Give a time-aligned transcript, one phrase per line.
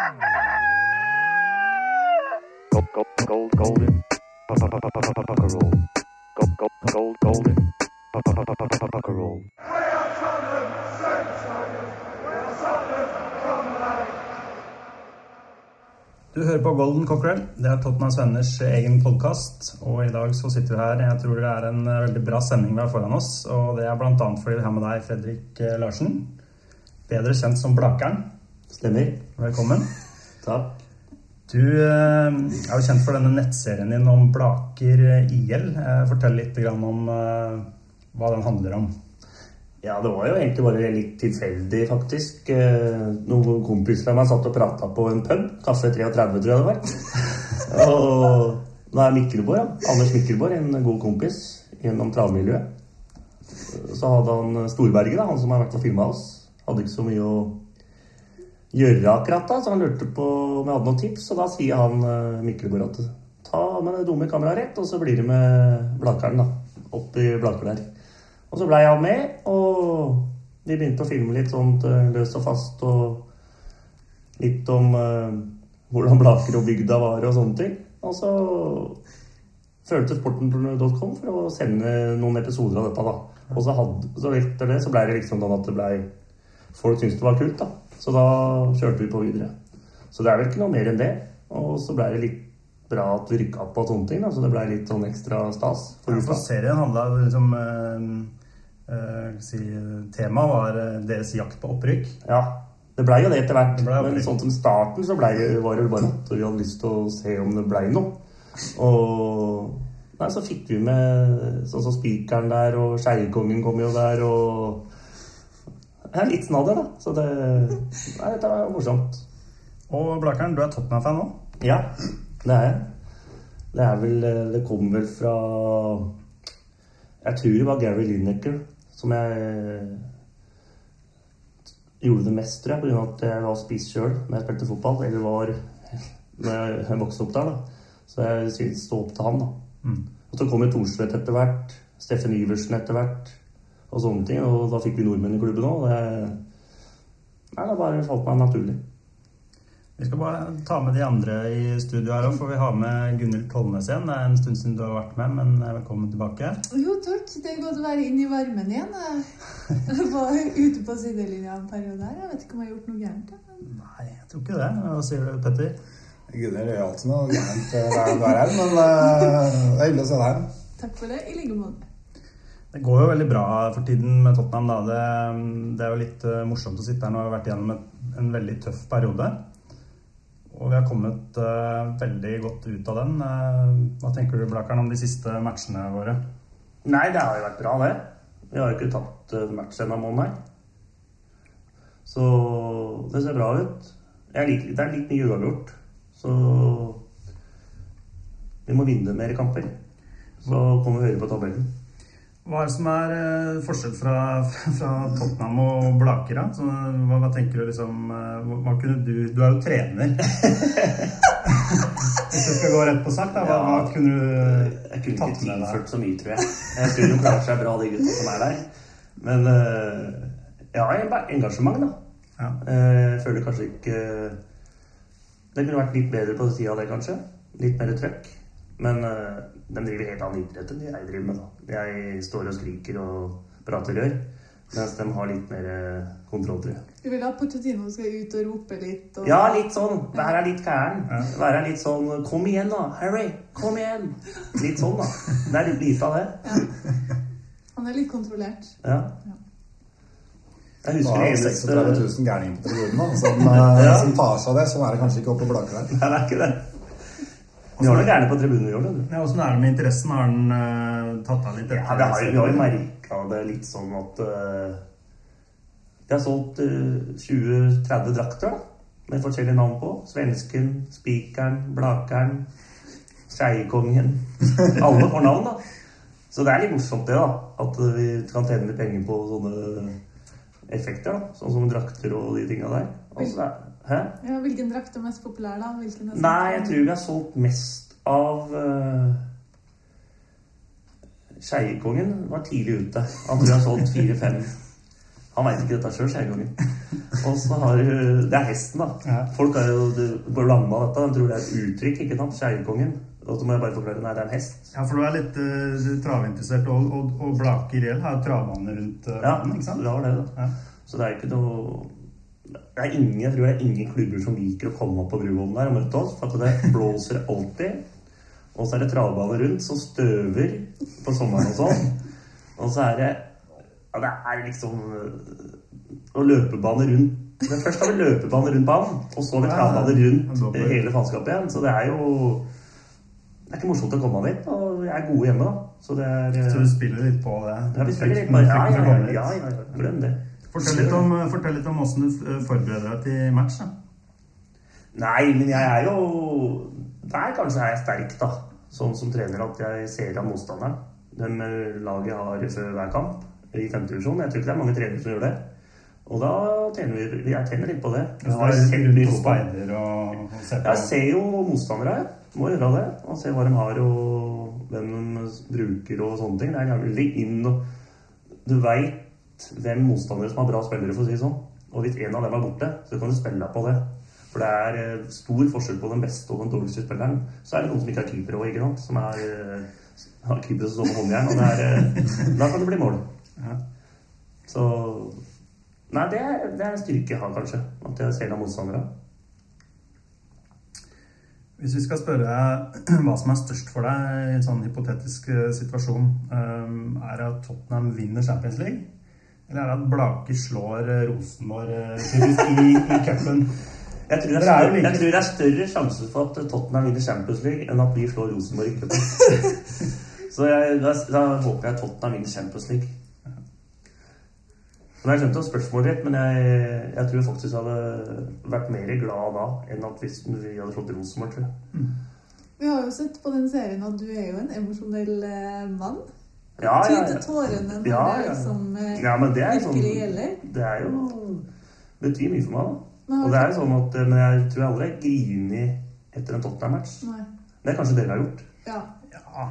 [0.00, 0.16] Gold,
[2.94, 4.02] gold, gold, golden.
[9.08, 9.42] Roll.
[16.34, 17.42] Du hører på Golden Cockerel.
[17.56, 19.82] Det er Tottenhams Venners egen podkast.
[19.82, 21.06] Og i dag så sitter vi her.
[21.10, 23.44] Jeg tror det er en eh, veldig bra sending vi har foran oss.
[23.52, 24.16] Og det er bl.a.
[24.16, 26.22] fordi vi har med deg Fredrik eh, Larsen.
[27.12, 28.39] Bedre kjent som Blakeren.
[28.70, 29.12] Stemmer.
[29.36, 29.82] Velkommen.
[30.46, 30.78] Takk.
[31.50, 35.72] Du eh, er jo kjent for denne nettserien din om Blaker eh, IL.
[35.74, 38.86] Eh, fortell litt om hva den handler om.
[39.82, 42.50] Ja, det var jo egentlig bare litt tilfeldig, faktisk.
[42.52, 45.46] Noen kompiser av meg satt og prata på en pub.
[45.64, 46.82] Kaffe 33, tror jeg det var.
[47.86, 49.92] og da er Mikkelborg, ja.
[49.92, 51.40] Anders Mikkelborg, en god kompis
[51.80, 52.76] gjennom travmiljøet.
[53.96, 56.26] Så hadde han Storberget, da, han som har vært og filma oss.
[56.68, 57.34] Hadde ikke så mye å
[58.76, 60.26] gjøre akkurat da, så han lurte på
[60.60, 61.30] om jeg hadde noen tips.
[61.32, 63.00] Og da sier han Mikkel Mikkelborg at
[63.50, 66.46] ta med det dumme kameraet rett, og så blir det med Blakeren, da.
[66.96, 67.86] Opp i Blakeren der.
[68.50, 70.20] Og så blei han med, og
[70.66, 72.82] vi begynte å filme litt sånn eh, løst og fast.
[72.86, 73.26] Og
[74.40, 75.32] litt om uh,
[75.92, 77.74] hvordan Blaker og bygda var og sånne ting.
[78.06, 78.30] Og så
[79.90, 83.46] følte sporten.com for å sende noen episoder av dette, da.
[83.50, 85.94] Og så, hadde, så etter det så blei det liksom sånn at det blei
[86.78, 87.66] Folk syntes det var kult, da.
[88.00, 88.26] Så da
[88.78, 89.50] kjørte vi på videre.
[90.10, 91.10] Så det er vel ikke noe mer enn det.
[91.54, 92.38] Og så ble det litt
[92.90, 94.30] bra at vi rykka opp på sånne ting, da.
[94.34, 95.84] Så det ble litt sånn ekstra stas.
[96.04, 98.08] for Ja, serien handla liksom eh,
[98.96, 99.60] eh, si,
[100.16, 102.08] Temaet var eh, deres jakt på opprykk.
[102.28, 102.40] Ja,
[102.96, 103.78] det blei jo det etter hvert.
[103.78, 106.80] Det Men sånn som starten så ble, det- var det bare at vi hadde lyst
[106.80, 108.16] til å se om det blei noe.
[108.82, 109.70] Og
[110.18, 114.89] nei, så fikk vi med sånn som Spikeren der, og Skeikongen kom jo der, og
[116.14, 116.86] ja, litt snadder, da.
[117.02, 119.20] Så det Nei, dette var morsomt.
[119.90, 121.28] Og Blakkern, du er Tottenham-fan nå?
[121.66, 121.80] Ja,
[122.44, 122.80] det er jeg.
[123.70, 125.32] Det er vel Det kom vel fra
[127.22, 128.58] Jeg tror det var Gary Lineker
[129.00, 129.98] som jeg
[132.00, 133.02] gjorde det mest, tror jeg, pga.
[133.02, 135.04] at jeg var spiss sjøl når jeg spilte fotball.
[135.06, 135.52] Eller var
[136.46, 137.84] når jeg vokste opp der, da.
[138.10, 139.50] Så jeg syntes stå opp til han, da.
[139.86, 140.00] Mm.
[140.30, 141.76] Og så kom jo Thorstvedt etter hvert.
[142.00, 143.32] Steffen Iversen etter hvert.
[143.90, 144.42] Og sånne ting.
[144.46, 145.88] Og da fikk vi nordmenn i klubben òg.
[147.50, 148.76] Nei, det bare falt meg naturlig.
[150.00, 153.18] Vi skal bare ta med de andre i studio her òg, for vi har med
[153.20, 154.06] Gunhild Tollnes igjen.
[154.08, 156.54] Det er en stund siden du har vært med, men velkommen tilbake.
[156.80, 157.26] Jo, takk.
[157.42, 158.94] Det er godt å være inne i varmen igjen.
[159.90, 162.16] Jeg var ute på sidelinja en periode her.
[162.22, 163.34] Jeg vet ikke om jeg har gjort noe gærent.
[163.34, 164.70] men- Nei, jeg tror ikke det.
[164.86, 165.76] Hva sier du, Petter?
[166.32, 170.06] Gunhild gjør alltid noe gærent eh, der du er her, men eh, det er hyggelig
[170.06, 170.42] å se deg her.
[170.80, 171.20] Takk for det.
[171.28, 171.89] I like måte.
[172.70, 173.44] Det går jo veldig bra
[173.74, 174.68] for tiden med Tottenham.
[174.70, 174.80] Da.
[174.86, 174.98] Det,
[175.78, 177.24] det er jo litt eh, morsomt å sitte her nå.
[177.24, 177.88] Vi har vært gjennom et,
[178.22, 179.26] en veldig tøff periode.
[180.60, 183.16] Og vi har kommet uh, veldig godt ut av den.
[183.24, 183.70] Uh,
[184.02, 186.14] hva tenker du, Blakeren, om de siste matchene våre?
[186.84, 187.90] Nei, det har jo vært bra, det.
[188.50, 190.28] Vi har jo ikke tapt eh, match ennå, må nei.
[192.08, 192.24] Så
[193.12, 193.90] det ser bra ut.
[194.34, 195.74] Liker, det er litt mye uavgjort.
[196.18, 196.32] Så
[198.66, 199.68] vi må vinne mer kamper.
[200.42, 201.68] Så kommer vi høyere på tabellen.
[202.48, 204.12] Hva er det som er eh, forskjell fra,
[204.78, 206.34] fra Tottenham og Blaker?
[206.38, 206.44] da?
[206.56, 210.08] Så, hva, hva tenker du liksom eh, hva, kunne du Du er jo trener.
[212.30, 215.36] Hvis du skal gå rett på sak, da, hva, hva kunne du Jeg kunne tatt
[215.36, 216.40] ikke tilført så mye, tror jeg.
[216.78, 218.54] Jeg tror de klarer seg bra, de gutta som er der.
[219.28, 220.04] Men eh,
[220.78, 220.84] ja,
[221.36, 221.90] engasjement, da.
[222.40, 222.48] Ja.
[222.72, 223.96] Jeg føler kanskje ikke
[225.52, 227.14] Det kunne vært litt bedre på sida av det, kanskje.
[227.60, 228.24] Litt mer trøkk.
[228.80, 231.36] Men de driver helt annen idrett enn de jeg driver med.
[231.42, 231.59] da.
[231.70, 234.14] Jeg står og skriker og prater rør.
[234.70, 236.82] Mens de har litt mer eh, kontroll, tror jeg.
[237.02, 239.18] Du vil at Pochettino skal ut og rope litt?
[239.18, 239.26] Og...
[239.26, 240.04] Ja, litt sånn.
[240.14, 241.00] Være litt gæren.
[241.40, 242.84] Være litt sånn Kom igjen, da!
[243.00, 243.26] Harry!
[243.58, 244.12] Kom igjen!
[244.62, 245.08] Litt sånn, da.
[245.50, 247.18] Det er litt lite av det.
[247.74, 248.70] Han er litt kontrollert.
[248.86, 249.00] Ja.
[250.86, 253.98] Jeg husker er det det eneste 36 000 gærninger på tribunen som, eh, Ja.
[254.00, 254.68] som tar seg av det.
[254.70, 255.90] Sånn er det kanskje ikke oppe på Blaker der.
[255.90, 256.52] Nei, det er ikke det.
[257.80, 259.02] Vi er det gjerne på tribunen, vi du.
[259.10, 260.10] Ja, Åssen er det med interessen?
[260.14, 261.72] Har den uh, tatt av litt?
[261.72, 264.74] Ja, det har, vi har jo merka det litt sånn at uh,
[266.06, 268.60] Vi har solgt uh, 20-30 drakter da,
[269.10, 269.94] med forskjellige navn på.
[270.10, 272.44] Svensken, Spikeren, Blakeren,
[273.30, 274.12] Skeiekongen.
[274.86, 275.56] Alle får navn, da.
[276.30, 277.26] Så det er litt morsomt, det, da.
[277.58, 279.96] At eh, vi kan tjene litt penger på sånne
[280.70, 281.16] effekter.
[281.16, 282.86] da, Sånn som drakter og de tinga der.
[283.16, 284.00] Altså, det er- hæ?
[284.28, 285.72] Ja, hvilken drakt er mest populær, da?
[285.80, 289.10] Hvilken er Nei, jeg tror vi har solgt mest av uh,
[291.40, 293.04] Skeiekongen var tidlig ute.
[293.28, 294.40] Han tror jeg har solgt fire-fem.
[295.36, 296.50] Han veit ikke dette sjøl, Skeiekongen.
[297.26, 297.84] Og så har du
[298.30, 299.22] Det er hesten, da.
[299.36, 299.86] Folk har jo
[300.34, 301.06] blanda dette.
[301.06, 302.36] De tror det er et uttrykk, ikke sant?
[302.36, 302.92] Skeikongen.
[303.26, 304.72] Og så må jeg bare forklare nei, det er en hest.
[304.74, 308.74] Ja, for du er litt uh, travinteressert, og, og, og Blaker IRL har jo travbane
[308.78, 309.84] rundt uh, Ja, banen, ikke sant?
[309.84, 310.44] det var det, da.
[310.44, 310.78] Ja.
[310.90, 311.84] Så det er ikke noe
[312.50, 315.20] det er ingen, Jeg tror det er ingen klubber som liker å komme opp på
[315.22, 316.14] Bruvollen der og møte oss.
[316.18, 317.80] For at det blåser alltid.
[318.54, 320.54] Og så er det travbane rundt som støver
[321.04, 321.90] på sommeren og sånn.
[322.60, 323.10] Og så er det
[323.90, 325.12] Ja, det er liksom øh,
[326.14, 329.94] Og løpebane rundt Men Først har vi løpebane rundt banen, og så har vi travbane
[330.02, 331.50] rundt hele faenskapet igjen.
[331.50, 332.06] Så det er jo
[333.46, 334.46] Det er ikke morsomt å komme dit.
[334.46, 335.54] Og vi er gode hjemme, da.
[335.80, 337.56] Så det er Så du spiller litt på det?
[337.76, 339.14] ja, vi spiller litt på komme ja.
[339.16, 339.64] ja, ja, ja.
[339.78, 340.12] Glem det.
[340.50, 343.60] Fortell litt om, fortell litt om hvordan du eh, forbereder deg til match.
[343.60, 343.68] da.
[345.00, 346.70] Nei, men jeg er jo
[347.10, 348.30] Der kanskje er jeg sterk, da.
[348.70, 350.76] Sånn som trener at jeg ser av motstanderen.
[351.18, 353.24] Den eh, laget har før hver kamp
[353.54, 354.20] i femtedivisjon.
[354.22, 355.32] Jeg tror ikke det er mange trenere som gjør det.
[356.10, 356.30] Og da
[356.74, 358.04] tjener vi Jeg tjener litt på det.
[358.22, 360.24] Du Jeg har selv rundt mye og.
[360.52, 361.20] Jeg ser jo
[361.50, 361.98] motstandere.
[362.34, 362.86] Må gjøre det.
[363.10, 366.54] Og se hva de har og hvem de bruker og sånne ting.
[366.54, 367.62] Det er veldig inn og
[368.48, 369.09] Du veit
[369.60, 371.38] hvem motstandere som har bra spillere, for å si det sånn.
[371.70, 373.74] Og hvis en av dem er borte, så kan du spille deg på det.
[374.30, 377.18] For det er eh, stor forskjell på den beste og den dårligste spilleren.
[377.42, 378.84] Så er det noen som ikke har keeper òg, ikke sant.
[378.84, 381.30] Som er, eh, har keepere som står med håndjern.
[381.32, 383.02] Og det er, eh, da kan det bli mål.
[384.50, 384.62] Så
[385.90, 387.58] Nei, det er, det er en styrke jeg har, kanskje.
[387.88, 388.84] At jeg ser av motstandere.
[391.58, 395.26] Hvis vi skal spørre deg hva som er størst for deg i en sånn hypotetisk
[395.58, 398.99] situasjon, er det at Tottenham vinner Champions League?
[399.50, 403.48] Eller er det at Blake slår eh, Rosenborg eh, i, i cupen?
[404.10, 407.42] Jeg tror, det er jeg tror det er større sjanse for at Tottenham vinner Champions
[407.44, 409.04] League enn at vi slår Rosenborg i cupen.
[410.34, 412.88] Så jeg, da, da håper jeg Tottenham vinner Champions League.
[415.02, 418.24] Men Jeg skjønte spørsmålet ditt, men jeg, jeg tror faktisk jeg hadde
[418.54, 421.84] vært mer glad da enn at hvis vi hadde slått Rosenborg, tror jeg.
[422.60, 426.02] Vi har jo sett på den serien at du er jo en emosjonell eh, mann.
[426.62, 429.94] Ja, ja, Tyter tårene når Ja, det liksom eh, ja men det er sånn virkelig
[429.96, 430.32] gjelder.
[430.54, 430.90] Det er jo
[432.00, 432.74] betyr mye for meg, da.
[433.10, 436.36] Men Og det er jo sånn at Men jeg tror jeg aldri har grinet etter
[436.36, 436.92] en Tottenham-match.
[437.06, 437.22] Nei.
[437.62, 438.44] Det er kanskje dere har gjort.
[438.66, 438.80] Ja.
[439.14, 439.44] Ja.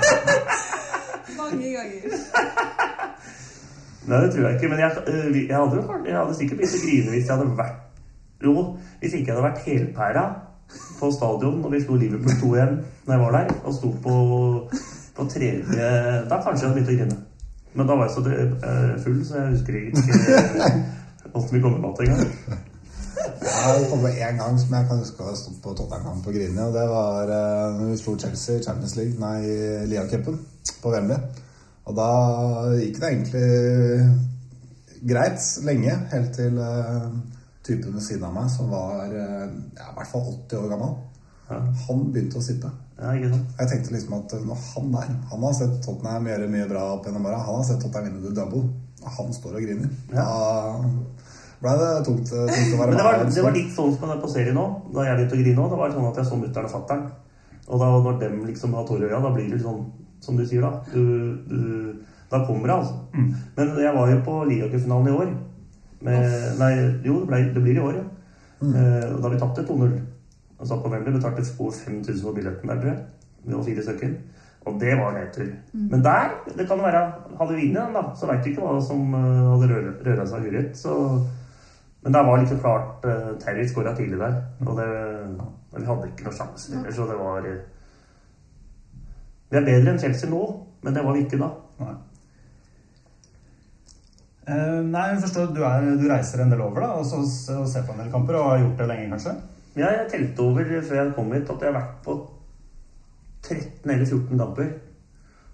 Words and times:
Mange 1.40 1.72
ganger. 1.76 2.18
Nei, 4.08 4.20
det 4.24 4.30
tror 4.32 4.46
jeg 4.46 4.54
ikke. 4.54 4.68
Men 4.68 4.78
jeg, 4.78 4.90
øh, 5.06 5.48
jeg, 5.48 5.56
hadde, 5.56 5.82
jeg 6.06 6.16
hadde 6.16 6.36
sikkert 6.38 6.60
begynt 6.60 6.76
å 6.78 6.84
grine 6.84 7.14
hvis 7.14 7.26
jeg 7.26 7.36
hadde 7.36 7.56
vært 7.58 7.78
Jo, 8.40 8.54
hvis 9.00 9.12
ikke 9.16 9.28
jeg 9.28 9.36
hadde 9.36 9.48
vært 9.50 9.66
helpæra 9.66 10.24
på 11.00 11.10
stadion 11.12 11.60
når 11.60 11.74
vi 11.74 11.80
slo 11.82 11.98
Liverpool 12.00 12.36
2 12.40 12.54
igjen 12.56 12.78
når 13.06 13.14
jeg 13.14 13.22
var 13.24 13.36
der, 13.36 13.50
og 13.64 13.74
sto 13.74 13.90
på, 14.04 14.14
på 15.20 15.28
tredje 15.30 15.90
Da 16.30 16.40
kanskje 16.40 16.64
jeg 16.64 16.70
hadde 16.70 16.80
begynt 16.80 16.90
å 16.90 16.98
grine. 16.98 17.20
Men 17.74 17.86
da 17.86 17.94
var 17.94 18.08
jeg 18.08 18.16
så 18.16 18.22
øh, 18.26 18.96
full, 19.04 19.20
så 19.26 19.36
jeg 19.38 19.52
husker 19.54 19.76
ikke 19.78 20.00
åssen 21.34 21.54
vi 21.54 21.60
kom 21.62 21.76
med 21.76 21.84
mat 21.84 22.00
engang. 22.02 22.32
Jeg 23.40 23.62
har 23.66 23.84
kommet 23.90 24.16
en 24.26 24.40
gang 24.40 24.56
som 24.58 24.74
jeg 24.74 24.86
kan 24.88 25.00
huske 25.02 25.24
å 25.26 25.34
stått 25.36 25.60
på 25.62 25.74
Tottenham 25.78 26.22
på 26.24 26.32
grine. 26.34 26.64
og 26.66 26.74
det 26.74 26.86
var 26.88 27.30
uh, 27.30 27.76
når 27.76 27.92
vi 27.92 27.98
slo 28.00 28.16
Chelsea 28.18 28.58
i 28.58 28.64
Champions 28.64 28.96
League, 28.96 29.16
nei, 29.20 29.86
Lia-cupen 29.90 30.38
på 30.82 30.92
Wembley. 30.94 31.18
Og 31.88 31.96
da 31.96 32.08
gikk 32.78 33.00
det 33.00 33.10
egentlig 33.10 33.46
greit 35.12 35.46
lenge, 35.66 35.94
helt 36.12 36.32
til 36.36 36.58
uh, 36.60 37.06
typen 37.66 37.94
ved 37.96 38.04
siden 38.04 38.26
av 38.28 38.34
meg, 38.36 38.50
som 38.52 38.72
var 38.72 39.06
uh, 39.08 39.46
ja, 39.76 39.88
i 39.90 39.96
hvert 39.98 40.12
fall 40.12 40.26
80 40.48 40.64
år 40.64 40.68
gammel, 40.74 40.98
Ja. 41.50 41.56
han 41.86 42.02
begynte 42.14 42.38
å 42.38 42.44
sitte. 42.46 42.68
Ja, 43.00 43.14
ikke 43.16 43.30
sant? 43.32 43.52
Jeg 43.56 43.70
tenkte 43.70 43.94
liksom 43.94 44.16
at 44.18 44.34
når 44.44 44.64
han 44.74 44.90
der, 44.92 45.12
han 45.30 45.44
har 45.46 45.54
sett 45.56 45.78
Tottenham 45.84 46.26
gjøre 46.28 46.48
mye 46.52 46.68
bra 46.68 46.82
opp 46.96 47.06
gjennom 47.08 47.28
åra, 47.30 47.38
han 47.46 47.60
har 47.60 47.64
sett 47.64 47.80
Tottenham 47.80 48.10
vinne 48.10 48.26
the 48.26 48.34
double, 48.36 48.66
han 49.16 49.32
står 49.32 49.56
og 49.56 49.64
griner. 49.64 49.94
Ja. 50.12 50.26
Da 50.26 51.64
ble 51.64 51.72
det 51.80 51.88
tungt, 52.04 52.28
tungt 52.28 52.74
å 52.74 52.80
være 52.80 52.92
med. 52.92 52.98
det 52.98 53.06
var, 53.06 53.24
det 53.24 53.46
var 53.46 53.56
litt 53.56 53.72
sånn 53.72 53.96
som 53.96 54.12
på 54.20 54.32
serien 54.32 54.56
nå. 54.56 54.66
Da 54.94 55.08
jeg 55.08 55.18
begynte 55.18 55.36
å 55.36 55.40
grine 55.40 55.64
òg. 55.64 55.72
Det 55.72 55.80
var 55.80 55.96
sånn 55.96 56.06
at 56.10 56.20
jeg 56.20 56.28
så 56.28 56.38
mutter'n 56.40 56.68
og 56.68 56.74
fatter'n. 56.76 57.02
Og 57.70 57.82
da, 57.82 57.90
når 58.04 58.20
dem 58.20 58.38
liksom 58.48 58.76
har 58.76 58.86
tårer 58.88 59.06
i 59.06 59.10
øya, 59.10 59.20
da 59.24 59.32
blir 59.34 59.48
det 59.48 59.58
litt 59.58 59.66
sånn 59.66 59.82
som 60.24 60.36
du 60.36 60.44
sier, 60.44 60.64
da. 60.64 60.80
Du, 60.92 61.36
du, 61.48 61.58
da 62.32 62.42
kommer 62.46 62.68
det, 62.68 62.78
altså. 62.80 62.96
Men 63.56 63.74
jeg 63.84 63.96
var 63.96 64.12
jo 64.12 64.22
på 64.28 64.38
Liacup-finalen 64.48 65.08
i 65.10 65.16
år. 65.16 65.34
Med, 66.00 66.32
nei, 66.60 66.72
jo, 67.04 67.20
det, 67.20 67.28
ble, 67.28 67.42
det 67.54 67.64
blir 67.64 67.76
i 67.76 67.84
år, 67.84 68.00
ja. 68.00 68.08
Mm. 68.60 68.74
og 69.16 69.22
da 69.24 69.28
vi 69.32 69.38
tapte 69.40 69.62
2-0. 69.64 69.92
Og 70.60 70.68
satt 70.68 70.82
på 70.84 70.92
Wembley, 70.92 71.16
betalte 71.16 71.46
over 71.58 71.72
5000 71.72 72.20
for 72.22 72.36
billetten 72.36 72.68
der, 72.68 72.80
tror 72.80 72.92
jeg. 72.92 73.04
Vi 73.44 73.56
var 73.56 73.64
fire 73.64 73.84
stykker. 73.86 74.14
Og 74.68 74.80
det 74.80 74.96
var 74.98 75.14
nedtur. 75.16 75.46
Men 75.72 76.02
der, 76.04 76.34
det 76.58 76.66
kan 76.68 76.82
være 76.84 77.12
Hadde 77.38 77.54
vi 77.54 77.62
vunnet 77.62 77.80
den, 77.80 77.94
da, 77.96 78.02
så 78.16 78.28
veit 78.28 78.44
vi 78.44 78.50
ikke 78.52 78.64
hva 78.66 78.80
som 78.84 79.14
eh, 79.16 79.46
hadde 79.54 79.78
røra, 80.04 80.26
seg 80.28 80.48
urett. 80.50 80.74
Så 80.76 80.96
Men 82.02 82.12
det 82.12 82.24
var 82.26 82.40
liksom 82.40 82.60
klart 82.60 83.04
uh, 83.04 83.32
Terry 83.40 83.64
skåra 83.68 83.94
tidlig 83.96 84.18
der. 84.20 84.36
Og 84.66 84.76
det, 84.76 84.88
vi 85.76 85.86
hadde 85.86 86.10
ikke 86.10 86.26
noen 86.26 86.36
sjanse 86.36 86.74
heller, 86.74 86.92
så 86.96 87.08
det 87.08 87.16
var 87.18 87.48
eh, 87.48 87.58
Vi 89.50 89.58
er 89.58 89.66
bedre 89.66 89.92
enn 89.94 90.00
Chelsea 90.00 90.30
nå, 90.30 90.40
men 90.84 90.96
det 90.96 91.04
var 91.04 91.16
vi 91.16 91.24
ikke 91.24 91.40
da. 91.40 91.50
Nei. 91.80 91.94
uh, 94.48 94.80
nei, 94.84 95.06
jeg 95.12 95.22
forstår 95.24 95.52
du, 95.56 95.62
er, 95.64 95.88
du 96.00 96.06
reiser 96.08 96.44
en 96.44 96.52
del 96.52 96.64
over 96.64 96.84
da, 96.84 96.90
og, 97.00 97.08
så, 97.08 97.20
og 97.56 97.68
ser 97.68 97.84
på 97.88 97.96
en 97.96 98.04
del 98.04 98.12
kamper, 98.12 98.36
og 98.36 98.52
har 98.52 98.64
gjort 98.64 98.80
det 98.80 98.90
lenge, 98.92 99.08
kanskje? 99.14 99.36
Ja, 99.76 99.86
jeg 99.94 100.06
telte 100.10 100.42
over 100.42 100.64
før 100.66 100.96
jeg 100.98 101.12
kom 101.14 101.32
hit 101.32 101.50
at 101.50 101.62
jeg 101.62 101.70
har 101.70 101.76
vært 101.76 101.98
på 102.04 102.14
13 103.42 103.90
eller 103.90 104.06
14 104.06 104.38
kamper. 104.38 104.70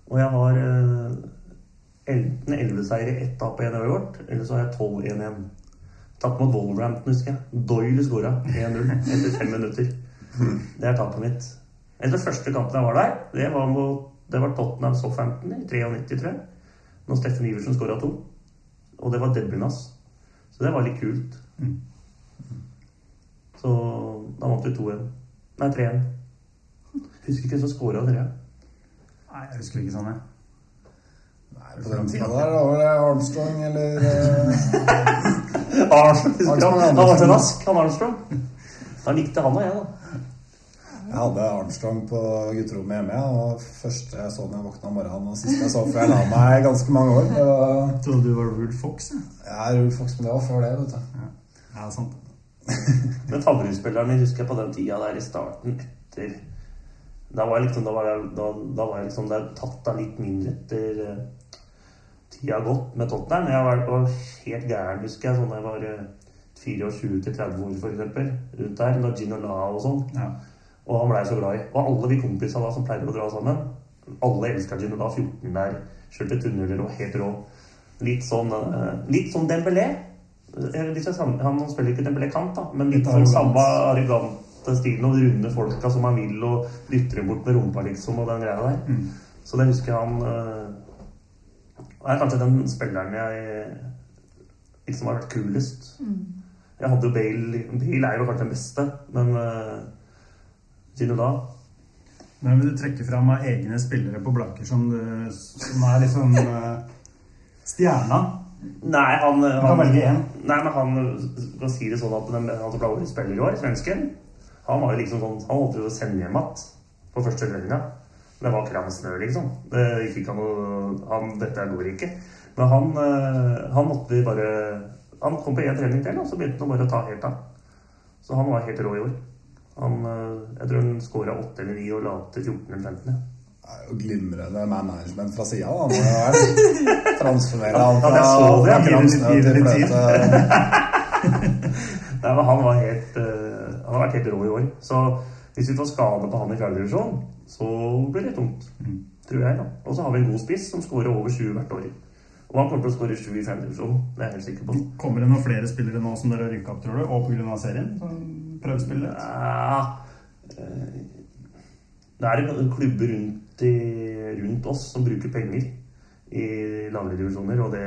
Og 0.06 0.18
jeg 0.18 0.28
har 0.36 0.60
eh, 0.62 1.16
enten 2.14 2.54
11 2.54 2.84
seire, 2.86 3.16
ett 3.22 3.36
tap 3.40 3.60
og 3.60 3.66
én 3.66 3.76
uavgjort, 3.76 4.20
eller 4.28 4.44
så 4.44 4.56
har 4.56 4.64
jeg 4.64 4.74
12-1-1. 4.78 5.38
Tapt 6.22 6.40
mot 6.40 6.54
Wolverhampton, 6.54 7.12
husker 7.12 7.32
jeg. 7.32 7.64
Doyle 7.68 8.04
skåra 8.04 8.32
1-0 8.46 8.92
etter 8.96 9.38
fem 9.38 9.50
minutter. 9.52 9.90
Det 10.80 10.88
er 10.88 10.96
tapet 10.96 11.20
mitt. 11.20 11.48
En 12.00 12.08
av 12.08 12.16
de 12.16 12.22
første 12.22 12.52
kampene 12.52 12.80
jeg 12.80 12.86
var 12.86 12.96
der, 13.00 13.12
det 13.34 13.50
var, 13.52 13.66
mot, 13.72 14.06
det 14.32 14.40
var 14.40 14.54
Tottenham 14.56 14.94
Southampton 14.94 15.52
i 15.52 15.60
93, 15.64 16.20
tror 16.20 16.30
jeg. 16.30 16.40
Når 17.06 17.20
Steffen 17.20 17.50
Iversen 17.50 17.76
skåra 17.76 17.98
to. 18.00 18.10
Og 18.98 19.12
det 19.12 19.20
var 19.20 19.34
debuten 19.34 19.62
hans. 19.66 19.82
Så 20.50 20.64
det 20.64 20.72
var 20.72 20.86
litt 20.86 21.00
kult. 21.00 21.36
Så 23.60 23.72
da 24.40 24.50
vant 24.50 24.66
vi 24.66 24.74
2-1. 24.76 25.04
Nei, 25.60 25.68
3-1. 25.72 26.00
Husker 27.26 27.44
ikke 27.44 27.56
hvem 27.56 27.62
som 27.64 27.72
scora 27.72 28.02
dere. 28.06 28.26
Nei, 29.32 29.44
jeg 29.50 29.60
husker 29.60 29.82
ikke 29.82 29.94
sånn, 29.96 30.10
jeg. 30.12 30.18
Nei, 31.56 31.72
på 31.82 31.90
den 31.92 32.10
tida 32.10 32.28
der 32.30 32.52
var 32.54 32.80
det 32.80 32.90
Armstrong 32.92 33.62
eller 33.66 34.06
eh, 34.06 34.66
Armstrong, 35.96 36.50
Armstrong 36.52 36.80
han, 36.82 37.00
var 37.00 37.18
så 37.20 37.28
rask, 37.30 37.64
han 37.66 37.80
Armstrong. 37.82 38.16
Da 39.04 39.14
likte 39.16 39.44
han 39.44 39.58
og 39.58 39.64
jeg, 39.64 39.74
da. 39.76 40.12
Jeg 41.06 41.14
hadde 41.20 41.48
Armstrong 41.48 41.98
på 42.10 42.20
gutterommet 42.56 42.96
hjemme. 42.98 43.18
og 43.24 43.60
Første 43.62 44.18
jeg 44.18 44.32
så 44.34 44.46
når 44.46 44.56
jeg 44.58 44.66
våkna 44.66 44.90
om 44.90 44.96
morgenen, 44.98 45.28
og 45.32 45.38
siste 45.38 45.62
jeg 45.62 45.72
så 45.72 45.84
før 45.86 46.02
jeg 46.02 46.12
la 46.12 46.20
meg 46.32 46.58
i 46.58 46.64
ganske 46.66 46.94
mange 46.96 47.18
år. 47.20 47.28
Trodde 48.04 48.22
du 48.24 48.32
var 48.34 48.52
Rude 48.56 48.78
Fox. 48.80 49.12
Ja, 49.46 49.68
jeg 49.70 49.84
er 49.86 49.90
Fox, 49.98 50.16
men 50.18 50.26
det 50.26 50.32
var 50.34 50.46
før 50.48 50.64
det. 50.64 50.72
vet 50.80 50.96
du. 50.96 51.28
Ja, 51.76 51.90
sant. 51.94 52.25
Men 53.30 53.42
favorittspilleren 53.42 54.08
min 54.10 54.22
husker 54.22 54.42
jeg 54.42 54.50
på 54.50 54.58
den 54.58 54.72
tida 54.74 54.98
der 55.02 55.18
i 55.18 55.22
starten 55.22 55.78
etter 55.80 56.34
Da 57.36 57.46
var 57.46 57.60
jeg 57.60 57.68
liksom 57.68 57.86
Da 57.86 57.94
var 57.94 58.08
jeg, 58.10 58.28
da, 58.38 58.50
da 58.78 58.86
var 58.90 59.00
jeg 59.00 59.08
liksom 59.08 59.28
Det 59.30 59.38
er 59.38 59.48
tatt 59.60 59.90
av 59.92 60.00
litt 60.00 60.18
mindre 60.22 60.54
etter 60.54 61.00
uh, 61.06 61.60
tida 62.36 62.60
gått 62.60 62.96
med 62.98 63.08
Tottenham. 63.08 63.48
Jeg 63.48 63.64
var, 63.64 63.82
var 63.88 64.08
helt 64.44 64.66
gæren, 64.68 65.02
husker 65.06 65.30
jeg, 65.30 65.38
sånn 65.38 65.52
da 65.52 65.60
jeg 65.60 65.66
var 65.66 65.84
uh, 65.86 66.06
24 66.56 67.22
til 67.22 67.36
30 67.36 67.62
år, 67.64 67.90
eksempel. 67.90 68.32
Rundt 68.58 68.78
der. 68.78 68.98
Da 69.02 69.12
Gino 69.16 69.38
La 69.40 69.56
og 69.70 69.80
sånn. 69.84 70.02
Ja. 70.16 70.26
Og 70.86 71.00
han 71.00 71.12
blei 71.12 71.22
så 71.28 71.38
glad 71.38 71.58
i. 71.58 71.62
Og 71.72 71.78
alle 71.82 72.10
vi 72.12 72.20
kompisene 72.20 72.66
da 72.66 72.72
som 72.74 72.84
pleide 72.86 73.08
å 73.08 73.14
dra 73.14 73.28
sammen, 73.32 73.62
alle 74.26 74.52
elska 74.52 74.78
Gino 74.80 74.98
La. 75.00 75.08
14 75.12 75.54
der. 75.56 75.78
Kjørte 76.16 76.40
tunneler 76.42 76.82
og 76.84 76.92
helt 76.98 77.16
rå. 77.20 77.30
Litt 78.06 78.26
sånn, 78.26 78.52
uh, 78.52 78.92
litt 79.12 79.32
sånn 79.32 79.48
Dembélé. 79.50 79.86
Eh, 80.56 80.86
Litt 80.94 81.04
samme- 81.14 81.42
han 81.42 81.58
spiller 81.68 81.92
ikke 81.92 82.04
Dembélé 82.06 82.30
kant, 82.32 82.54
da, 82.56 82.64
men 82.72 82.90
litt 82.90 83.04
Litt 83.04 83.12
sånn 83.12 83.26
samme 83.28 83.60
arrogante 83.90 84.76
stilen 84.78 85.04
og 85.04 85.14
runde 85.20 85.50
folka 85.52 85.90
som 85.90 86.04
han 86.04 86.16
vil, 86.16 86.42
og 86.44 86.66
dytter 86.90 87.16
dem 87.20 87.28
bort 87.28 87.44
med 87.46 87.54
rumpa, 87.58 87.82
liksom, 87.84 88.18
og 88.18 88.26
den 88.28 88.40
greia 88.40 88.62
der. 88.62 88.78
Mm. 88.88 89.10
Så 89.44 89.56
det 89.60 89.66
husker 89.66 89.92
jeg 89.92 90.00
han 90.00 90.18
Det 91.76 92.12
er 92.12 92.18
kanskje 92.18 92.38
den 92.38 92.68
spilleren 92.68 93.12
jeg 93.14 93.76
liksom 94.86 95.08
har 95.08 95.18
vært 95.18 95.30
kulest. 95.32 96.00
Jeg 96.80 96.88
hadde 96.88 97.08
jo 97.08 97.12
Bale 97.12 97.62
Bale 97.80 98.06
er 98.06 98.18
jo 98.18 98.24
kanskje 98.28 98.44
den 98.44 98.50
beste, 98.52 98.84
men 99.12 99.30
uh, 99.36 99.80
Gino 100.98 101.16
da 101.16 101.30
Men 102.42 102.60
vil 102.60 102.70
du 102.70 102.76
trekke 102.76 103.04
fram 103.04 103.30
av 103.30 103.44
egne 103.48 103.78
spillere 103.80 104.20
på 104.22 104.32
Blaker 104.32 104.64
som, 104.64 104.88
du, 104.90 105.00
som 105.32 105.82
er 105.88 106.00
liksom 106.04 106.34
uh, 106.36 106.82
stjerna? 107.64 108.20
Nei, 108.64 109.16
han, 109.20 109.42
kan 109.42 109.66
han 109.66 109.80
velge 109.82 110.04
en. 110.08 110.22
Nei, 110.48 110.56
men 110.64 110.72
han 110.72 110.94
kan 111.60 111.70
si 111.70 111.90
det 111.90 111.98
sånn 112.00 112.14
at 112.16 112.30
den, 112.32 112.48
han 112.48 112.72
som 112.72 112.80
ble 112.80 112.88
årets 112.94 113.12
spiller 113.12 113.36
i 113.36 113.42
år, 113.42 113.58
svensken 113.60 114.08
Han 114.66 114.80
var 114.82 114.94
jo 114.94 115.00
liksom 115.02 115.20
sånn 115.22 115.36
Han 115.44 115.60
holdt 115.60 115.78
jo 115.78 115.86
å 115.86 115.92
sende 115.92 116.22
hjem 116.22 116.38
igjen 116.38 116.64
på 117.16 117.22
første 117.24 117.48
treninga. 117.48 117.78
Det 118.40 118.50
var 118.52 118.66
kram 118.68 118.90
snø, 118.92 119.14
liksom. 119.22 119.46
Det 119.72 119.84
gikk 120.02 120.18
ikke 120.20 120.34
an 120.34 120.40
å 120.44 120.50
han, 121.08 121.30
Dette 121.40 121.68
går 121.70 121.92
ikke. 121.94 122.10
Men 122.56 122.72
han, 122.72 122.90
eh, 123.00 123.54
han 123.72 123.88
måtte 123.88 124.24
bare 124.24 124.48
Han 125.22 125.38
kom 125.40 125.56
på 125.56 125.64
én 125.64 125.78
trening 125.78 126.02
til, 126.04 126.18
og 126.20 126.26
så 126.28 126.36
begynte 126.36 126.60
han 126.60 126.74
bare 126.74 126.84
å 126.84 126.90
ta 126.90 127.00
helt 127.06 127.24
av. 127.24 127.38
Så 128.20 128.36
han 128.36 128.50
var 128.50 128.66
helt 128.66 128.82
rå 128.84 128.92
i 128.96 129.00
år. 129.06 129.14
Han, 129.80 129.96
eh, 130.04 130.58
jeg 130.60 130.68
tror 130.68 130.82
han 130.82 131.00
skåra 131.00 131.38
8 131.40 131.64
eller 131.64 131.80
9 131.80 131.88
og 131.96 132.04
la 132.04 132.14
til 132.34 132.42
14 132.50 132.74
eller 132.74 132.84
15. 132.84 133.14
ja. 133.14 133.35
Glimrende 133.90 134.66
man 134.66 134.86
management 134.86 135.36
fra 135.36 135.44
sida. 135.44 135.66
da. 135.66 136.32
Transformere 137.20 137.82
alt 137.82 138.02
Ja, 138.02 138.24
fra 138.64 138.78
kram 138.86 139.08
snø 139.08 139.34
til 139.42 139.60
fløte. 139.62 140.02
Nei, 142.22 142.32
men 142.34 142.44
han 142.44 142.62
var 142.64 142.80
helt 142.80 143.18
uh, 143.20 143.66
Han 143.84 143.94
har 143.94 144.02
vært 144.06 144.16
helt 144.18 144.32
rå 144.34 144.40
i 144.44 144.54
år. 144.58 144.64
Så 144.80 145.02
hvis 145.56 145.70
vi 145.70 145.76
får 145.78 145.92
skade 145.92 146.30
på 146.30 146.40
han 146.42 146.52
i 146.54 146.58
fjerdedivisjon, 146.58 147.20
så 147.48 147.68
blir 148.12 148.26
det 148.28 148.34
tungt. 148.36 148.66
Tror 149.28 149.42
jeg, 149.42 149.58
da. 149.58 149.64
Og 149.84 149.94
så 149.94 150.02
har 150.02 150.12
vi 150.14 150.18
en 150.22 150.30
god 150.30 150.42
spiss 150.42 150.70
som 150.70 150.82
skårer 150.82 151.10
over 151.10 151.30
20 151.30 151.54
hvert 151.56 151.72
år. 151.72 151.86
Og 152.48 152.58
han 152.60 152.68
kommer 152.70 152.84
til 152.84 152.92
å 152.92 152.94
skåre 152.94 153.16
7 153.18 153.30
i 153.40 153.44
fjerdedivisjon. 153.46 153.96
Det 154.16 154.22
er 154.22 154.28
jeg 154.28 154.36
helt 154.36 154.46
sikker 154.46 154.68
på. 154.68 154.76
Kommer 155.02 155.22
det 155.22 155.30
noen 155.30 155.42
flere 155.46 155.70
spillere 155.70 156.02
nå 156.02 156.12
som 156.18 156.30
dere 156.30 156.46
har 156.46 156.52
rykka 156.54 156.74
opp, 156.74 156.82
tror 156.84 157.00
du? 157.00 157.06
Og 157.06 157.26
pga. 157.26 157.56
serien? 157.62 157.88
Som 157.98 158.20
prøvespiller? 158.62 159.16
Ja, 159.18 159.80
eh, 160.54 161.00
det 162.20 162.30
er 162.30 162.44
en 162.44 162.70
klubber 162.72 163.10
rundt, 163.12 163.42
i, 163.64 163.74
rundt 164.40 164.66
oss 164.66 164.90
som 164.92 165.04
bruker 165.06 165.32
penger 165.32 165.68
i 166.36 166.46
lavere 166.92 167.16
divisjoner, 167.16 167.60
og 167.62 167.72
det 167.72 167.84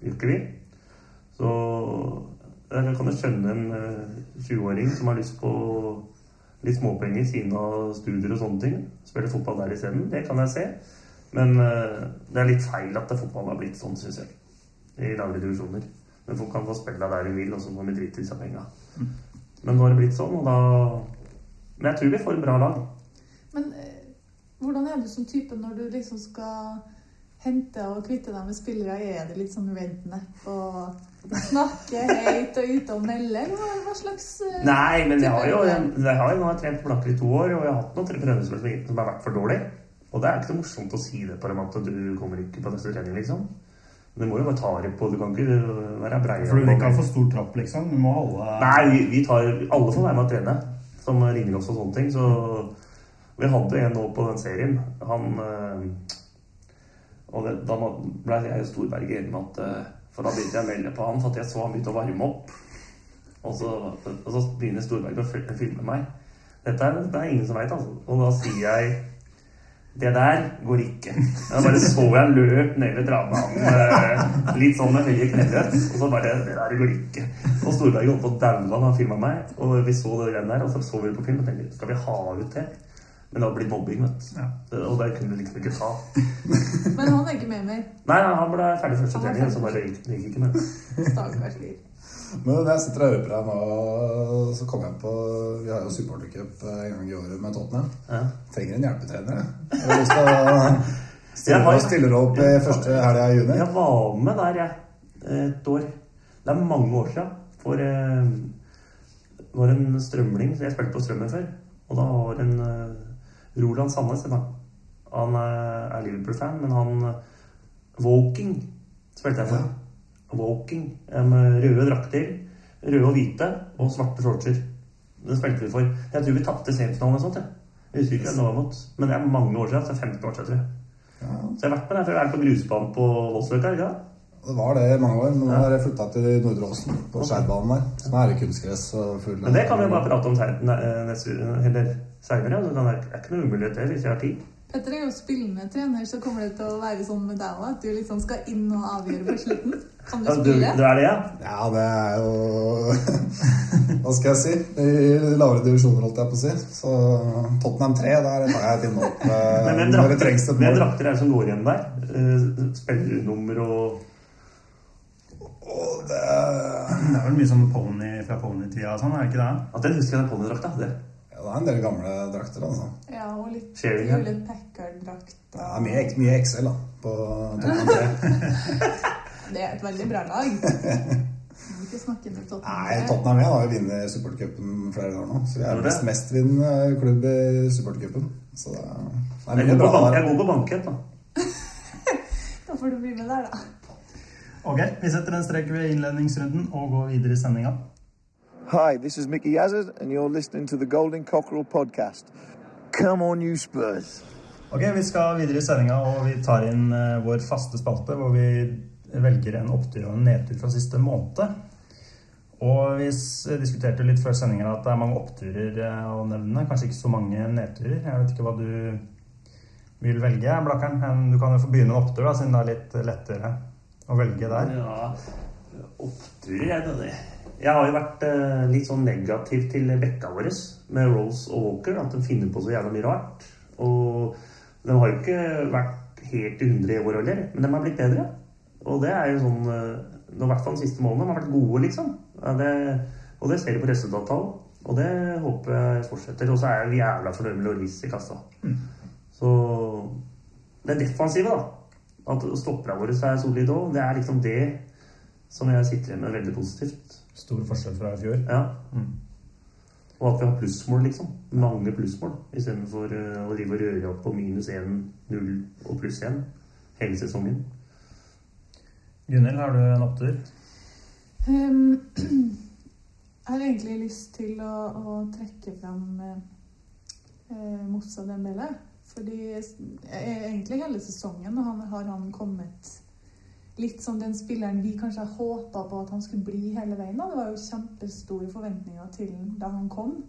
gjør 0.00 0.14
ikke 0.14 0.30
vi. 0.30 0.38
Så 1.38 1.50
jeg 2.70 2.96
kan 2.96 3.08
jo 3.08 3.14
skjønne 3.16 3.52
en 3.54 3.62
eh, 3.74 4.16
20-åring 4.46 4.90
som 4.94 5.10
har 5.10 5.18
lyst 5.18 5.38
på 5.40 5.50
litt 6.66 6.76
småpenger 6.76 7.24
siden 7.24 7.54
av 7.56 7.94
studier 7.96 8.34
og 8.34 8.42
sånne 8.42 8.60
ting. 8.62 8.76
Spille 9.08 9.30
fotball 9.32 9.62
der 9.62 9.74
isteden. 9.74 10.08
Det 10.12 10.26
kan 10.26 10.42
jeg 10.42 10.52
se. 10.52 10.66
Men 11.36 11.56
eh, 11.62 11.96
det 12.28 12.42
er 12.42 12.50
litt 12.50 12.66
feil 12.66 12.96
at 12.98 13.14
fotball 13.16 13.52
har 13.52 13.58
blitt 13.60 13.78
sånn, 13.78 13.96
syns 13.98 14.20
jeg. 14.20 14.30
I 15.00 15.16
lavere 15.16 15.40
divisjoner. 15.42 15.86
Men 16.26 16.38
folk 16.38 16.52
kan 16.52 16.66
få 16.66 16.76
spille 16.76 17.10
der 17.10 17.26
de 17.26 17.34
vil, 17.34 17.54
og 17.56 17.62
så 17.62 17.72
får 17.74 17.88
vi 17.88 17.96
drite 17.96 18.22
i 18.22 18.28
seg 18.28 18.38
penga. 18.42 18.66
Men 19.00 19.76
nå 19.76 19.82
har 19.82 19.94
det 19.94 20.00
blitt 20.02 20.16
sånn, 20.16 20.36
og 20.40 20.46
da 20.46 20.58
Men 21.80 21.90
jeg 21.90 21.98
tror 21.98 22.10
vi 22.12 22.18
får 22.20 22.36
et 22.36 22.42
bra 22.44 22.58
lag. 22.60 22.80
Men 23.54 23.70
eh, 23.72 23.89
hvordan 24.60 24.88
er 24.88 25.02
du 25.02 25.08
som 25.08 25.26
type 25.28 25.56
når 25.56 25.76
du 25.78 25.84
liksom 25.92 26.18
skal 26.20 26.80
hente 27.40 27.84
og 27.88 28.02
kvitte 28.04 28.32
deg 28.34 28.46
med 28.46 28.56
spillere? 28.56 28.98
Er 29.00 29.28
det 29.30 29.38
litt 29.40 29.54
sånn 29.54 29.70
rednap 29.76 30.48
og 30.50 31.30
snakke 31.48 32.04
høyt 32.10 32.60
og 32.60 32.74
ute 32.74 32.96
og 32.96 33.06
melde? 33.08 33.44
Eller 33.46 33.84
hva, 33.86 33.94
slags 33.96 34.28
eh, 34.46 34.60
Nei, 34.68 35.06
men 35.08 35.24
jeg 35.24 35.32
har 35.32 35.48
jo 35.48 35.62
jeg, 35.68 35.88
jeg 36.04 36.20
har 36.20 36.34
jo 36.34 36.42
nå 36.42 36.52
trent 36.60 36.82
på 36.82 36.90
Blakker 36.90 37.14
i 37.14 37.16
to 37.20 37.32
år, 37.32 37.56
og 37.56 37.64
jeg 37.64 37.72
har 37.72 37.80
hatt 37.80 37.96
noen 37.96 38.10
prøvespill 38.26 38.60
som, 38.60 38.84
som 38.90 39.02
har 39.02 39.10
vært 39.14 39.24
for 39.24 39.40
dårlig. 39.40 39.58
Og 40.10 40.22
det 40.22 40.28
er 40.28 40.38
ikke 40.40 40.50
så 40.50 40.58
morsomt 40.58 40.94
å 40.96 41.00
si 41.00 41.24
det 41.24 41.38
på 41.40 41.50
dem 41.50 41.60
at 41.62 41.76
du 41.86 41.92
kommer 42.18 42.40
ikke 42.42 42.62
på 42.64 42.72
neste 42.74 42.92
trening, 42.92 43.16
liksom. 43.16 43.44
Men 44.16 44.26
du 44.26 44.32
må 44.32 44.40
jo 44.40 44.46
bare 44.48 44.58
ta 44.58 44.70
det 44.82 44.90
på. 44.98 45.08
Du 45.08 45.16
kan 45.20 45.32
ikke 45.32 45.58
være 46.02 46.18
brei. 46.24 46.38
For 46.44 46.58
du 46.58 46.64
vil 46.64 46.74
ikke 46.74 46.88
ha 46.88 46.96
for 46.96 47.06
stor 47.06 47.28
trapp, 47.30 47.54
liksom? 47.56 47.86
Du 47.92 47.98
må 48.02 48.12
holde 48.16 48.56
Nei, 48.60 48.80
vi, 48.90 49.02
vi 49.12 49.20
tar 49.24 49.46
Alle 49.46 49.92
får 49.94 50.02
være 50.02 50.16
med 50.16 50.24
og 50.24 50.32
trene, 50.32 50.56
som 51.04 51.22
ringer 51.22 51.58
oss 51.60 51.70
og 51.70 51.78
sånne 51.78 51.96
ting. 51.96 52.10
Så 52.12 52.24
vi 53.40 53.50
hadde 53.54 53.82
en 53.84 53.94
nå 53.96 54.06
på 54.16 54.26
den 54.28 54.38
serien. 54.40 54.78
Han 55.08 55.40
eh, 55.44 55.84
Og 57.30 57.46
det, 57.46 57.54
da 57.68 57.76
ble 58.26 58.40
jeg 58.48 58.66
Storberget 58.66 59.20
enige 59.20 59.32
med 59.32 59.40
at 59.52 59.60
eh, 59.66 59.90
For 60.16 60.26
da 60.26 60.32
begynte 60.34 60.58
jeg 60.58 60.64
å 60.64 60.70
melde 60.72 60.94
på 60.96 61.06
han, 61.06 61.20
for 61.22 61.30
at 61.30 61.38
jeg 61.40 61.50
så 61.52 61.62
han 61.64 61.74
begynte 61.74 61.92
å 61.92 61.98
varme 62.00 62.26
opp. 62.26 62.50
Og 63.46 63.54
så, 63.56 63.70
og 64.10 64.32
så 64.34 64.42
begynner 64.60 64.84
Storberget 64.84 65.22
å 65.22 65.54
filme 65.56 65.86
meg. 65.86 66.08
Dette 66.66 66.84
er, 66.84 66.98
det 67.06 67.20
er 67.20 67.30
ingen 67.30 67.46
som 67.48 67.56
veit, 67.56 67.70
altså. 67.72 67.94
Og 68.06 68.20
da 68.20 68.32
sier 68.36 68.58
jeg 68.66 68.90
det 70.00 70.12
der 70.14 70.42
går 70.64 70.82
ikke. 70.84 71.14
Jeg 71.50 71.62
bare 71.64 71.80
så 71.82 72.02
jeg 72.14 72.34
løp 72.36 72.76
ned 72.78 72.92
ved 72.98 73.06
travbanen. 73.08 73.64
eh, 73.70 74.52
Litt 74.60 74.76
sånn 74.78 74.92
med 74.94 75.08
høye 75.08 75.26
knebrett. 75.32 75.74
Og 75.74 75.96
så 75.98 76.10
bare 76.12 76.34
Det 76.46 76.54
der 76.58 76.76
går 76.78 76.92
ikke. 76.94 77.24
Og 77.64 77.74
Storberget 77.74 78.12
holdt 78.12 78.22
på 78.22 78.30
å 78.30 78.38
daue 78.44 78.68
da 78.70 78.78
han 78.84 78.94
filma 78.98 79.18
meg. 79.18 79.50
Og 79.58 79.80
vi 79.86 79.96
så 79.96 80.14
det 80.20 80.44
der, 80.46 80.62
og 80.62 80.70
så 80.70 80.82
så 80.84 81.02
vi 81.02 81.10
på 81.16 81.24
film 81.26 81.42
og 81.42 81.48
tenkte 81.50 81.74
skal 81.74 81.90
vi 81.90 81.98
ha 82.04 82.18
ut 82.38 82.54
det? 82.54 82.66
Men 83.30 83.42
det 83.44 83.48
blir 83.48 83.56
blitt 83.60 83.70
mobbing, 83.70 84.00
vet 84.02 84.16
du. 84.18 84.38
Ja. 84.40 84.46
Og 84.88 84.96
det 84.98 85.12
kunne 85.18 85.30
vi 85.36 85.36
liksom 85.44 85.60
ikke 85.60 85.70
ta. 85.76 85.90
Men 86.96 87.12
han 87.14 87.28
er 87.28 87.36
ikke 87.36 87.46
med 87.52 87.68
mer. 87.68 87.82
Nei, 88.10 88.16
han 88.26 88.50
ble 88.50 88.70
ferdig 88.82 88.96
første 89.04 89.20
trening, 89.22 89.52
så 89.54 89.60
bare 89.62 89.82
gikk 89.84 90.00
det 90.08 90.16
ikke 90.26 90.42
mer. 90.42 90.56
Stakkars. 91.12 91.60
Men 92.44 92.50
når 92.56 92.68
jeg 92.72 92.82
sitter 92.84 93.04
og 93.04 93.12
hører 93.12 93.22
på 93.22 93.30
deg 93.30 93.46
nå, 93.46 94.40
så 94.58 94.66
kommer 94.70 94.86
jeg 94.90 94.98
på 95.02 95.12
Vi 95.64 95.70
har 95.72 95.82
jo 95.86 95.92
supportercup 95.94 96.60
en 96.70 96.92
gang 96.96 97.08
i 97.10 97.14
året 97.18 97.40
med 97.42 97.54
Tottenham. 97.54 97.88
Ja. 98.10 98.20
Trenger 98.54 98.76
en 98.80 98.86
hjelpetrener. 98.88 99.40
jeg. 99.40 99.80
Har 99.84 100.00
lyst 100.02 100.12
til 100.14 100.30
å 100.30 100.34
stille, 101.40 101.60
har- 101.66 101.80
stiller 101.86 102.14
opp 102.18 102.38
i 102.42 102.48
første 102.66 102.94
helga 103.02 103.28
i 103.30 103.36
juni. 103.40 103.58
Jeg 103.62 103.68
var 103.74 104.16
med 104.26 104.42
der, 104.42 104.60
jeg. 104.64 104.78
Et 105.50 105.70
år. 105.74 105.86
Det 106.40 106.54
er 106.54 106.64
mange 106.74 106.90
år 107.04 107.10
siden. 107.14 107.30
For 107.62 107.82
eh, 107.86 108.30
det 109.40 109.58
var 109.58 109.68
en 109.74 109.98
strømling 110.00 110.54
Jeg 110.56 110.72
spilte 110.72 110.94
på 110.94 111.02
Strømmen 111.04 111.30
før. 111.30 111.46
Og 111.90 111.98
da 111.98 112.06
var 112.14 112.42
en 112.46 112.52
eh, 112.66 112.90
Roland 113.56 113.90
Sandnes 113.92 114.22
han. 114.30 115.34
Eh, 115.34 115.96
er 115.96 116.02
Liverpool-fan, 116.06 116.60
men 116.62 116.70
han 116.70 117.04
eh, 117.08 117.14
Woking 118.04 118.52
spilte 119.18 119.42
jeg 119.42 119.48
for. 119.48 120.36
Woking. 120.38 120.84
eh, 121.12 121.24
Med 121.26 121.62
røde 121.64 121.88
drakter. 121.90 122.26
Røde 122.86 123.04
og 123.04 123.12
hvite 123.12 123.48
og 123.78 123.90
svarte 123.92 124.22
shortser. 124.22 124.54
Det 125.28 125.38
spilte 125.38 125.64
vi 125.64 125.70
for. 125.70 125.80
Jeg 126.14 126.22
tror 126.24 126.32
vi 126.38 126.44
tapte 126.44 126.72
semifinalen 126.72 127.14
og 127.18 127.20
sånt. 127.20 127.34
Jeg. 127.36 127.44
husker 127.94 128.14
ikke 128.14 128.26
hvem 128.30 128.36
det 128.38 128.44
var 128.44 128.54
mot. 128.54 128.76
Men 128.98 129.08
det 129.08 129.16
er 129.16 129.26
mange 129.26 129.58
år 129.58 129.66
siden. 129.66 129.82
Så 129.84 129.92
det 129.92 130.02
er 130.02 130.06
15 130.06 130.28
år 130.28 130.32
siden, 130.32 130.46
tror 130.46 130.56
jeg. 130.56 130.66
Ja, 131.22 131.26
Så 131.58 131.66
jeg 131.66 131.70
har 131.70 131.76
vært 131.76 131.90
med 131.90 131.96
der 131.98 132.04
før. 132.04 132.14
Jeg 132.16 132.26
er 132.26 132.32
på 132.32 132.42
grusbanen 132.44 132.94
på 132.94 133.08
Voldsløkka. 133.34 133.72
Ja. 133.82 133.90
det 134.46 134.54
var 134.56 134.74
det 134.74 134.84
i 134.94 135.00
mange 135.00 135.20
år, 135.20 135.30
men 135.34 135.48
nå 135.48 135.54
har 135.54 135.70
jeg 135.74 135.82
flytta 135.84 136.06
til 136.12 136.28
Nordre 136.44 136.70
Åsen, 136.70 136.94
på 137.12 137.24
skjærbanen 137.28 137.74
der. 137.74 137.82
Så 138.00 138.12
nå 138.12 138.16
er 138.22 138.30
det 138.30 138.38
kunstgress 138.40 138.84
og 138.94 139.20
full 139.20 139.36
Men 139.42 139.52
det 139.52 139.66
kan 139.68 139.78
vi 139.82 139.90
bare 139.92 140.08
prate 140.08 140.30
om 140.30 140.38
neste, 141.10 141.30
eller 141.66 141.90
seinere. 142.24 142.62
Det 142.62 142.86
er 142.86 143.20
ikke 143.20 143.34
noe 143.36 143.46
umulighet 143.48 143.76
det, 143.76 143.88
hvis 143.94 144.04
jeg 144.06 144.12
har 144.14 144.20
tid. 144.22 144.40
Petter 144.70 144.92
er 144.94 145.00
jo 145.02 145.10
spillende 145.10 145.64
trener, 145.72 146.04
så 146.06 146.20
kommer 146.22 146.44
det 146.46 146.52
til 146.54 146.68
å 146.70 146.76
være 146.78 147.02
sånn 147.02 147.24
med 147.26 147.40
deg 147.42 147.56
òg, 147.58 147.72
at 147.72 147.80
du 147.82 147.88
liksom 147.90 148.20
skal 148.22 148.44
inn 148.52 148.68
og 148.70 148.84
avgjøre 149.00 149.24
på 149.26 149.34
slutten. 149.42 149.72
Kan 150.06 150.22
du 150.22 150.28
Ja, 150.30 150.36
spille? 150.38 150.68
du 150.78 150.82
er 150.86 150.94
det, 150.94 151.02
ja? 151.02 151.14
Ja, 151.42 151.56
det 151.74 151.82
er 151.86 152.12
jo 152.22 152.94
Hva 154.04 154.12
skal 154.14 154.30
jeg 154.30 154.38
si? 154.44 154.52
I 154.78 154.86
lavere 155.40 155.64
divisjoner, 155.64 156.04
holdt 156.06 156.20
jeg 156.22 156.30
på 156.30 156.38
å 156.38 156.42
si. 156.44 156.52
Så 156.76 156.92
Tottenham 157.64 157.96
3, 157.98 158.14
der 158.28 158.46
tar 158.46 158.62
jeg 158.68 158.78
et 158.78 158.86
innhold. 158.92 159.26
Men 159.66 159.82
hvem 159.82 159.92
drakter, 159.96 160.38
hvem 160.54 160.78
drakter 160.78 161.04
er 161.10 161.10
det 161.10 161.18
som 161.24 161.34
går 161.34 161.50
igjen 161.50 161.66
der? 161.66 161.84
Eh, 162.06 162.46
Spillernummer 162.78 163.60
og 163.66 164.00
Og 165.40 166.00
det 166.08 166.22
Det 166.22 167.18
er 167.18 167.26
vel 167.26 167.36
mye 167.36 167.50
sånn 167.50 167.66
pony 167.74 168.08
fra 168.26 168.38
ponytida 168.42 168.94
og 168.94 169.02
sånn, 169.02 169.12
er 169.18 169.26
det 169.26 169.32
ikke 169.32 169.42
det? 169.42 169.52
At 169.74 169.82
den 169.86 169.98
husker 169.98 170.16
jeg 170.16 170.22
den 170.22 170.30
ponnydrakta. 170.32 170.72
Det. 171.40 171.46
Ja, 171.46 171.50
det 171.50 171.56
er 171.56 171.60
en 171.60 171.68
del 171.70 171.78
gamle 171.84 172.10
drakter, 172.34 172.64
altså. 172.68 172.86
Ja, 173.10 173.26
og 173.36 173.48
litt. 173.54 173.80
Hewlett 173.80 174.42
Packard-drakt. 174.48 175.36
Det 175.54 175.60
er 175.66 175.80
mye, 175.84 176.02
mye 176.20 176.34
Excel 176.38 176.68
da, 176.68 176.74
på 177.02 177.14
toppen 177.62 177.86
3. 177.88 178.90
Det 179.54 179.62
er 179.64 179.72
et 179.74 179.82
veldig 179.82 180.04
bra 180.12 180.20
lag. 180.28 180.50
Må 180.60 181.86
ikke 181.88 181.98
snakke 181.98 182.30
ned 182.30 182.44
Tottenham. 182.46 182.84
Nei, 182.84 182.98
Tottenham 183.08 183.40
1 183.40 183.48
har 183.48 183.64
jo 183.64 183.70
vunnet 183.72 184.12
supportcupen 184.12 184.92
flere 184.94 185.16
år 185.18 185.26
nå. 185.26 185.40
Så 185.50 185.58
vi 185.58 185.64
er 185.66 185.80
du 185.80 185.88
mestvinnende 186.06 186.70
klubb 187.00 187.24
i 187.26 187.34
supportcupen. 187.74 188.28
Så 188.54 188.76
det 188.76 188.84
er, 188.84 189.08
det 189.48 189.56
er 189.56 189.62
Jeg 189.64 189.66
mye 189.72 189.80
på, 189.80 189.88
bra 189.90 190.04
der. 190.04 190.18
jeg 190.20 190.22
er 190.22 190.38
på 190.38 190.46
bankett, 190.52 190.86
da. 190.86 190.94
Da 192.70 192.76
får 192.78 192.92
du 192.94 193.00
bli 193.02 193.16
med 193.18 193.26
der, 193.26 193.48
da. 193.50 193.58
Ok, 194.70 194.78
vi 195.02 195.10
setter 195.10 195.34
en 195.40 195.44
strek 195.48 195.70
ved 195.72 195.90
innledningsrunden 195.96 196.68
og 196.76 196.90
går 196.94 197.06
videre 197.16 197.34
i 197.34 197.40
sendinga. 197.42 197.72
Hi, 198.72 198.96
this 198.98 199.18
is 199.18 199.26
Mickey 199.26 199.52
Yazard, 199.54 199.98
and 200.00 200.10
you're 200.12 200.28
listening 200.28 200.66
to 200.66 200.76
the 200.76 200.86
Golden 200.86 201.24
Cockerel 201.24 201.64
podcast. 201.64 202.24
Come 202.92 203.22
on, 203.22 203.40
you 203.40 203.56
Spurs. 203.56 204.22
Ok, 204.72 204.82
vi 204.94 205.02
skal 205.02 205.38
videre 205.40 205.58
i 205.58 205.64
sendinga, 205.64 205.96
og 206.06 206.20
vi 206.28 206.36
tar 206.46 206.66
inn 206.68 206.92
uh, 206.94 207.18
vår 207.24 207.42
faste 207.42 207.80
spalte, 207.80 208.14
hvor 208.18 208.30
vi 208.34 208.44
velger 209.10 209.56
en 209.58 209.72
opptur 209.74 210.04
og 210.06 210.14
en 210.14 210.22
nedtur 210.28 210.58
fra 210.60 210.70
siste 210.70 211.00
måned. 211.02 211.40
Og 212.62 212.98
vi 213.00 213.08
s- 213.10 213.48
diskuterte 213.58 214.04
litt 214.06 214.20
før 214.22 214.36
sendinga 214.38 214.68
at 214.76 214.84
det 214.86 214.92
er 214.92 215.00
mange 215.00 215.16
oppturer 215.18 215.78
eh, 215.80 216.10
å 216.12 216.26
nevne, 216.28 216.66
kanskje 216.68 216.90
ikke 216.90 216.98
så 217.00 217.10
mange 217.10 217.46
nedturer. 217.56 218.02
Jeg 218.04 218.20
vet 218.20 218.34
ikke 218.34 218.44
hva 218.44 218.52
du 218.58 220.02
vil 220.04 220.20
velge, 220.22 220.58
Blakkern. 220.68 220.98
Men 221.00 221.30
Du 221.32 221.38
kan 221.40 221.56
jo 221.56 221.62
få 221.64 221.70
begynne 221.72 221.94
med 221.94 221.96
en 221.96 222.04
opptur, 222.04 222.28
da, 222.28 222.34
siden 222.36 222.52
det 222.54 222.60
er 222.60 222.68
litt 222.74 222.98
lettere 223.08 223.54
å 224.12 224.18
velge 224.20 224.52
der. 224.52 224.74
Ja, 224.76 225.08
oppturer 226.04 226.76
er 226.76 226.86
det. 227.00 227.14
Jeg 227.60 227.76
har 227.76 227.86
jo 227.86 227.92
vært 227.92 228.22
eh, 228.24 228.62
litt 228.72 228.86
sånn 228.88 229.02
negativ 229.04 229.66
til 229.72 229.90
bekka 230.00 230.30
vår 230.32 230.48
med 230.96 231.10
Rolls 231.12 231.42
og 231.52 231.66
Walker. 231.66 231.98
At 232.00 232.14
de 232.14 232.22
finner 232.24 232.48
på 232.52 232.62
så 232.64 232.72
jævla 232.72 232.92
mye 232.94 233.04
rart. 233.04 233.44
Og 233.84 234.38
de 234.86 234.96
har 234.96 235.10
jo 235.10 235.18
ikke 235.18 235.42
vært 235.74 236.22
helt 236.30 236.62
i 236.62 236.70
100 236.70 236.94
i 236.94 237.02
år 237.02 237.18
heller, 237.20 237.42
men 237.52 237.64
de 237.64 237.72
har 237.74 237.84
blitt 237.84 238.00
bedre. 238.00 238.24
Og 238.88 239.02
det 239.02 239.12
er 239.12 239.34
jo 239.34 239.42
sånn 239.42 239.68
eh, 239.68 240.16
I 240.38 240.48
hvert 240.48 240.64
fall 240.64 240.78
den 240.78 240.82
siste 240.86 241.04
måneden 241.04 241.34
har 241.34 241.42
vært 241.42 241.52
gode, 241.52 241.84
liksom. 241.84 242.10
Ja, 242.40 242.56
det, 242.56 242.72
og 243.40 243.52
det 243.52 243.60
ser 243.60 243.76
du 243.76 243.84
på 243.84 243.92
resultattall. 243.92 244.46
Og 244.80 244.96
det 244.96 245.10
håper 245.44 245.76
jeg 245.76 246.08
fortsetter. 246.08 246.48
Og 246.48 246.60
så 246.60 246.70
er 246.70 246.86
jeg 246.86 247.02
jævla 247.02 247.36
fornøyd 247.36 247.58
med 247.58 247.68
Loris 247.68 248.00
i 248.06 248.12
kassa. 248.12 248.40
Så 249.36 249.50
det 250.88 251.00
defensive, 251.02 251.52
da. 251.52 251.68
At 252.30 252.44
stopperne 252.56 252.96
våre 253.00 253.12
er 253.12 253.40
solide 253.42 253.74
òg. 253.74 253.92
Det 253.92 254.00
er 254.00 254.16
liksom 254.16 254.40
det 254.44 254.60
som 255.52 255.68
jeg 255.68 255.88
sitter 255.88 256.14
igjen 256.14 256.24
med 256.24 256.38
veldig 256.38 256.54
positivt. 256.56 257.19
Stor 257.34 257.64
forskjell 257.64 257.96
fra 257.96 258.14
i 258.14 258.20
fjor. 258.20 258.38
Ja. 258.48 258.62
Mm. 258.92 259.10
Og 260.20 260.28
at 260.28 260.40
vi 260.40 260.46
har 260.46 260.58
plussmål, 260.58 261.02
liksom. 261.02 261.26
Mange 261.52 261.92
plussmål. 261.96 262.32
Istedenfor 262.52 263.12
uh, 263.12 263.46
å 263.48 263.54
drive 263.54 263.76
og 263.76 263.84
røre 263.84 264.08
opp 264.10 264.22
på 264.24 264.32
minus 264.36 264.68
1, 264.68 264.96
0 265.30 265.52
og 265.86 266.00
pluss 266.02 266.20
1 266.26 266.40
hele 267.00 267.16
sesongen. 267.18 267.62
Gunhild, 269.30 269.56
har 269.56 269.72
du 269.72 269.80
en 269.80 270.04
opptur? 270.04 270.36
Um, 271.48 272.00
jeg 273.46 273.54
har 273.54 273.64
egentlig 273.64 273.98
lyst 274.02 274.34
til 274.36 274.60
å, 274.60 274.74
å 274.92 275.16
trekke 275.32 275.72
fram 275.80 276.04
uh, 276.20 277.82
Mossa 277.88 278.26
Dembele. 278.28 278.68
Fordi 279.10 279.52
eh, 279.52 280.44
egentlig 280.46 280.82
hele 280.84 281.00
sesongen 281.02 281.56
han, 281.58 281.80
har 281.80 282.04
han 282.04 282.28
kommet 282.32 283.02
litt 283.78 284.02
som 284.02 284.18
den 284.20 284.34
spilleren 284.34 284.82
vi 284.82 284.96
kanskje 284.98 285.24
håpa 285.36 285.84
på 285.88 286.00
at 286.00 286.10
han 286.10 286.22
skulle 286.22 286.44
bli 286.44 286.74
hele 286.74 286.96
veien. 286.98 287.16
Da. 287.16 287.28
Det 287.30 287.36
var 287.36 287.50
jo 287.50 287.62
kjempestore 287.64 288.50
forventninger 288.52 289.10
til 289.14 289.34
da 289.60 289.70
han 289.72 289.88
kom. 289.88 290.24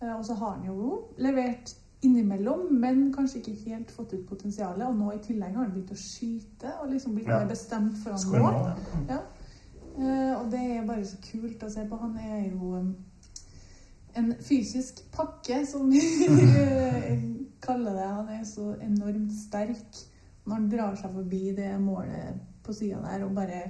Eh, 0.00 0.12
og 0.14 0.24
så 0.26 0.34
har 0.34 0.56
han 0.56 0.66
jo 0.66 1.00
levert 1.18 1.74
innimellom, 2.04 2.66
men 2.80 3.12
kanskje 3.14 3.40
ikke 3.40 3.70
helt 3.70 3.90
fått 3.90 4.12
ut 4.12 4.26
potensialet. 4.28 4.86
Og 4.86 4.96
nå 4.96 5.12
i 5.12 5.22
tillegg 5.24 5.54
har 5.56 5.64
han 5.64 5.72
begynt 5.72 5.94
å 5.94 5.98
skyte 5.98 6.74
og 6.82 6.90
liksom 6.92 7.14
blitt 7.16 7.28
Ja. 7.28 7.38
mer 7.38 7.48
bestemt 7.48 7.96
foran 8.02 8.44
han 8.44 8.76
ja. 9.08 9.14
Ja. 9.14 9.20
Eh, 9.98 10.40
og 10.40 10.50
det 10.50 10.60
er 10.60 10.86
bare 10.86 11.04
så 11.06 11.16
kult 11.22 11.62
å 11.62 11.70
se 11.70 11.86
på. 11.88 11.96
Han 11.96 12.16
er 12.18 12.50
jo 12.50 12.74
um, 12.76 12.96
en 14.16 14.34
fysisk 14.40 15.04
pakke, 15.12 15.66
som 15.66 15.90
vi 15.90 16.00
eh, 16.58 17.22
kaller 17.62 17.94
det. 17.94 18.08
Han 18.08 18.28
er 18.28 18.44
så 18.44 18.74
enormt 18.82 19.32
sterk 19.32 20.02
når 20.44 20.54
han 20.54 20.70
drar 20.70 20.96
seg 21.00 21.14
forbi 21.14 21.54
det 21.56 21.70
målet 21.80 22.42
på 22.66 22.72
sida 22.76 23.00
der, 23.04 23.24
og 23.26 23.34
bare 23.36 23.64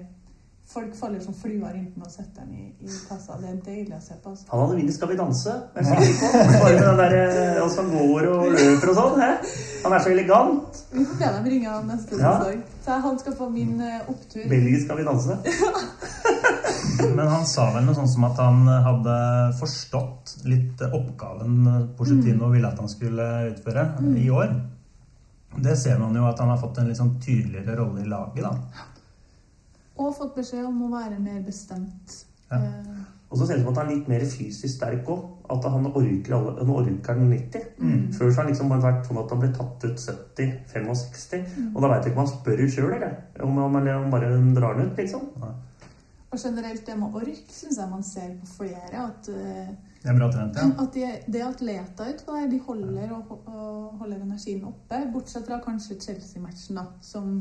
Folk 0.64 0.94
faller 0.96 1.20
som 1.20 1.34
fluer 1.36 1.74
inntil 1.76 2.00
man 2.00 2.08
setter 2.08 2.40
den 2.46 2.54
i, 2.56 2.62
i 2.80 2.86
kassa. 3.04 3.34
Det 3.36 3.50
er 3.50 3.56
deilig 3.66 3.92
å 3.92 4.00
se 4.00 4.14
på. 4.16 4.30
Altså. 4.30 4.46
Han 4.48 4.62
hadde 4.62 4.76
vunnet 4.78 4.94
Skal 4.96 5.10
vi 5.10 5.16
danse. 5.18 5.56
Er. 5.76 5.84
Bare 5.84 6.70
med 6.72 6.86
den 6.86 7.00
der 7.02 7.16
eh, 7.18 7.58
åssen 7.60 7.90
han 7.90 7.92
går 8.08 8.28
og 8.32 8.46
løper 8.54 8.92
og 8.94 8.96
sånn. 8.96 9.20
Han 9.84 9.92
er 9.98 10.06
så 10.06 10.12
elegant. 10.14 10.80
Vi 10.94 11.04
får 11.04 11.18
be 11.20 11.28
dem 11.36 11.50
ringe 11.52 11.68
han 11.74 11.92
neste 11.92 12.16
Ja. 12.16 12.32
sesong. 12.40 12.62
Så 12.86 12.96
han 13.04 13.20
skal 13.20 13.36
få 13.42 13.50
min 13.52 13.74
eh, 13.84 14.08
opptur. 14.08 14.46
Belgisk 14.54 14.86
Skal 14.88 15.02
vi 15.02 15.06
danse. 15.10 15.36
Men 17.18 17.28
han 17.28 17.44
sa 17.46 17.68
vel 17.76 17.84
noe 17.84 17.98
sånt 18.00 18.14
som 18.14 18.24
at 18.30 18.40
han 18.40 18.64
hadde 18.88 19.16
forstått 19.60 20.38
litt 20.48 20.80
oppgaven 20.88 21.60
Porcetino 21.98 22.48
ville 22.54 22.72
at 22.72 22.80
han 22.80 22.88
skulle 22.88 23.28
utføre 23.52 23.90
i 24.16 24.30
år. 24.32 24.56
Det 25.62 25.76
ser 25.78 25.98
man 25.98 26.14
jo 26.16 26.24
at 26.26 26.38
han 26.38 26.48
har 26.48 26.58
fått 26.58 26.78
en 26.78 26.88
litt 26.88 26.98
sånn 26.98 27.14
tydeligere 27.22 27.76
rolle 27.78 28.02
i 28.02 28.08
laget, 28.10 28.42
da. 28.42 28.84
Og 29.96 30.14
fått 30.16 30.34
beskjed 30.34 30.64
om 30.66 30.80
å 30.88 30.92
være 30.96 31.18
mer 31.22 31.42
bestemt. 31.46 32.24
Ja. 32.50 32.56
Eh, 32.58 33.02
Og 33.34 33.38
så 33.40 33.46
ser 33.48 33.56
det 33.56 33.62
ut 33.62 33.66
som 33.66 33.72
at 33.72 33.78
han 33.80 33.88
er 33.90 33.96
litt 33.96 34.08
mer 34.08 34.20
fysisk 34.30 34.76
sterk 34.76 35.08
òg. 35.10 35.22
At 35.50 35.64
han 35.66 35.86
orker, 35.90 36.34
alle, 36.36 36.52
han 36.60 36.70
orker 36.70 37.14
den 37.18 37.30
90. 37.32 37.64
Før 38.14 38.28
så 38.30 38.36
har 38.36 38.44
han 38.44 38.50
liksom 38.52 38.68
bare 38.70 38.84
vært 38.84 39.08
sånn 39.08 39.18
at 39.18 39.30
han 39.34 39.40
ble 39.42 39.48
tatt 39.56 39.84
ut 39.88 39.98
70-65. 39.98 41.48
Og 41.74 41.82
da 41.82 41.88
veit 41.90 42.04
jeg 42.04 42.12
ikke 42.12 42.20
om 42.20 42.22
han 42.24 42.30
spør 42.30 42.62
sjøl, 42.70 42.92
eller? 42.94 43.16
Om 43.42 43.58
han, 43.58 43.76
eller 43.80 43.96
om 43.96 44.02
han 44.06 44.14
bare 44.14 44.30
drar 44.54 44.78
den 44.78 44.90
ut, 44.92 44.96
liksom. 45.02 45.26
Og 46.34 46.40
generelt 46.42 46.86
det 46.86 46.94
med 46.98 47.14
ork 47.14 47.50
syns 47.54 47.76
jeg 47.78 47.90
man 47.90 48.02
ser 48.02 48.32
på 48.40 48.48
flere. 48.56 49.02
At, 49.04 49.28
eh, 49.30 49.68
Det 50.02 50.10
er 50.10 50.16
bra 50.18 50.26
trent, 50.32 50.56
ja. 50.56 50.66
at 50.82 50.94
de, 50.94 51.04
det 51.32 51.40
er 51.40 51.46
atleter 51.46 52.10
utpå 52.10 52.32
der. 52.34 52.48
De 52.50 52.58
holder, 52.58 53.12
og, 53.14 53.46
og 53.46 54.00
holder 54.00 54.16
energien 54.16 54.64
oppe. 54.64 54.98
Bortsett 55.12 55.46
fra 55.46 55.60
kanskje 55.62 56.00
Chelsea-matchen, 56.00 56.80
da. 56.80 56.86
Som, 57.00 57.38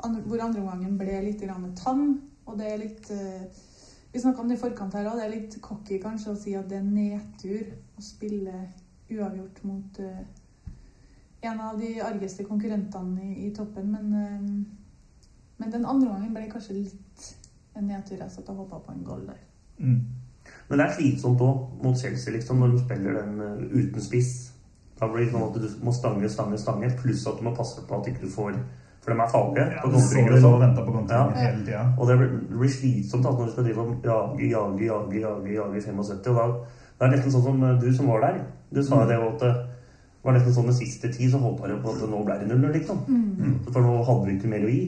hvor 0.00 0.40
andre 0.40 0.64
gangen 0.64 0.96
ble 0.98 1.20
litt 1.26 1.44
tam. 1.76 2.22
Og 2.46 2.58
det 2.58 2.72
er 2.72 2.80
litt 2.80 3.10
eh, 3.10 3.44
Vi 4.12 4.20
snakka 4.20 4.40
om 4.40 4.48
det 4.48 4.56
i 4.56 4.60
forkant 4.64 4.94
her 4.94 5.10
òg. 5.10 5.20
Det 5.20 5.26
er 5.26 5.36
litt 5.36 5.60
cocky 5.60 6.00
kanskje 6.00 6.32
å 6.32 6.40
si 6.40 6.56
at 6.56 6.68
det 6.68 6.80
er 6.80 6.88
nedtur 6.88 7.68
å 7.98 8.02
spille 8.02 8.66
uavgjort 9.12 9.62
mot 9.68 10.00
eh, 10.00 10.24
en 11.40 11.60
av 11.60 11.78
de 11.78 12.00
argeste 12.00 12.48
konkurrentene 12.48 13.28
i, 13.28 13.46
i 13.46 13.54
toppen. 13.54 13.92
Men, 13.92 14.66
men 15.56 15.72
den 15.72 15.84
andre 15.84 16.14
gangen 16.14 16.34
ble 16.34 16.48
kanskje 16.48 16.80
litt 16.80 17.11
en 17.76 17.88
nedtur. 17.88 18.18
Jeg 18.20 18.30
satt 18.30 18.48
og 18.52 18.56
håpa 18.64 18.82
på 18.86 18.92
en 18.92 19.04
goal 19.06 19.26
der. 19.26 19.40
Mm. 19.78 20.00
Men 20.68 20.78
det 20.78 20.86
er 20.86 20.94
slitsomt 20.96 21.40
òg 21.44 21.82
mot 21.84 21.98
Chelsea, 21.98 22.34
liksom, 22.34 22.60
når 22.62 22.74
de 22.74 22.84
spiller 22.84 23.18
den 23.20 23.40
eh, 23.40 23.64
uten 23.78 24.04
spiss. 24.04 24.32
Da 25.00 25.08
blir 25.10 25.26
det 25.26 25.32
sånn 25.32 25.48
at 25.48 25.58
du 25.58 25.68
må 25.84 25.92
stange, 25.94 26.28
stange, 26.30 26.58
stange, 26.60 26.92
pluss 27.00 27.26
at 27.26 27.40
du 27.40 27.46
må 27.46 27.54
passe 27.56 27.82
på 27.88 27.98
at 27.98 28.08
ikke 28.10 28.26
du 28.26 28.30
får 28.30 28.54
For 29.02 29.10
de 29.10 29.18
er 29.18 29.30
farlige. 29.32 29.64
Ja, 29.74 29.82
du 29.90 29.96
så 29.98 30.20
det 30.30 30.42
lå 30.44 30.50
og 30.54 30.60
venta 30.62 30.82
på 30.86 30.92
kontringer 30.94 31.32
Ja. 31.34 31.48
hele 31.48 31.64
tida. 31.66 31.80
Og 31.98 32.06
det 32.06 32.18
blir, 32.20 32.28
det 32.50 32.58
blir 32.60 32.70
slitsomt 32.70 33.24
når 33.24 33.46
du 33.46 33.52
skal 33.52 33.64
drive 33.66 33.82
og 33.82 34.04
jage, 34.04 34.50
jage, 34.50 34.84
jage, 34.86 35.20
jage, 35.24 35.54
jage 35.56 35.76
i 35.76 35.80
75. 35.80 36.28
Og 36.30 36.36
da, 36.36 36.44
det 37.00 37.06
er 37.08 37.14
nesten 37.16 37.34
sånn 37.34 37.46
som 37.48 37.64
eh, 37.66 37.80
du 37.82 37.88
som 37.96 38.12
var 38.12 38.22
der. 38.22 38.38
Du 38.70 38.82
sa 38.82 39.00
jo 39.02 39.08
det 39.10 39.18
at 39.18 39.42
det 39.42 39.52
var 40.22 40.36
nesten 40.36 40.54
sånn 40.54 40.70
den 40.70 40.78
siste 40.78 41.10
tid 41.10 41.32
så 41.32 41.40
håpa 41.42 41.66
jeg 41.66 41.82
på 41.82 41.96
at 41.96 42.04
nå 42.12 42.20
ble 42.22 42.36
det 42.38 42.46
null, 42.46 42.68
liksom. 42.70 43.00
For 43.72 43.82
nå 43.82 43.96
hadde 44.06 44.28
vi 44.28 44.36
ikke 44.38 44.52
mer 44.54 44.68
å 44.68 44.70
gi. 44.70 44.82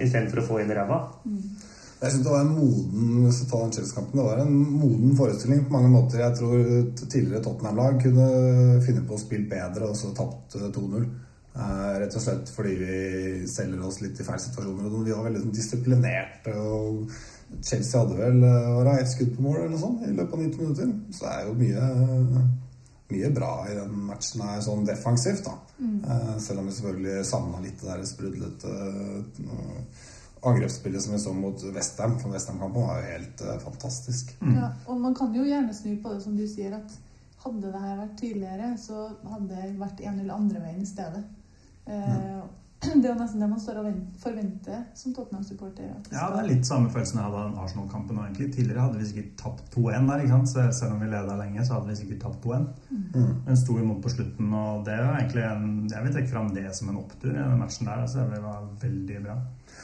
Istedenfor 0.00 0.40
å 0.40 0.46
få 0.46 0.60
inn 0.62 0.72
ræva. 0.72 1.02
ræva. 1.26 1.68
Jeg 2.00 2.12
synes 2.12 2.24
det 2.24 2.32
var 2.32 2.44
en 2.46 2.54
moden 2.56 3.24
du 3.26 3.40
tar 3.50 3.64
den 3.66 3.72
Chelsea-kampen, 3.76 4.20
det 4.20 4.24
var 4.24 4.38
en 4.40 4.54
moden 4.80 5.16
forestilling 5.18 5.66
på 5.66 5.74
mange 5.74 5.90
måter. 5.92 6.22
Jeg 6.22 6.36
tror 6.38 6.62
tidligere 7.02 7.42
Tottenham-lag 7.44 7.98
kunne 8.00 8.28
finne 8.86 9.02
på 9.04 9.18
å 9.18 9.20
spille 9.20 9.50
bedre 9.50 9.90
og 9.90 9.98
så 10.00 10.14
tapt 10.16 10.56
eh, 10.56 10.70
2-0. 10.72 11.04
Eh, 11.50 11.92
rett 12.00 12.16
og 12.16 12.24
slett 12.24 12.52
fordi 12.54 12.72
vi 12.78 12.94
selger 13.50 13.84
oss 13.84 14.00
litt 14.00 14.16
i 14.16 14.24
feil 14.24 14.40
situasjoner. 14.40 14.88
Vi 15.04 15.12
var 15.12 15.26
veldig 15.28 15.42
sånn 15.44 15.58
disiplinerte. 15.58 16.56
og 16.56 17.10
Chelsea 17.58 18.00
hadde 18.00 18.16
vel 18.16 18.44
eh, 18.46 18.70
var 18.78 18.92
ett 18.94 19.10
skudd 19.10 19.34
på 19.36 19.44
mål 19.44 19.58
eller 19.58 19.74
noe 19.74 19.82
sånt 19.82 20.06
i 20.06 20.14
løpet 20.14 20.36
av 20.38 20.44
90 20.46 20.62
minutter. 20.62 20.94
Så 21.12 21.26
det 21.26 21.34
er 21.34 21.48
jo 21.48 21.58
mye, 21.58 22.44
mye 23.10 23.32
bra 23.36 23.52
i 23.68 23.76
den 23.76 24.06
matchen 24.08 24.46
her 24.46 24.64
sånn 24.64 24.86
defensivt. 24.88 25.44
da. 25.50 25.58
Eh, 25.80 26.38
selv 26.38 26.62
om 26.62 26.70
vi 26.70 26.78
selvfølgelig 26.78 27.26
savna 27.28 27.60
litt 27.64 27.80
det 27.82 27.90
der 27.90 28.08
sprudlete 28.08 28.72
eh, 28.78 30.08
angrepsspillet 30.46 31.02
som 31.02 31.12
vi 31.14 31.20
så 31.22 31.32
mot 31.36 31.62
Westham. 31.74 32.18
For 32.22 32.32
Westham-kampen 32.32 32.86
var 32.86 33.00
jo 33.00 33.12
helt 33.12 33.44
uh, 33.44 33.56
fantastisk. 33.64 34.34
Ja, 34.40 34.72
og 34.86 35.00
man 35.00 35.14
kan 35.16 35.34
jo 35.36 35.44
gjerne 35.44 35.74
snu 35.76 35.96
på 36.02 36.14
det, 36.14 36.22
som 36.24 36.36
du 36.38 36.46
sier, 36.48 36.78
at 36.78 36.96
hadde 37.44 37.72
det 37.72 37.82
her 37.82 38.00
vært 38.02 38.16
tidligere, 38.20 38.70
så 38.80 39.10
hadde 39.30 39.48
det 39.54 39.76
vært 39.80 40.02
1-0 40.04 40.32
andre 40.34 40.64
veien 40.64 40.82
i 40.82 40.88
stedet. 40.88 41.22
Eh, 41.88 42.40
Det 42.80 43.04
er 43.04 43.10
jo 43.10 43.16
nesten 43.18 43.42
det 43.42 43.48
man 43.50 43.60
står 43.60 43.78
og 43.82 43.88
forventer 44.22 44.78
som 44.96 45.12
Tottenham-supporter. 45.12 45.90
Ja, 46.14 46.30
det 46.32 46.38
er 46.40 46.46
litt 46.48 46.68
samme 46.68 46.88
følelsen 46.92 47.18
jeg 47.20 47.26
hadde 47.26 47.40
av 47.42 47.50
den 47.50 47.58
Arsenal-kampen. 47.60 48.16
nå, 48.16 48.24
egentlig. 48.24 48.48
Tidligere 48.54 48.86
hadde 48.86 49.00
vi 49.00 49.08
sikkert 49.10 49.34
tapt 49.42 49.74
2-1 49.74 50.08
der, 50.08 50.22
ikke 50.22 50.32
sant? 50.32 50.52
Så 50.52 50.64
selv 50.78 50.94
om 50.94 51.02
vi 51.04 51.10
leda 51.12 51.36
lenge, 51.36 51.64
så 51.66 51.76
hadde 51.76 51.90
vi 51.90 51.98
sikkert 51.98 52.22
tapt 52.24 52.46
2-1. 52.46 52.64
Mm. 52.88 53.34
Men 53.46 53.60
sto 53.60 53.76
imot 53.76 54.00
på 54.04 54.14
slutten, 54.14 54.54
og 54.56 54.86
det 54.88 54.96
er 54.96 55.10
egentlig 55.10 55.44
en, 55.44 55.66
jeg 55.92 56.06
vil 56.06 56.16
trekke 56.16 56.32
fram 56.32 56.48
det 56.56 56.64
som 56.78 56.88
en 56.92 57.02
opptur 57.02 57.34
i 57.34 57.36
den 57.36 57.60
matchen 57.60 57.90
der. 57.90 58.04
Altså, 58.06 58.24
det 58.32 58.40
var 58.46 58.64
veldig 58.86 59.20
bra. 59.26 59.36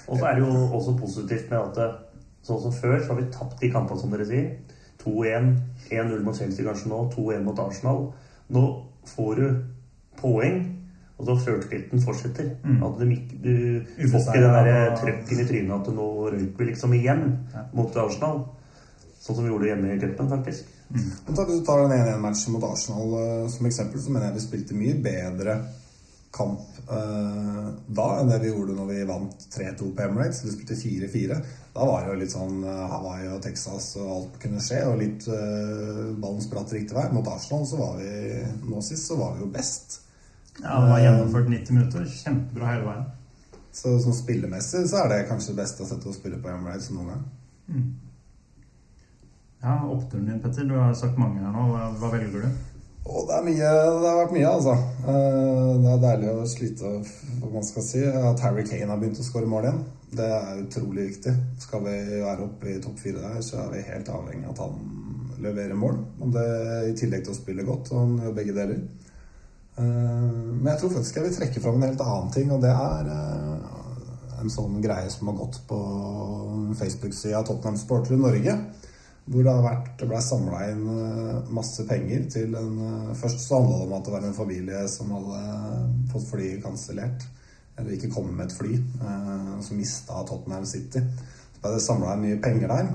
Og 0.07 0.17
så 0.17 0.31
er 0.31 0.39
det 0.39 0.47
jo 0.47 0.65
også 0.81 0.97
positivt 1.03 1.53
med 1.53 1.83
at 1.83 2.01
sånn 2.47 2.63
som 2.65 2.75
før, 2.81 2.97
så 3.03 3.13
har 3.13 3.21
vi 3.21 3.29
tapt 3.35 3.61
de 3.61 3.71
kampene, 3.75 4.01
som 4.01 4.15
dere 4.15 4.29
sier. 4.29 4.55
2-1, 5.05 5.53
1-0 5.93 6.25
mot 6.25 6.39
Chelsea 6.39 6.65
kanskje 6.67 6.91
nå, 6.91 7.03
2-1 7.13 7.45
mot 7.45 7.61
Arsenal. 7.61 8.07
Nå 8.57 8.65
får 9.13 9.37
du 9.37 9.47
poeng, 10.17 10.63
og 11.19 11.25
så 11.31 11.37
sjøltilliten 11.45 12.03
fortsetter. 12.05 12.51
Mm. 12.65 12.83
At 12.85 12.99
du, 13.01 13.05
ikke- 13.11 13.39
du 13.43 14.09
får 14.13 14.21
ikke 14.21 14.43
den 14.43 14.57
der 14.59 14.97
trøkken 15.01 15.41
i 15.41 15.47
trynet 15.49 15.81
at 15.81 15.95
nå 15.97 16.09
røyk 16.35 16.59
vi 16.59 16.65
liksom 16.73 16.93
igjen 16.93 17.25
Ja. 17.55 17.63
mot 17.73 17.97
Arsenal. 17.97 18.45
Sånn 19.21 19.35
som 19.37 19.45
vi 19.45 19.51
gjorde 19.51 19.67
hjemme 19.73 19.95
i 19.97 19.99
cupen, 19.99 20.29
faktisk. 20.29 20.65
Men 20.91 21.35
ta- 21.35 21.45
Hvis 21.49 21.59
du 21.59 21.65
tar 21.67 21.89
den 21.89 21.99
1-1-matchen 21.99 22.53
mot 22.53 22.63
Arsenal 22.69 23.15
eh, 23.19 23.49
som 23.51 23.67
eksempel, 23.67 23.99
så 24.01 24.11
mener 24.11 24.27
jeg 24.29 24.35
vi 24.35 24.45
spilte 24.45 24.75
mye 24.79 24.95
bedre 25.03 25.57
kamp 26.37 26.61
eh, 26.93 27.69
da 27.89 28.07
enn 28.21 28.29
det 28.31 28.41
vi 28.45 28.51
gjorde 28.53 28.77
når 28.77 28.87
vi 28.93 29.05
vant 29.09 29.47
3-2 29.57 29.89
på 29.97 30.03
Emirates. 30.05 30.45
Vi 30.45 30.53
spilte 30.53 30.77
4-4. 30.79 31.41
Da 31.75 31.85
var 31.89 32.05
det 32.05 32.13
jo 32.13 32.21
litt 32.21 32.31
sånn 32.37 32.63
eh, 32.63 32.87
Hawaii 32.93 33.29
og 33.35 33.43
Texas 33.43 33.97
og 33.97 34.11
alt 34.19 34.39
kunne 34.43 34.61
skje, 34.63 34.83
og 34.87 34.99
litt 35.01 35.27
uh, 35.29 36.13
ballen 36.21 36.41
spratt 36.45 36.73
riktig 36.77 36.95
vei. 36.95 37.09
Mot 37.13 37.27
Arsenal 37.27 37.65
så 37.67 37.81
var 37.81 37.97
vi 37.99 38.43
nå 38.69 38.83
sist 38.85 39.09
så 39.11 39.17
var 39.19 39.35
vi 39.35 39.43
jo 39.47 39.51
best. 39.57 40.03
Ja, 40.63 40.81
Det 40.81 40.91
var 40.91 41.01
gjennomført 41.01 41.49
90 41.53 41.73
minutter. 41.77 42.05
Kjempebra 42.09 42.67
hele 42.73 42.85
veien. 42.89 43.05
Så 43.77 43.99
som 44.01 44.13
spillemessig 44.17 44.87
så 44.89 45.03
er 45.05 45.09
det 45.13 45.27
kanskje 45.29 45.53
det 45.53 45.61
beste 45.63 45.85
å 45.85 46.13
spille 46.17 46.39
på 46.41 46.49
Emirates 46.49 46.89
noen 46.95 47.11
gang. 47.13 47.25
Ja, 49.63 49.75
Oppturen 49.91 50.27
din, 50.31 50.41
Petter. 50.41 50.65
Du 50.65 50.75
har 50.79 50.95
sagt 50.95 51.19
mange 51.19 51.43
her 51.43 51.53
nå. 51.53 51.67
Hva, 51.73 51.91
hva 52.01 52.11
velger 52.15 52.47
du? 52.47 52.73
Å, 53.07 53.21
det 53.29 53.37
er 53.37 53.45
mye, 53.47 53.69
det 54.01 54.09
har 54.09 54.17
vært 54.23 54.33
mye, 54.35 54.49
altså. 54.51 54.73
Eh, 55.07 55.73
Det 55.83 55.91
er 55.93 56.01
deilig 56.03 56.31
å 56.33 56.47
slite, 56.51 56.93
hva 57.43 57.51
man 57.53 57.67
skal 57.69 57.85
si. 57.87 58.03
At 58.07 58.41
Harry 58.43 58.65
Kane 58.67 58.89
har 58.91 58.99
begynt 59.03 59.21
å 59.23 59.27
skåre 59.27 59.47
mål 59.51 59.69
igjen. 59.69 59.83
Det 60.17 60.27
er 60.39 60.63
utrolig 60.65 61.09
viktig. 61.13 61.35
Skal 61.63 61.85
vi 61.85 61.97
være 62.25 62.47
oppe 62.49 62.73
i 62.73 62.81
topp 62.83 62.99
fire 63.03 63.21
der, 63.23 63.43
så 63.45 63.61
er 63.65 63.73
vi 63.75 63.85
helt 63.91 64.09
avhengig 64.09 64.47
av 64.49 64.55
at 64.57 64.65
han 64.65 65.37
leverer 65.45 65.77
mål. 65.79 65.99
Og 66.25 66.33
det 66.35 66.47
I 66.91 66.97
tillegg 66.99 67.27
til 67.27 67.35
å 67.35 67.39
spille 67.39 67.67
godt. 67.67 67.93
og 67.93 68.01
Han 68.01 68.17
gjør 68.25 68.37
begge 68.41 68.57
deler. 68.57 68.81
Eh, 69.77 70.33
Men 70.57 70.73
jeg 70.73 70.81
tror 70.81 70.95
faktisk 70.97 71.19
jeg 71.19 71.27
vil 71.27 71.37
trekke 71.37 71.63
fram 71.63 71.79
en 71.79 71.89
helt 71.91 72.05
annen 72.05 72.33
ting, 72.35 72.53
og 72.53 72.63
det 72.65 72.73
er 72.73 73.11
eh, 73.13 73.71
en 74.41 74.53
sånn 74.53 74.81
greie 74.85 75.11
som 75.13 75.31
har 75.31 75.39
gått 75.39 75.63
på 75.69 75.79
Facebook-sida 76.81 77.43
Tottenham 77.45 77.79
Sporter 77.81 78.17
i 78.17 78.21
Norge. 78.21 78.57
Hvor 79.27 79.43
det, 79.43 79.51
har 79.51 79.65
vært, 79.65 79.89
det 79.99 80.07
ble 80.07 80.21
samla 80.23 80.61
inn 80.71 80.85
eh, 80.93 81.49
masse 81.55 81.87
penger 81.89 82.29
til 82.31 82.55
en 82.59 82.77
Først 83.17 83.43
så 83.43 83.59
handla 83.59 83.81
det 83.81 83.89
om 83.89 83.97
at 83.97 84.07
det 84.07 84.15
var 84.15 84.29
en 84.29 84.37
familie 84.37 84.85
som 84.93 85.11
hadde 85.17 85.41
fått 86.13 86.29
flyet 86.31 86.63
kansellert. 86.65 87.27
Eller 87.77 87.97
ikke 87.97 88.13
kommet 88.13 88.37
med 88.37 88.47
et 88.47 88.55
fly. 88.57 88.77
Som 89.65 89.77
mista 89.77 90.23
Tottenham 90.25 90.65
City. 90.69 91.03
Så 91.53 91.61
ble 91.61 91.73
det 91.75 91.83
samla 91.85 92.15
inn 92.15 92.23
mye 92.23 92.39
penger 92.41 92.73
der. 92.73 92.89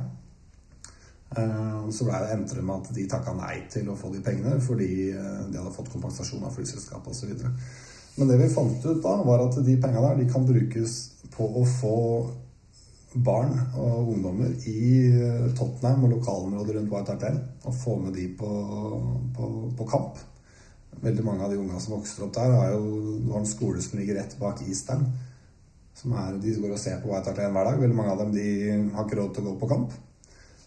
Eh, 1.37 1.89
Så 1.91 2.07
ble 2.07 2.19
det 2.19 2.33
endte 2.35 2.57
det 2.57 2.63
med 2.65 2.81
at 2.81 2.91
de 2.95 3.07
takka 3.07 3.33
nei 3.37 3.61
til 3.71 3.87
å 3.91 3.95
få 3.99 4.11
de 4.11 4.19
pengene 4.23 4.57
fordi 4.63 5.11
eh, 5.11 5.39
de 5.47 5.59
hadde 5.59 5.73
fått 5.75 5.91
kompensasjon 5.93 6.43
av 6.43 6.55
flyselskapet 6.55 7.13
osv. 7.13 7.31
Men 8.17 8.27
det 8.27 8.37
vi 8.41 8.51
fant 8.51 8.85
ut 8.85 9.01
da, 9.03 9.15
var 9.23 9.45
at 9.45 9.59
de 9.63 9.77
penga 9.79 10.03
der 10.03 10.19
de 10.19 10.27
kan 10.31 10.47
brukes 10.47 10.97
på 11.31 11.47
å 11.61 11.63
få 11.77 11.97
barn 13.11 13.53
og 13.79 14.11
ungdommer 14.13 14.51
i 14.67 14.83
eh, 15.07 15.47
Tottenham 15.55 16.05
og 16.07 16.17
lokalområdet 16.17 16.75
rundt 16.77 16.91
White 16.91 17.15
Hart 17.15 17.25
Lane 17.27 17.47
og 17.63 17.79
få 17.79 17.97
med 18.03 18.15
de 18.15 18.27
på, 18.35 18.51
på, 19.35 19.49
på 19.79 19.87
kamp. 19.87 20.19
Veldig 21.01 21.23
mange 21.25 21.47
av 21.47 21.51
de 21.51 21.59
unga 21.59 21.79
som 21.79 21.95
vokser 21.95 22.27
opp 22.27 22.35
der, 22.35 22.51
har 22.59 22.75
jo 22.75 23.17
har 23.31 23.39
en 23.39 23.47
skole 23.49 23.81
som 23.83 23.99
ligger 23.99 24.19
rett 24.19 24.35
bak 24.39 24.63
Eastern. 24.67 25.07
Som 25.95 26.15
er, 26.15 26.35
de 26.43 26.59
går 26.59 26.75
og 26.75 26.79
ser 26.79 26.99
på 26.99 27.11
White 27.11 27.31
Hart 27.31 27.39
Lane 27.39 27.55
hver 27.55 27.71
dag. 27.71 27.83
Veldig 27.83 27.99
mange 27.99 28.15
av 28.15 28.23
dem 28.23 28.35
de 28.35 28.47
har 28.95 29.07
ikke 29.07 29.19
råd 29.23 29.35
til 29.35 29.47
å 29.47 29.53
gå 29.53 29.59
på 29.63 29.71
kamp. 29.71 29.99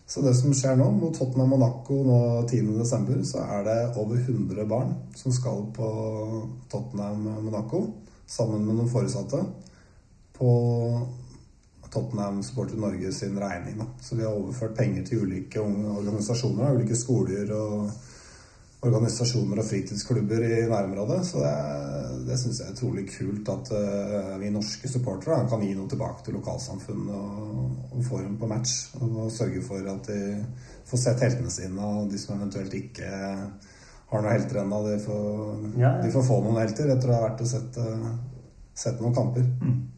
Så 0.06 0.20
det 0.20 0.34
som 0.36 0.52
skjer 0.52 0.76
nå, 0.76 0.90
mot 0.92 1.16
Tottenham 1.16 1.54
Monaco 1.54 1.96
nå 2.04 2.18
10.12., 2.44 3.22
så 3.24 3.44
er 3.56 3.64
det 3.64 3.76
over 4.00 4.20
100 4.20 4.66
barn 4.68 4.92
som 5.16 5.32
skal 5.32 5.64
på 5.74 5.90
Tottenham 6.72 7.24
Monaco 7.46 7.86
sammen 8.26 8.66
med 8.66 8.76
noen 8.76 8.90
foresatte 8.92 9.40
på 10.36 10.50
Tottenham 11.94 12.42
Supporter 12.42 12.76
Norge 12.76 13.12
sin 13.12 13.38
regning. 13.40 13.78
Da. 13.78 13.86
Så 14.02 14.16
vi 14.18 14.26
har 14.26 14.34
overført 14.34 14.76
penger 14.76 15.06
til 15.06 15.24
ulike 15.24 15.62
organisasjoner, 15.62 16.74
ulike 16.74 16.98
skoler 16.98 17.52
og 17.54 17.90
organisasjoner 18.84 19.60
og 19.62 19.66
fritidsklubber 19.68 20.42
i 20.44 20.56
nærområdet. 20.70 21.20
Så 21.26 21.40
det, 21.42 21.52
det 22.28 22.36
syns 22.40 22.60
jeg 22.60 22.68
er 22.68 22.74
utrolig 22.76 23.04
kult 23.10 23.48
at 23.54 23.70
eh, 23.78 24.32
vi 24.42 24.50
norske 24.54 24.90
supportere 24.92 25.42
kan 25.50 25.62
gi 25.64 25.72
noe 25.78 25.88
tilbake 25.90 26.24
til 26.26 26.36
lokalsamfunnet 26.38 27.14
og, 27.14 27.94
og 27.96 28.04
få 28.08 28.20
dem 28.24 28.36
på 28.40 28.48
match. 28.50 28.74
Og 29.00 29.30
sørge 29.32 29.62
for 29.64 29.88
at 29.94 30.10
de 30.10 30.20
får 30.90 31.02
sett 31.06 31.24
heltene 31.24 31.52
sine, 31.52 31.80
og 31.80 32.10
de 32.12 32.20
som 32.20 32.36
eventuelt 32.36 32.74
ikke 32.76 33.08
har 33.08 34.20
noen 34.22 34.34
helter 34.34 34.60
ennå, 34.62 34.82
de, 34.86 34.98
får- 35.02 35.78
Ja, 35.80 35.94
ja. 35.96 36.02
de 36.04 36.12
får 36.12 36.26
få 36.28 36.36
noen 36.44 36.60
helter 36.60 36.92
etter 36.92 37.10
å 37.10 37.16
ha 37.16 37.22
vært 37.28 37.40
og 37.46 37.48
sett, 37.50 37.78
eh, 37.80 38.10
sett 38.76 39.00
noen 39.02 39.16
kamper. 39.16 39.48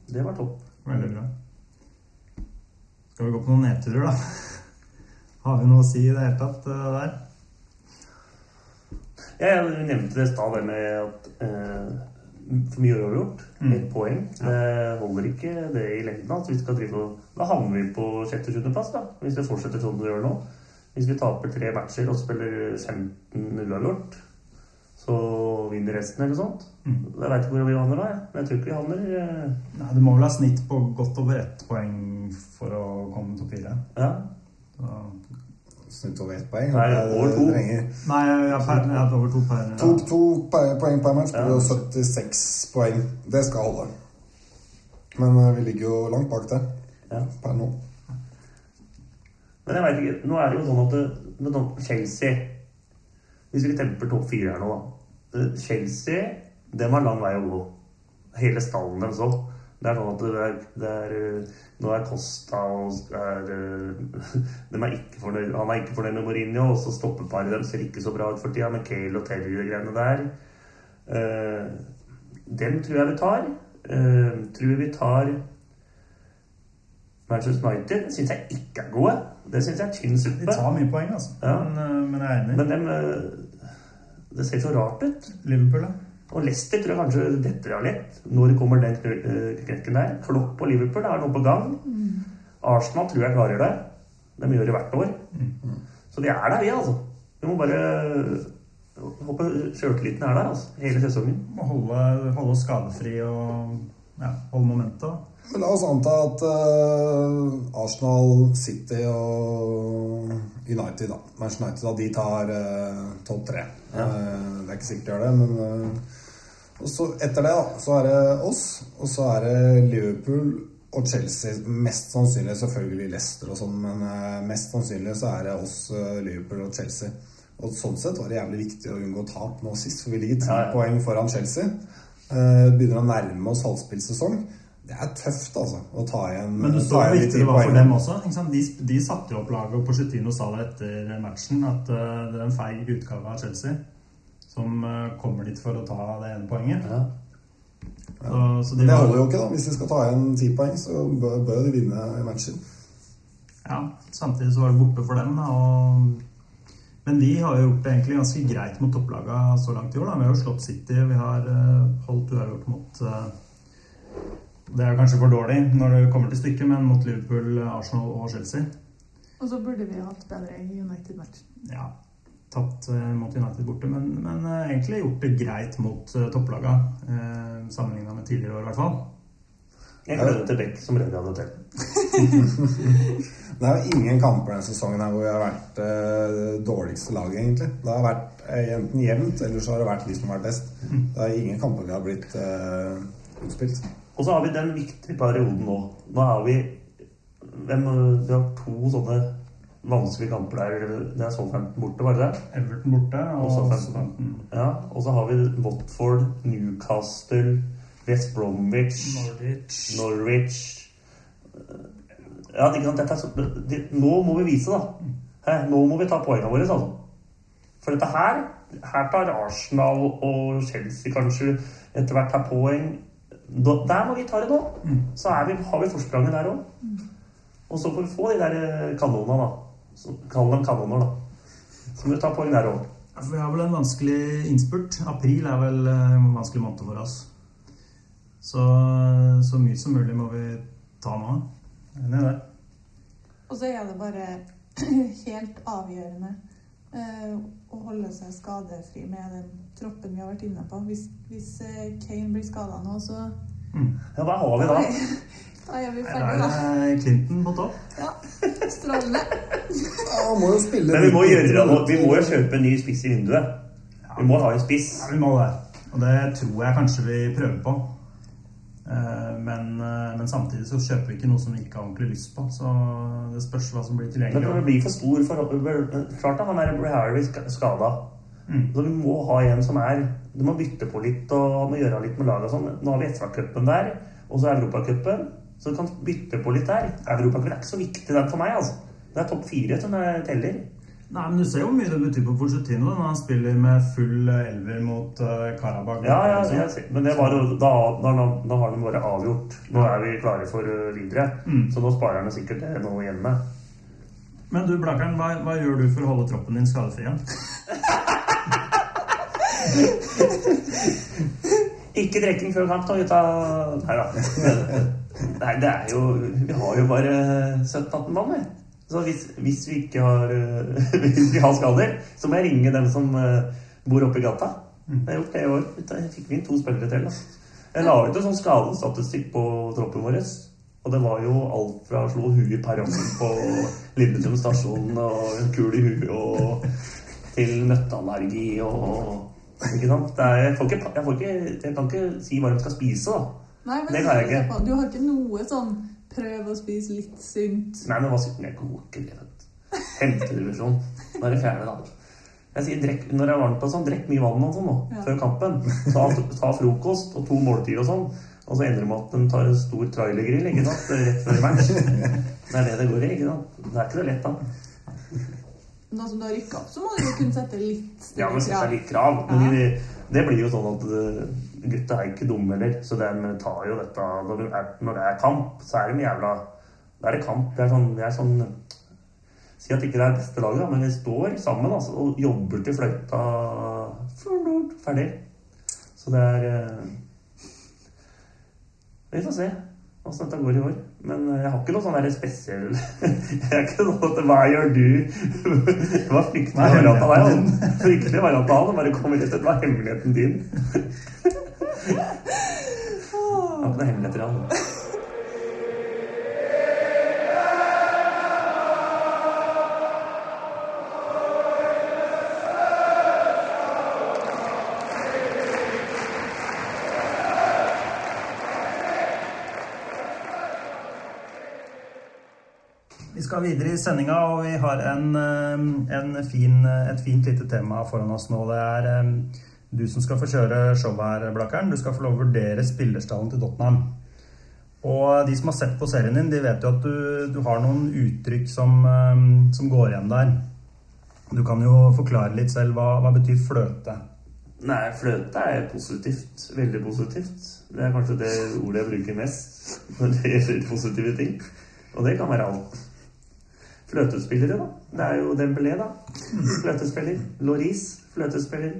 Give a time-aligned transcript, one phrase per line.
[0.06, 0.60] Det var topp.
[0.86, 1.24] Veldig bra.
[3.16, 4.12] Skal vi gå på noen nedturer, da?
[5.46, 7.16] Har vi noe å si i det hele tatt eh, der?
[9.40, 11.88] Ja, jeg nevnte det i stad, det med at eh,
[12.72, 13.42] for mye uavgjort.
[13.60, 13.72] Mm.
[13.76, 14.20] Ett poeng.
[14.38, 14.60] Det
[15.00, 16.36] holder ikke det i lengden.
[16.36, 19.02] At vi skal drive og, da havner vi på sjette-sjuendeplass, da.
[19.22, 20.32] Hvis vi fortsetter sånn vi gjør nå.
[20.96, 24.16] Hvis vi taper tre matcher og spiller 15 uavgjort,
[24.96, 25.16] så
[25.68, 26.62] vinner resten eller sånt.
[26.86, 27.02] Mm.
[27.18, 28.20] Jeg veit ikke hvor vi havner da, jeg.
[28.32, 29.50] Men jeg tror ikke vi havner eh,
[29.82, 31.98] Nei, Du må vel ha snitt på godt over ett poeng
[32.56, 33.74] for å komme topp fire.
[33.98, 34.12] Ja.
[34.78, 35.02] Så-
[35.96, 36.72] Snitt over ett poeng.
[36.74, 37.44] Nei, er- over to.
[37.50, 40.18] Nei, ja, per, ja, over to per To, to
[40.52, 42.42] poeng per match blir jo 76
[42.74, 43.00] poeng.
[43.32, 43.86] Det skal holde.
[45.18, 46.60] Men eh, vi ligger jo langt bak det
[47.10, 47.22] ja.
[47.42, 47.70] per nå.
[49.66, 50.92] Men jeg vet ikke, nå er det jo sånn at
[51.42, 52.34] med Chelsea
[53.50, 55.40] Hvis vi temper topp fire her nå, da.
[55.40, 56.22] Eh, Chelsea,
[56.76, 57.60] dem har lang vei å gå.
[58.36, 59.38] Hele stallen deres òg.
[59.76, 64.22] Det er sånn at det er, det er eh, Nå er Costa og er, eh,
[64.72, 67.66] de er ikke fornøyd, Han er ikke fornøyd med Mourinho, og så stopper paret dem
[67.66, 70.24] ser ikke så bra ut for tida, med Cale og Terry og greiene der.
[71.06, 71.76] Den
[72.46, 73.44] dem tror jeg vi tar.
[73.90, 75.30] Eh, tror vi tar
[77.30, 79.16] Manchester United syns jeg ikke er gode.
[79.52, 81.30] Det syns jeg er tynn De tar mye poeng, altså.
[81.42, 81.58] Ja.
[81.64, 82.56] Men, eh, men jeg er enig.
[82.56, 83.22] Men eh,
[84.36, 85.30] Det ser så rart ut.
[85.44, 85.88] Liverpool, da?
[86.32, 88.16] Og Leicester tror jeg kanskje detter av litt.
[88.34, 90.16] Når kommer den kn- eh, knekken der?
[90.26, 91.76] Klopp og Liverpool er noe på gang.
[92.66, 93.72] Arsenal tror jeg klarer det.
[94.42, 95.12] De gjør det hvert år.
[96.10, 96.96] Så de er der, vi, altså.
[97.40, 97.78] Vi må bare
[98.96, 101.36] håpe sjøltilliten er der altså, hele sesongen.
[101.54, 103.76] Må holde, holde oss skadefri og
[104.20, 105.18] ja, holde momentet.
[105.54, 110.30] La oss anta at uh, Arsenal, City og
[110.66, 111.18] United, da.
[111.38, 113.66] Manchester United, da, de tar uh, topp tre.
[113.94, 114.06] Ja.
[114.06, 116.00] Uh, det er ikke sikkert de gjør det, men
[116.76, 118.64] Og så etter det, da, så er det oss,
[119.00, 120.50] og så er det Liverpool
[120.96, 121.54] og Chelsea.
[121.86, 124.04] Mest sannsynlig selvfølgelig Leicester og sånn, men
[124.50, 125.78] mest sannsynlig så er det oss,
[126.26, 127.08] Liverpool og Chelsea.
[127.64, 130.42] Og sånn sett var det jævlig viktig å unngå tap nå sist, for vi ligger
[130.42, 130.68] ti Ja, ja.
[130.74, 131.64] poeng foran Chelsea.
[132.28, 134.36] Begynner å nærme oss halvspillsesong.
[134.86, 137.74] Det er tøft, altså, å ta igjen Men du så hvor viktig det var for
[137.74, 138.20] dem også.
[138.22, 138.52] Ikke sant?
[138.54, 142.38] De, de satte jo opp laget, og Porcetino sa det etter matchen, at uh, det
[142.38, 143.74] er en feig utgave av Chelsea
[144.46, 146.86] som uh, kommer dit for å ta det ene poenget.
[146.86, 147.02] Ja.
[148.20, 149.50] Så, så de Men det var- holder jo ikke, da.
[149.56, 152.62] Hvis de skal ta igjen ti poeng, så bør, bør de vinne matchen.
[153.66, 153.82] Ja,
[154.14, 155.50] samtidig så var det borte for dem, da.
[155.50, 156.72] Og...
[157.06, 160.12] Men vi har jo gjort det egentlig ganske greit mot topplaga så langt i år.
[160.12, 160.18] da.
[160.22, 163.02] Vi har jo slått City, vi har uh, holdt uavgjort mot
[164.66, 168.30] Det er kanskje for dårlig når det kommer til stykket, men mot Liverpool, Arsenal og
[168.30, 168.64] Chelsea.
[169.38, 171.46] Og så burde vi hatt bedre i United-matchen.
[171.70, 171.90] Ja,
[172.52, 176.78] tapt eh, mot United borte, men, men eh, egentlig gjort det greit mot uh, topplaga.
[177.08, 178.96] Eh, Sammenligna med tidligere år, i hvert fall.
[180.06, 181.48] Jeg gleder meg til Beck som redder av til.
[183.58, 187.38] Det er jo ingen kamper denne sesongen her hvor vi har vært det dårligste laget,
[187.40, 187.68] egentlig.
[187.82, 190.48] Det har vært eh, enten jevnt, eller så har det vært de som har vært
[190.50, 190.74] best.
[190.90, 193.00] Det er ingen kamper vi har blitt eh,
[193.46, 193.80] utspilt.
[194.16, 195.78] Og så har vi den viktige perioden nå.
[196.14, 196.56] Nå har vi
[197.66, 197.84] hvem,
[198.26, 199.18] Vi har to sånne
[199.86, 200.86] vanskelige kamper der.
[201.14, 202.42] Det er Southampton borte, var det det?
[202.60, 203.80] Everton borte og Og Southampton.
[203.80, 204.40] Southampton.
[204.52, 204.68] Ja.
[204.90, 207.62] Og så har vi Watford, Newcastle,
[208.08, 210.00] West Bromwich, Norwich.
[210.00, 210.82] Norwich
[212.54, 212.98] Ja, ikke sant?
[212.98, 213.28] Dette er så,
[213.70, 214.80] det, nå må vi vise, da.
[215.46, 215.68] Hæ?
[215.70, 216.92] Nå må vi ta poengene våre, altså.
[217.84, 218.44] For dette her
[218.84, 221.52] Her tar Arsenal og Chelsea kanskje
[221.94, 222.96] etter hvert tar poeng.
[223.48, 224.58] Der må vi ta det nå.
[225.14, 226.64] Så er vi, har vi forspranget der òg.
[227.68, 229.48] Og så får vi få de der eh, kanonene, da.
[229.96, 231.06] Så, Kall dem kanoner, da.
[231.94, 232.82] Så må vi ta poeng der òg.
[233.16, 235.00] Ja, Vi har vel en vanskelig innspurt.
[235.06, 237.16] April er vel eh, en vanskelig måned for oss.
[238.40, 238.62] Så,
[239.42, 240.44] så mye som mulig må vi
[241.02, 241.40] ta nå.
[241.98, 242.36] Enig i det.
[243.48, 244.26] Og så er det bare
[245.26, 246.55] helt avgjørende eh,
[246.94, 250.80] å holde seg skadefri med den troppen vi har vært inne på.
[250.86, 253.26] Hvis, hvis eh, Kane blir skada nå, så
[254.16, 254.78] Ja, hva har vi da?
[255.66, 256.48] da er vi ferdige, er da.
[256.80, 257.76] det Clinton på topp.
[257.98, 258.14] Ja,
[258.70, 259.24] Strålende.
[260.16, 261.64] Ja, må jo spille Men vi må gjøre.
[261.88, 263.50] Vi må jo kjøpe en ny spiss i vinduet.
[264.16, 264.86] Vi må ha en spiss.
[265.02, 265.50] Ja, vi må det.
[265.92, 267.74] Og det tror jeg kanskje vi prøver på.
[268.86, 272.10] Eh, Men, eh, men samtidig så kjøper vi ikke noe som vi ikke har ordentlig
[272.10, 272.44] lyst på.
[272.50, 272.72] Så
[273.32, 274.54] det spørs hva som blir Men tilgjengelig.
[274.54, 275.36] det blir for stor for
[276.20, 277.90] Klart da, han er Harry skada.
[278.48, 278.72] Mm.
[278.74, 282.02] Så vi må ha en som er Du må bytte på litt og må gjøre
[282.02, 282.78] litt med laget sånn.
[282.82, 283.90] Nå har vi FA-cupen der,
[284.30, 285.28] og så Europacupen.
[285.58, 286.92] Så du kan bytte på litt der.
[287.08, 288.74] Europacupen er ikke så viktig den for meg, altså.
[289.14, 290.60] Det er topp fire som er teller.
[291.08, 293.84] Nei, men Du ser jo hvor mye det betyr på Pochettino når han spiller med
[293.94, 295.28] full eh, elver mot uh,
[295.60, 296.02] Karabakh.
[296.04, 297.70] Ja, ja, ja, men det var jo da,
[298.02, 298.10] da,
[298.50, 299.54] da har de bare avgjort.
[299.70, 301.26] Nå er vi klare for uh, videre.
[301.46, 301.70] Mm.
[301.70, 303.32] Så nå sparer han sikkert det nå hjemme.
[304.50, 307.02] Men du, Blakkern, hva, hva gjør du for å holde troppen din skadefri?
[307.06, 307.18] igjen?
[311.96, 313.18] Ikke drikking før kamp, da, gutta.
[313.86, 314.04] Nei da.
[315.42, 317.12] Nei, det er jo Vi har jo bare
[317.62, 318.40] 17-18 mann, vi.
[318.86, 322.72] Så hvis, hvis vi ikke har eh, Hvis vi har skader, så må jeg ringe
[322.72, 323.48] dem som eh,
[323.88, 324.52] bor oppe i gata.
[324.86, 325.64] Det har jeg gjort det i år.
[325.88, 327.08] Da fikk vi inn to spillere til.
[327.08, 327.14] Da.
[327.74, 329.42] Jeg la ut en sånn skadestatistikk på
[329.76, 330.20] troppen vår.
[330.86, 333.30] Og det var jo alt fra å slå huet i perrongen på
[333.98, 336.62] Lillestrøm stasjon og en kul i huet og
[337.34, 340.10] til nøtteallergi og Ikke sant?
[340.14, 342.74] Det er, jeg, får ikke, jeg, får ikke, jeg kan ikke si hva de skal
[342.74, 343.46] spise, da.
[343.66, 344.58] Nei, men Det kan jeg ikke.
[344.66, 345.70] Du har ikke noe sånn
[346.14, 347.82] prøv å spise litt sunt.
[347.88, 349.80] Nei, men hva sier Jeg går ikke det.
[349.98, 350.76] Femtedivisjon.
[351.20, 351.76] Nå er det fjerde, da.
[352.56, 354.76] Jeg sier, drekk, når jeg er varmt på sånn, drekk mye vann og sånn nå,
[354.94, 355.02] Ja.
[355.04, 355.58] før kampen.
[355.92, 356.06] Ta,
[356.40, 358.06] ta frokost og to måltider og sånn.
[358.46, 360.86] Og så ender det med at de tar en stor trailergrill ikke sant?
[360.94, 361.68] rett før match.
[362.46, 363.10] Det er det det går i.
[363.16, 363.58] ikke sant?
[363.66, 364.32] Det er ikke det lett, da.
[365.96, 368.40] Nå som du har rykka opp, så må du jo kunne sette litt Ja, men
[368.42, 368.70] sette krav.
[368.72, 369.20] litt krav.
[369.30, 369.66] Men det,
[370.12, 370.86] det blir jo sånn at
[371.72, 372.76] gutta er ikke dumme heller.
[372.82, 376.06] Så de tar jo dette når det, er, når det er kamp, så er de
[376.06, 376.34] jævla
[376.96, 377.52] Da er det kamp.
[377.56, 378.36] Det er sånn, det er sånn
[379.56, 382.74] Si at ikke det er beste laget, men vi står sammen altså, og jobber til
[382.76, 383.20] fløyta
[384.84, 385.06] ferdig.
[385.96, 386.84] Så det er eh,
[389.12, 389.48] Vi får se
[390.06, 390.74] åssen dette går i år.
[391.08, 392.68] Men eh, jeg har ikke noe sånn spesiell
[393.40, 394.86] Jeg er ikke sånn at Hva gjør du?
[395.46, 397.50] Det var fryktelig variant av deg.
[397.82, 398.78] Fryktelig variant av han.
[398.82, 400.38] Bare kommer rett etter hva er hemmeligheten din.
[401.86, 404.34] Han hadde hemmeligheter, han.
[423.26, 427.48] skal videre i sendinga, og vi har en, eh, en fin, eh, et fint lite
[427.48, 428.44] tema foran oss nå.
[428.50, 429.10] Det er eh,
[429.76, 431.70] du som skal få kjøre showet her, Blakkeren.
[431.70, 433.80] Du skal få lov å vurdere spillerstallen til Tottenham.
[434.86, 437.62] Og de som har sett på serien din, de vet jo at du, du har
[437.62, 439.24] noen uttrykk som, eh,
[439.56, 440.34] som går igjen der.
[441.32, 442.76] Du kan jo forklare litt selv.
[442.76, 443.96] Hva, hva betyr fløte?
[444.66, 446.48] Nei, fløte er positivt.
[446.56, 447.48] Veldig positivt.
[447.74, 451.40] Det er kanskje det ordet jeg bruker mest når det gjelder positive ting.
[451.96, 452.78] Og det kan være alt.
[453.90, 454.66] Fløtespillere, da.
[454.96, 455.90] Det er jo Dembélé, da.
[456.62, 457.18] Fløtespiller.
[457.40, 457.84] Loris,
[458.14, 458.78] fløtespiller.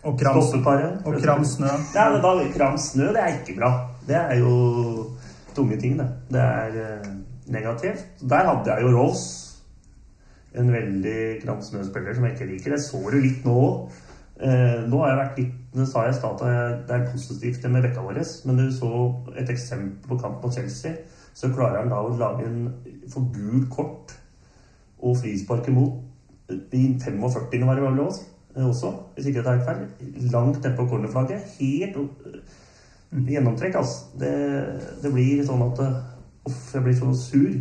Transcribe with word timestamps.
Og 0.00 0.16
kram, 0.16 0.38
og 0.40 1.16
kram 1.20 1.42
snø. 1.44 1.70
Ja, 1.94 2.06
men 2.12 2.22
da, 2.24 2.32
Kram 2.54 2.78
snø, 2.80 3.10
det 3.12 3.20
er 3.20 3.34
ikke 3.36 3.58
bra. 3.58 3.70
Det 4.08 4.16
er 4.16 4.38
jo 4.40 4.52
tunge 5.54 5.76
ting, 5.80 5.98
det. 5.98 6.08
Det 6.32 6.40
er 6.40 6.78
eh, 6.84 7.10
negativt. 7.52 8.06
Der 8.30 8.48
hadde 8.48 8.70
jeg 8.70 8.86
jo 8.86 8.94
Rolls. 8.96 9.24
En 10.56 10.72
veldig 10.72 11.42
kram 11.44 11.60
snø-spiller 11.62 12.16
som 12.16 12.24
jeg 12.26 12.34
ikke 12.34 12.48
liker. 12.48 12.76
Jeg 12.76 12.86
så 12.86 13.02
det 13.12 13.20
litt 13.26 13.44
nå 13.46 13.56
òg. 13.60 13.98
Eh, 14.40 14.78
nå 14.88 15.02
har 15.02 15.12
jeg 15.12 15.20
vært 15.20 15.40
litt 15.42 15.56
Det 15.70 15.84
sa 15.86 16.06
jeg 16.06 16.14
i 16.14 16.16
stad 16.16 16.40
at 16.48 16.86
det 16.88 16.94
er 16.96 17.10
positivt 17.12 17.60
det 17.62 17.70
med 17.70 17.84
vekka 17.84 18.02
vår, 18.02 18.22
Men 18.46 18.56
du 18.56 18.72
så 18.72 18.88
et 19.36 19.50
eksempel 19.52 20.08
på 20.08 20.18
kamp 20.18 20.42
mot 20.42 20.54
Chelsea. 20.54 20.96
Så 21.34 21.52
klarer 21.52 21.84
han 21.84 21.92
da 21.92 22.00
å 22.02 22.16
lage 22.16 22.46
en 22.48 22.72
for 23.12 23.28
gult 23.34 23.68
kort 23.70 24.16
og 24.98 25.16
frispark 25.20 25.68
imot 25.68 26.00
i 26.72 26.98
45. 26.98 27.66
var 27.66 27.74
det 27.78 27.84
vel 27.84 28.00
også, 28.00 28.24
også, 28.56 28.92
hvis 29.14 29.26
ikke 29.30 29.42
jeg 29.44 29.60
er 29.60 29.64
feil. 29.64 29.84
Langt 30.32 30.64
nedpå 30.64 30.86
cornerflagget. 30.90 31.44
Helt 31.60 31.96
øh, 31.96 33.26
gjennomtrekk, 33.28 33.74
altså. 33.82 34.08
Det, 34.20 34.32
det 35.02 35.12
blir 35.14 35.44
sånn 35.46 35.62
at 35.70 35.84
øh, 35.86 36.00
Uff, 36.48 36.70
jeg 36.74 36.82
blir 36.82 36.96
så 36.96 37.12
sur. 37.14 37.52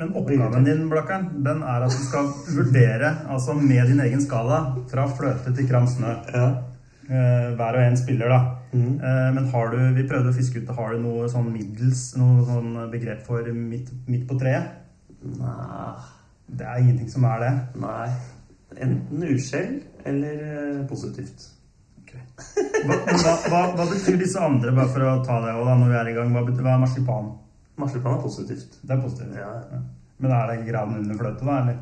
Men 0.00 0.12
oppgaven 0.16 0.64
din, 0.64 0.86
Blakken, 0.88 1.26
den 1.44 1.64
er 1.66 1.82
at 1.84 1.92
du 1.92 2.04
skal 2.06 2.28
vurdere, 2.54 3.10
altså 3.28 3.52
med 3.58 3.90
din 3.90 4.00
egen 4.00 4.22
skala, 4.22 4.60
fra 4.88 5.04
fløte 5.12 5.52
til 5.56 5.66
kram 5.68 5.88
snø. 5.90 6.14
Ja. 6.32 6.46
Eh, 7.10 7.50
hver 7.58 7.76
og 7.76 7.82
en 7.82 7.98
spiller, 7.98 8.30
da. 8.30 8.38
Eh, 8.72 9.34
men 9.34 9.48
har 9.50 9.74
du, 9.74 9.78
vi 9.98 10.06
prøvde 10.08 10.30
å 10.30 10.36
fiske 10.36 10.62
ut, 10.62 10.70
har 10.78 10.94
du 10.94 11.02
noe 11.02 11.28
sånn 11.28 11.50
middels, 11.52 12.04
noe 12.16 12.46
sånn 12.46 12.70
begrep 12.92 13.26
for 13.26 13.50
midt, 13.52 13.90
midt 14.08 14.28
på 14.30 14.38
treet? 14.40 14.78
Nei, 15.20 15.92
Det 16.46 16.66
er 16.66 16.80
ingenting 16.80 17.10
som 17.10 17.24
er 17.24 17.42
det. 17.44 17.52
nei. 17.82 18.08
Enten 18.78 19.26
uskjell 19.26 19.80
eller 20.04 20.84
positivt. 20.88 21.36
positivt. 21.36 21.56
Hva, 22.86 22.96
hva, 23.04 23.34
hva, 23.46 23.60
hva 23.76 23.86
betyr 23.90 24.16
disse 24.20 24.40
andre, 24.42 24.72
bare 24.74 24.90
for 24.90 25.06
å 25.06 25.14
ta 25.26 25.38
det 25.44 25.52
også, 25.52 25.68
da, 25.68 25.76
når 25.78 25.92
vi 25.92 25.98
er 26.00 26.10
i 26.10 26.16
gang? 26.16 26.34
Hva, 26.34 26.42
betyr, 26.48 26.64
hva 26.66 26.74
er 26.74 26.82
marsipan? 26.84 27.30
Marsipan 27.80 28.16
er 28.16 28.24
positivt. 28.24 28.80
Det 28.82 28.96
er 28.96 29.02
positivt. 29.04 29.38
Ja. 29.38 29.52
Ja. 29.70 29.80
Men 30.20 30.34
er 30.36 30.50
det 30.50 30.66
graden 30.66 30.98
under 31.00 31.20
fløte, 31.20 31.46
da? 31.46 31.60
eller? 31.62 31.78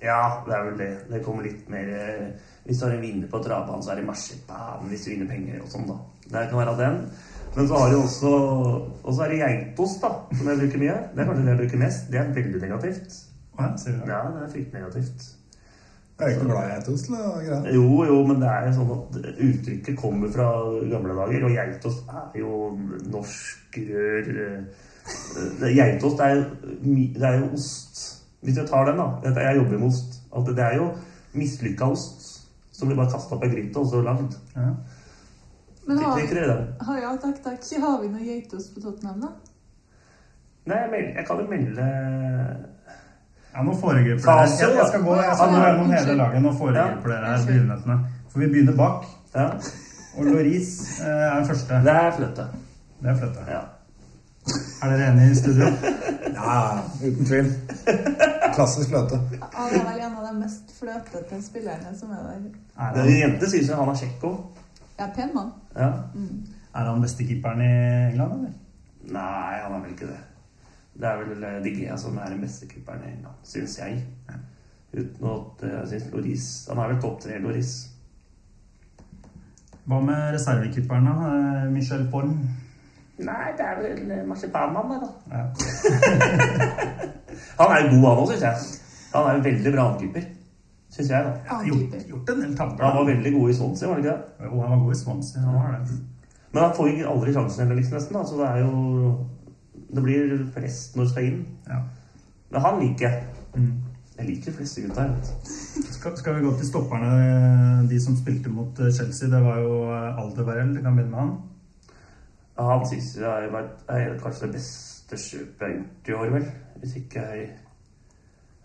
Ja, 0.00 0.20
det 0.46 0.54
er 0.56 0.68
vel 0.68 0.78
det. 0.80 0.92
Det 1.10 1.24
kommer 1.24 1.44
litt 1.44 1.66
mer 1.68 1.88
eh, 1.92 2.28
Hvis 2.64 2.78
du 2.80 2.86
har 2.86 2.94
en 2.94 3.02
vinner 3.04 3.28
på 3.28 3.40
travbanen, 3.44 3.82
så 3.84 3.92
er 3.92 4.00
det 4.00 4.06
marsipan. 4.06 4.86
Hvis 4.88 5.04
du 5.04 5.10
vinner 5.12 5.28
penger 5.28 5.60
og 5.64 5.72
sånn, 5.72 5.90
da. 5.90 5.98
Det 6.30 6.46
kan 6.52 6.60
være 6.62 6.76
den. 6.78 7.02
Men 7.56 7.66
så 7.66 7.80
har 7.80 7.90
du 7.90 7.96
også 7.98 8.30
Og 8.30 9.10
så 9.10 9.24
er 9.24 9.32
det 9.32 9.40
geitost, 9.42 10.04
da, 10.04 10.12
som 10.38 10.52
jeg 10.52 10.62
bruker 10.62 10.84
mye. 10.84 10.96
Det 11.10 11.22
er 11.22 11.28
kanskje 11.28 11.44
det 11.44 11.52
jeg 11.52 11.60
bruker 11.64 11.84
mest. 11.84 12.08
Det 12.12 12.22
er 12.22 12.32
veldig 12.38 12.62
negativt. 12.62 13.20
Ja, 13.58 13.68
det? 13.74 13.94
Ja, 14.08 14.22
det 14.32 14.44
er 14.46 14.52
fryktelig 14.54 14.80
negativt. 14.80 15.28
Jeg 16.20 16.26
er 16.26 16.34
ikke 16.36 16.48
glad 16.50 16.66
i 16.66 16.72
geitost. 16.74 17.10
Jo, 17.74 17.84
jo, 18.04 18.16
men 18.28 18.42
det 18.42 18.48
er 18.52 18.66
jo 18.66 18.72
sånn 18.76 18.90
at 18.96 19.18
uttrykket 19.48 19.98
kommer 19.98 20.32
fra 20.34 20.48
gamle 20.92 21.16
dager, 21.16 21.46
og 21.48 21.54
geitost 21.56 22.10
er 22.12 22.40
jo 22.42 22.56
norsk 23.10 23.78
rør 23.90 24.32
eh, 24.46 25.68
Geitost 25.74 26.20
er, 26.22 26.42
det 26.84 27.24
er 27.24 27.38
jo 27.40 27.52
ost. 27.56 28.02
Hvis 28.44 28.60
jeg 28.60 28.68
tar 28.68 28.84
den, 28.88 29.00
da. 29.00 29.08
Dette, 29.24 29.46
jeg 29.48 29.58
jobber 29.62 29.80
med 29.80 29.88
ost. 29.88 30.20
At 30.36 30.52
det 30.52 30.64
er 30.64 30.76
jo 30.76 30.90
mislykka 31.34 31.88
ost 31.90 32.28
som 32.80 32.88
blir 32.88 32.96
bare 32.96 33.12
kasta 33.12 33.36
opp 33.36 33.44
ei 33.44 33.52
gryte 33.52 33.80
og 33.80 33.88
så 33.90 34.00
lagd. 34.04 34.36
Ja. 34.56 34.70
Men 35.88 35.98
har, 36.00 36.20
har, 36.86 36.98
ja, 37.02 37.10
takk, 37.20 37.40
takk. 37.44 37.64
Har 37.82 37.96
vi 38.00 38.08
noe 38.12 38.24
geitost 38.24 38.72
på 38.74 38.82
Tottenham, 38.84 39.24
da? 39.24 39.32
Nei, 40.70 40.76
jeg, 40.76 40.90
meld, 40.92 41.08
jeg 41.18 41.26
kan 41.28 41.40
jo 41.40 41.46
melde 41.50 41.86
Ja, 43.54 43.62
nå 43.66 43.74
foregriper 43.80 44.22
dere. 44.22 44.40
Jeg, 44.40 44.76
jeg 44.78 44.86
skal 44.88 45.02
gå 45.02 45.14
jeg 45.16 45.36
skal 45.36 45.48
gå 45.54 45.60
gjennom 45.64 45.90
hele 45.90 46.14
laget. 46.16 46.42
Nå 46.42 46.52
foregriper 46.58 47.10
Ja. 47.14 47.20
dere 47.20 47.46
begynnelsene. 47.46 47.96
For 48.30 48.38
vi 48.38 48.46
begynner 48.46 48.76
bak. 48.76 49.04
Ja, 49.34 49.48
Og 50.18 50.24
Loris 50.26 51.00
eh, 51.00 51.06
er 51.06 51.44
første. 51.46 51.74
det 51.84 51.92
er 51.94 52.10
fløte. 52.16 52.46
Det 53.02 53.10
er 53.10 53.16
fløte. 53.16 53.40
Ja. 53.48 53.60
Er 54.82 54.90
dere 54.96 55.10
enige 55.12 55.30
i 55.30 55.34
studio? 55.34 55.64
Ja, 56.40 56.78
uten 57.04 57.24
tvil. 57.26 57.48
Klassisk 58.54 58.88
fløte. 58.88 59.18
Han 59.54 59.74
er 59.74 59.84
vel 59.90 60.00
en 60.06 60.14
av 60.16 60.24
de 60.28 60.40
mest 60.40 60.70
fløtete 60.78 61.40
spillerne 61.44 61.90
som 61.98 62.10
er 62.10 62.22
der. 62.22 62.38
Er 62.78 62.92
Det- 62.94 63.02
han, 63.02 63.20
Jente 63.20 63.50
sier 63.50 63.76
han 63.76 63.88
er 63.88 63.94
kjekk 63.98 64.24
òg. 64.24 64.38
Ja, 64.98 65.06
pen 65.16 65.30
mann. 65.34 65.50
Ja. 65.76 65.90
er 66.74 66.84
han 66.92 67.02
beste 67.02 67.24
keeperen 67.26 67.60
i 67.60 67.70
England, 68.12 68.32
eller? 68.32 68.52
Nei, 69.12 69.54
han 69.64 69.72
er 69.74 69.80
vel 69.82 69.90
ikke 69.90 70.06
det. 70.06 70.18
Det 70.94 71.06
er 71.08 71.20
vel 71.22 71.44
eh, 71.44 71.60
De 71.64 71.70
Gea 71.76 71.96
som 72.00 72.16
er 72.18 72.32
den 72.34 72.40
beste 72.42 72.66
keeperen 72.68 73.04
i 73.06 73.12
England, 73.12 73.36
syns 73.46 73.78
jeg. 73.78 74.00
Uten 74.94 75.28
at 75.30 75.62
eh, 75.64 75.76
jeg 75.76 75.88
syns 75.92 76.08
Loris 76.12 76.46
Han 76.68 76.78
er 76.82 76.88
vel 76.92 77.00
topp 77.02 77.20
tre, 77.22 77.38
Loris. 77.42 77.70
Hva 79.86 80.00
med 80.04 80.34
reservekeeperen, 80.34 81.06
da? 81.06 81.30
Eh, 81.36 81.70
Michel 81.72 82.04
Form? 82.12 82.34
Nei, 83.20 83.46
det 83.58 83.64
er 83.68 83.80
vel 83.82 84.26
marsipanmann, 84.28 84.90
det, 84.92 84.98
da. 85.02 85.10
Ja. 85.36 85.44
Han 87.60 87.72
er 87.74 87.82
jo 87.84 87.88
god, 87.92 88.04
han 88.08 88.20
òg, 88.20 88.28
syns 88.30 88.44
jeg. 88.44 88.54
Han 89.14 89.26
er 89.28 89.36
jo 89.36 89.42
veldig 89.44 89.72
bra 89.74 89.84
ankeeper. 89.92 90.24
Syns 90.90 91.10
jeg, 91.12 91.24
da. 91.26 91.32
Annen 91.54 91.66
Gjort, 91.68 91.82
keeper. 91.82 92.06
gjort 92.10 92.30
en 92.32 92.40
del 92.44 92.54
tabber. 92.58 92.84
Han 92.86 92.96
var 92.96 93.08
veldig 93.10 93.32
god 93.36 93.50
i 93.52 93.56
Swansea, 93.58 93.88
var 93.88 93.94
han 93.98 94.04
ikke 94.04 94.14
det? 94.14 94.46
Jo, 94.46 94.60
han 94.62 94.70
var 94.72 94.80
god 94.84 94.94
i 94.94 94.98
Swansea. 95.00 95.42
Han 95.44 95.54
var 95.58 95.74
det. 95.76 95.98
Men 96.52 96.62
han 96.64 96.72
får 96.76 96.88
jo 96.90 97.10
aldri 97.12 97.34
sjansen 97.36 97.62
heller, 97.62 97.78
liksom, 97.78 97.96
nesten. 97.98 98.16
da, 98.18 98.24
Så 98.26 98.40
det 98.40 98.48
er 98.48 98.58
jo 98.64 98.72
Det 99.90 100.02
blir 100.02 100.36
flest 100.54 100.96
når 100.96 101.04
du 101.04 101.10
skal 101.10 101.28
inn. 101.28 101.40
Ja. 101.68 101.80
Men 102.50 102.66
han 102.66 102.80
liker 102.82 103.08
jeg. 103.08 103.24
Mm. 103.54 103.72
Jeg 104.20 104.26
liker 104.28 104.52
fleste 104.52 104.82
gutta. 104.84 105.06
Skal, 105.90 106.16
skal 106.18 106.36
vi 106.36 106.44
gå 106.44 106.50
til 106.58 106.66
stopperne, 106.68 107.86
de 107.88 108.00
som 108.02 108.16
spilte 108.18 108.52
mot 108.52 108.80
eh, 108.80 108.92
Chelsea? 108.92 109.30
Det 109.32 109.40
var 109.44 109.62
jo 109.62 109.78
eh, 109.88 110.36
Du 110.36 110.44
Vi 110.44 110.82
kan 110.82 110.96
begynne 110.96 111.10
med 111.10 111.18
han. 111.18 111.32
Ja, 112.58 112.66
han 112.68 112.86
syns 112.86 113.16
jeg 113.16 113.24
har 113.24 113.48
vært 113.52 113.88
er 113.88 114.18
kanskje 114.20 114.46
det 114.46 114.58
beste 114.58 115.16
kjøpet 115.16 115.62
jeg 115.64 115.70
har 115.70 115.78
gjort 115.78 116.08
i 116.08 116.12
år, 116.18 116.32
vel. 116.34 116.50
Hvis 116.82 116.96
ikke 116.96 117.20
jeg 117.20 117.48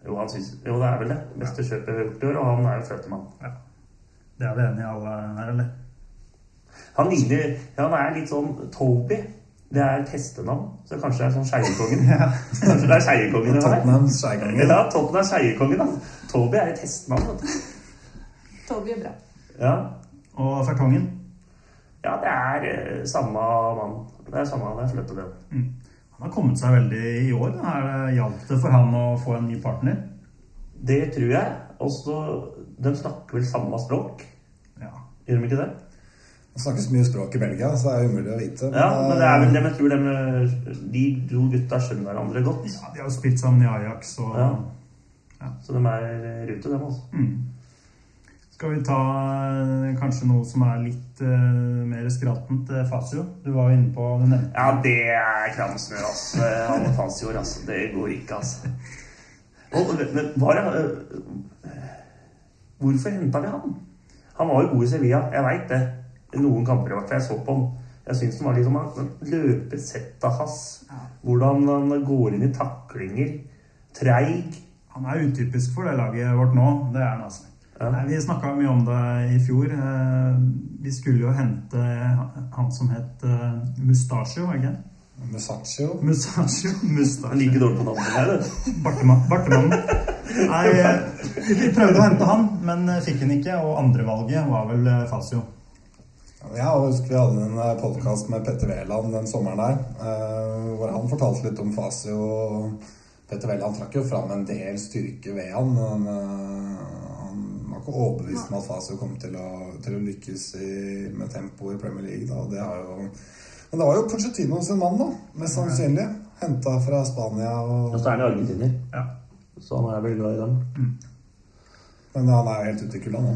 Jo, 0.05 0.17
han 0.19 0.29
synes, 0.29 0.57
jo 0.65 0.75
det 0.81 0.89
er 0.89 0.99
vel 0.99 1.09
det. 1.09 1.21
Beste 1.39 1.63
kjøpet 1.63 1.87
jeg 1.87 1.95
har 1.95 2.03
gjort 2.03 2.23
i 2.23 2.27
år, 2.27 2.41
og 2.41 2.49
han 2.51 2.65
er 2.65 2.75
jo 2.75 2.85
født 2.89 3.09
mann. 3.09 3.25
Ja. 3.41 3.53
Det 4.39 4.47
er 4.47 4.55
vi 4.55 4.65
enige 4.67 4.83
i 4.83 4.89
alle 4.91 5.15
her, 5.39 5.49
eller? 5.53 5.65
Han 6.97 7.09
ligner 7.09 7.55
Han 7.77 7.93
er 7.95 8.13
litt 8.17 8.29
sånn 8.29 8.51
Toby. 8.75 9.21
Det 9.73 9.81
er 9.81 10.01
et 10.03 10.09
hestenavn, 10.13 10.67
så 10.85 10.97
kanskje 11.01 11.23
det 11.23 11.27
er 11.27 11.33
sånn 11.35 11.47
Skeiekongen. 11.49 12.05
Kanskje 12.61 12.87
det 12.87 12.95
er 12.95 13.05
Skeiekongen 13.07 13.53
det 13.57 13.63
der. 13.63 14.67
Ja, 14.69 14.81
Toppen 14.93 15.19
er 15.19 15.23
Skeiekongen, 15.29 15.77
da. 15.81 15.87
Toby 16.31 16.55
er 16.61 16.71
et 16.73 16.79
hestenavn. 16.85 17.39
Toby 18.69 18.89
er 18.95 19.01
bra. 19.03 19.13
Ja. 19.59 19.75
Og 20.35 20.65
Fertongen? 20.67 21.11
ja, 22.05 22.11
det 22.21 22.29
er 22.29 22.65
eh, 22.69 23.05
samme 23.09 23.41
mann. 23.79 23.93
Det 24.27 24.39
er 24.39 24.45
samme 24.45 24.65
det 24.77 24.99
er 24.99 25.03
til. 25.07 25.15
det. 25.17 25.25
Han 26.15 26.21
har 26.27 26.31
kommet 26.31 26.59
seg 26.59 26.71
veldig 26.75 27.27
i 27.27 27.31
år. 27.33 27.55
Er 27.65 27.87
det 27.87 28.13
Hjalp 28.15 28.43
det 28.49 28.59
for 28.61 28.69
han 28.71 28.93
å 28.95 29.05
få 29.23 29.33
en 29.39 29.47
ny 29.49 29.57
partner? 29.63 29.95
Det 30.87 30.99
tror 31.15 31.31
jeg. 31.33 31.55
Også 31.79 32.19
De 32.83 32.91
snakker 32.95 33.39
vel 33.39 33.45
samme 33.47 33.79
språk, 33.79 34.21
Ja. 34.81 34.91
gjør 35.27 35.37
de 35.41 35.43
ikke 35.49 35.57
det? 35.63 35.69
Det 36.55 36.63
snakkes 36.63 36.85
mye 36.93 37.03
språk 37.03 37.33
i 37.35 37.39
Belgia, 37.41 37.73
så 37.75 37.89
det 37.91 37.95
er 37.95 38.11
umulig 38.11 38.31
å 38.31 38.37
vite. 38.39 38.67
Ja, 38.71 38.85
men 39.03 39.17
det 39.19 39.25
er 39.27 39.41
vel 39.41 39.49
det 39.49 39.57
dem 39.57 39.65
jeg 39.67 39.75
tror 39.75 39.89
de, 39.91 40.77
de 40.93 41.01
to 41.27 41.41
gutta 41.51 41.79
skjønner 41.83 42.07
hverandre 42.07 42.43
godt. 42.45 42.69
ja. 42.69 42.91
De 42.93 43.01
har 43.01 43.09
jo 43.09 43.15
spilt 43.17 43.41
sammen 43.41 43.65
i 43.65 43.67
Ajax 43.67 44.13
og 44.23 44.37
Ja. 44.39 44.53
Så 45.61 45.75
de 45.75 45.81
er 45.83 46.05
rute, 46.47 46.69
dem 46.71 46.85
altså. 46.87 47.01
mm. 47.11 47.33
Skal 48.55 48.71
vi 48.71 48.83
ta 48.87 48.99
eh, 49.51 49.97
kanskje 49.99 50.29
noe 50.29 50.45
som 50.47 50.63
er 50.63 50.77
litt 50.79 51.19
uh, 51.19 51.83
mer 51.91 52.07
skratent? 52.09 52.71
Fasio. 52.87 53.25
Du 53.43 53.51
var 53.51 53.67
jo 53.67 53.75
inne 53.75 53.91
på 53.93 54.05
du 54.21 54.23
nevnte 54.31 54.55
Ja, 54.55 54.69
det 54.85 54.95
er 55.11 55.51
kramsmør, 55.57 56.05
altså. 56.07 56.39
Han 56.69 56.87
og 56.87 56.95
Fasjord, 56.95 57.35
altså. 57.41 57.65
Det 57.67 57.81
går 57.97 58.13
ikke, 58.15 58.39
altså. 58.39 58.71
Og, 59.75 59.91
men 60.15 60.31
var 60.39 60.55
det 60.55 60.85
uh, 60.87 61.75
Hvorfor 62.79 63.11
henta 63.19 63.43
vi 63.43 63.51
han? 63.51 63.75
Han 64.39 64.47
var 64.53 64.63
jo 64.63 64.71
god 64.71 64.87
i 64.87 64.89
Sevilla, 64.93 65.21
jeg 65.35 65.43
veit 65.49 65.69
det. 65.75 65.83
Noen 66.41 66.65
kamper 66.67 66.91
i 66.91 66.95
hvert 66.97 67.09
fall. 67.09 67.19
Jeg 67.19 67.27
så 67.27 67.39
på 67.45 67.55
han. 67.55 67.65
Jeg 68.05 68.15
syns 68.19 68.37
han 68.39 68.47
var 68.47 68.57
liksom 68.59 68.75
han 68.75 69.09
løpesettet 69.31 70.37
hans. 70.39 70.57
Hvordan 71.25 71.67
han 71.69 72.05
går 72.05 72.35
inn 72.37 72.43
i 72.49 72.53
taklinger. 72.53 73.33
Treig. 73.97 74.61
Han 74.95 75.05
er 75.11 75.25
utypisk 75.27 75.73
for 75.75 75.87
det 75.89 75.97
laget 75.97 76.35
vårt 76.37 76.55
nå. 76.55 76.67
Det 76.93 77.01
er 77.01 77.09
han 77.15 77.25
altså. 77.27 77.47
Ja. 77.75 77.89
Nei, 77.91 78.05
vi 78.07 78.21
snakka 78.23 78.53
mye 78.55 78.69
om 78.71 78.85
det 78.87 78.99
i 79.35 79.39
fjor. 79.43 79.71
Eh, 79.75 80.35
Vi 80.85 80.91
skulle 80.93 81.25
jo 81.25 81.31
hente 81.33 81.81
han 82.55 82.67
som 82.71 82.91
het 82.93 83.23
eh, 83.25 83.55
Mustachio, 83.83 84.45
ikke 84.53 84.75
Musaccio. 85.31 85.95
Musaccio. 86.03 86.69
Han 86.81 86.89
er 86.91 86.99
Mustachio. 86.99 87.37
like 87.39 87.59
dårlig 87.59 87.77
på 87.79 87.83
navnet 87.87 88.11
her, 88.13 88.27
du. 88.31 88.71
Bartemann- 88.85 89.23
Bartemannen. 89.29 89.71
Nei, 90.51 90.67
eh, 90.69 90.99
vi 91.47 91.69
prøvde 91.73 91.99
å 91.99 92.03
hente 92.05 92.27
han, 92.29 92.43
men 92.67 92.85
fikk 93.01 93.23
han 93.23 93.31
ikke. 93.39 93.55
Og 93.65 93.79
andrevalget 93.81 94.45
var 94.51 94.67
vel 94.69 94.87
eh, 94.91 95.05
Fasio. 96.45 96.57
Jeg 96.57 96.87
husker 96.87 97.09
vi 97.09 97.15
hadde 97.19 97.45
en 97.45 97.79
podkast 97.81 98.29
med 98.29 98.45
Petter 98.45 98.67
Wæland 98.67 99.13
den 99.13 99.27
sommeren 99.27 99.57
der, 99.57 99.77
eh, 99.99 100.75
hvor 100.77 100.91
han 100.91 101.09
fortalte 101.09 101.47
litt 101.49 101.59
om 101.59 101.71
Fasio. 101.73 102.71
Petter 103.29 103.47
Wæland 103.49 103.75
trakk 103.77 103.95
jo 103.95 104.03
fram 104.03 104.31
en 104.31 104.45
del 104.45 104.77
styrke 104.79 105.33
ved 105.35 105.51
han. 105.53 105.73
Men 105.73 106.07
eh, 106.07 106.77
han 107.21 107.41
var 107.71 107.79
ikke 107.81 107.93
overbevist 107.93 108.51
om 108.51 108.57
at 108.59 108.67
Fasio 108.67 108.97
kom 108.97 109.15
til 109.17 109.35
å, 109.35 109.47
til 109.83 109.95
å 109.97 110.03
lykkes 110.05 110.45
i, 110.61 110.69
med 111.15 111.29
tempo 111.33 111.71
i 111.73 111.77
Premier 111.81 112.05
League. 112.05 112.27
Da. 112.29 112.45
Det 112.51 112.61
har 112.61 112.77
jo, 112.83 113.09
men 113.71 113.79
det 113.81 113.87
var 113.89 113.95
jo 113.97 114.07
Pochettino 114.11 114.61
sin 114.61 114.79
mann, 114.79 114.97
da, 115.01 115.09
mest 115.41 115.57
sannsynlig. 115.57 116.07
Henta 116.41 116.77
fra 116.83 117.03
Spania. 117.07 117.51
Og 117.63 117.93
Og, 117.93 117.99
så 117.99 118.09
er 118.11 118.17
han 118.19 118.31
argentiner, 118.31 118.71
Ja. 118.93 119.05
så 119.59 119.77
han 119.81 119.93
er 119.95 120.01
vel 120.03 120.17
glad 120.19 120.35
i 120.35 120.39
dem. 120.41 120.97
men 122.15 122.27
han 122.27 122.47
er 122.47 122.57
jo 122.59 122.71
helt 122.71 122.81
ute 122.83 122.97
i 122.97 123.01
kulda 123.03 123.19
nå. 123.23 123.35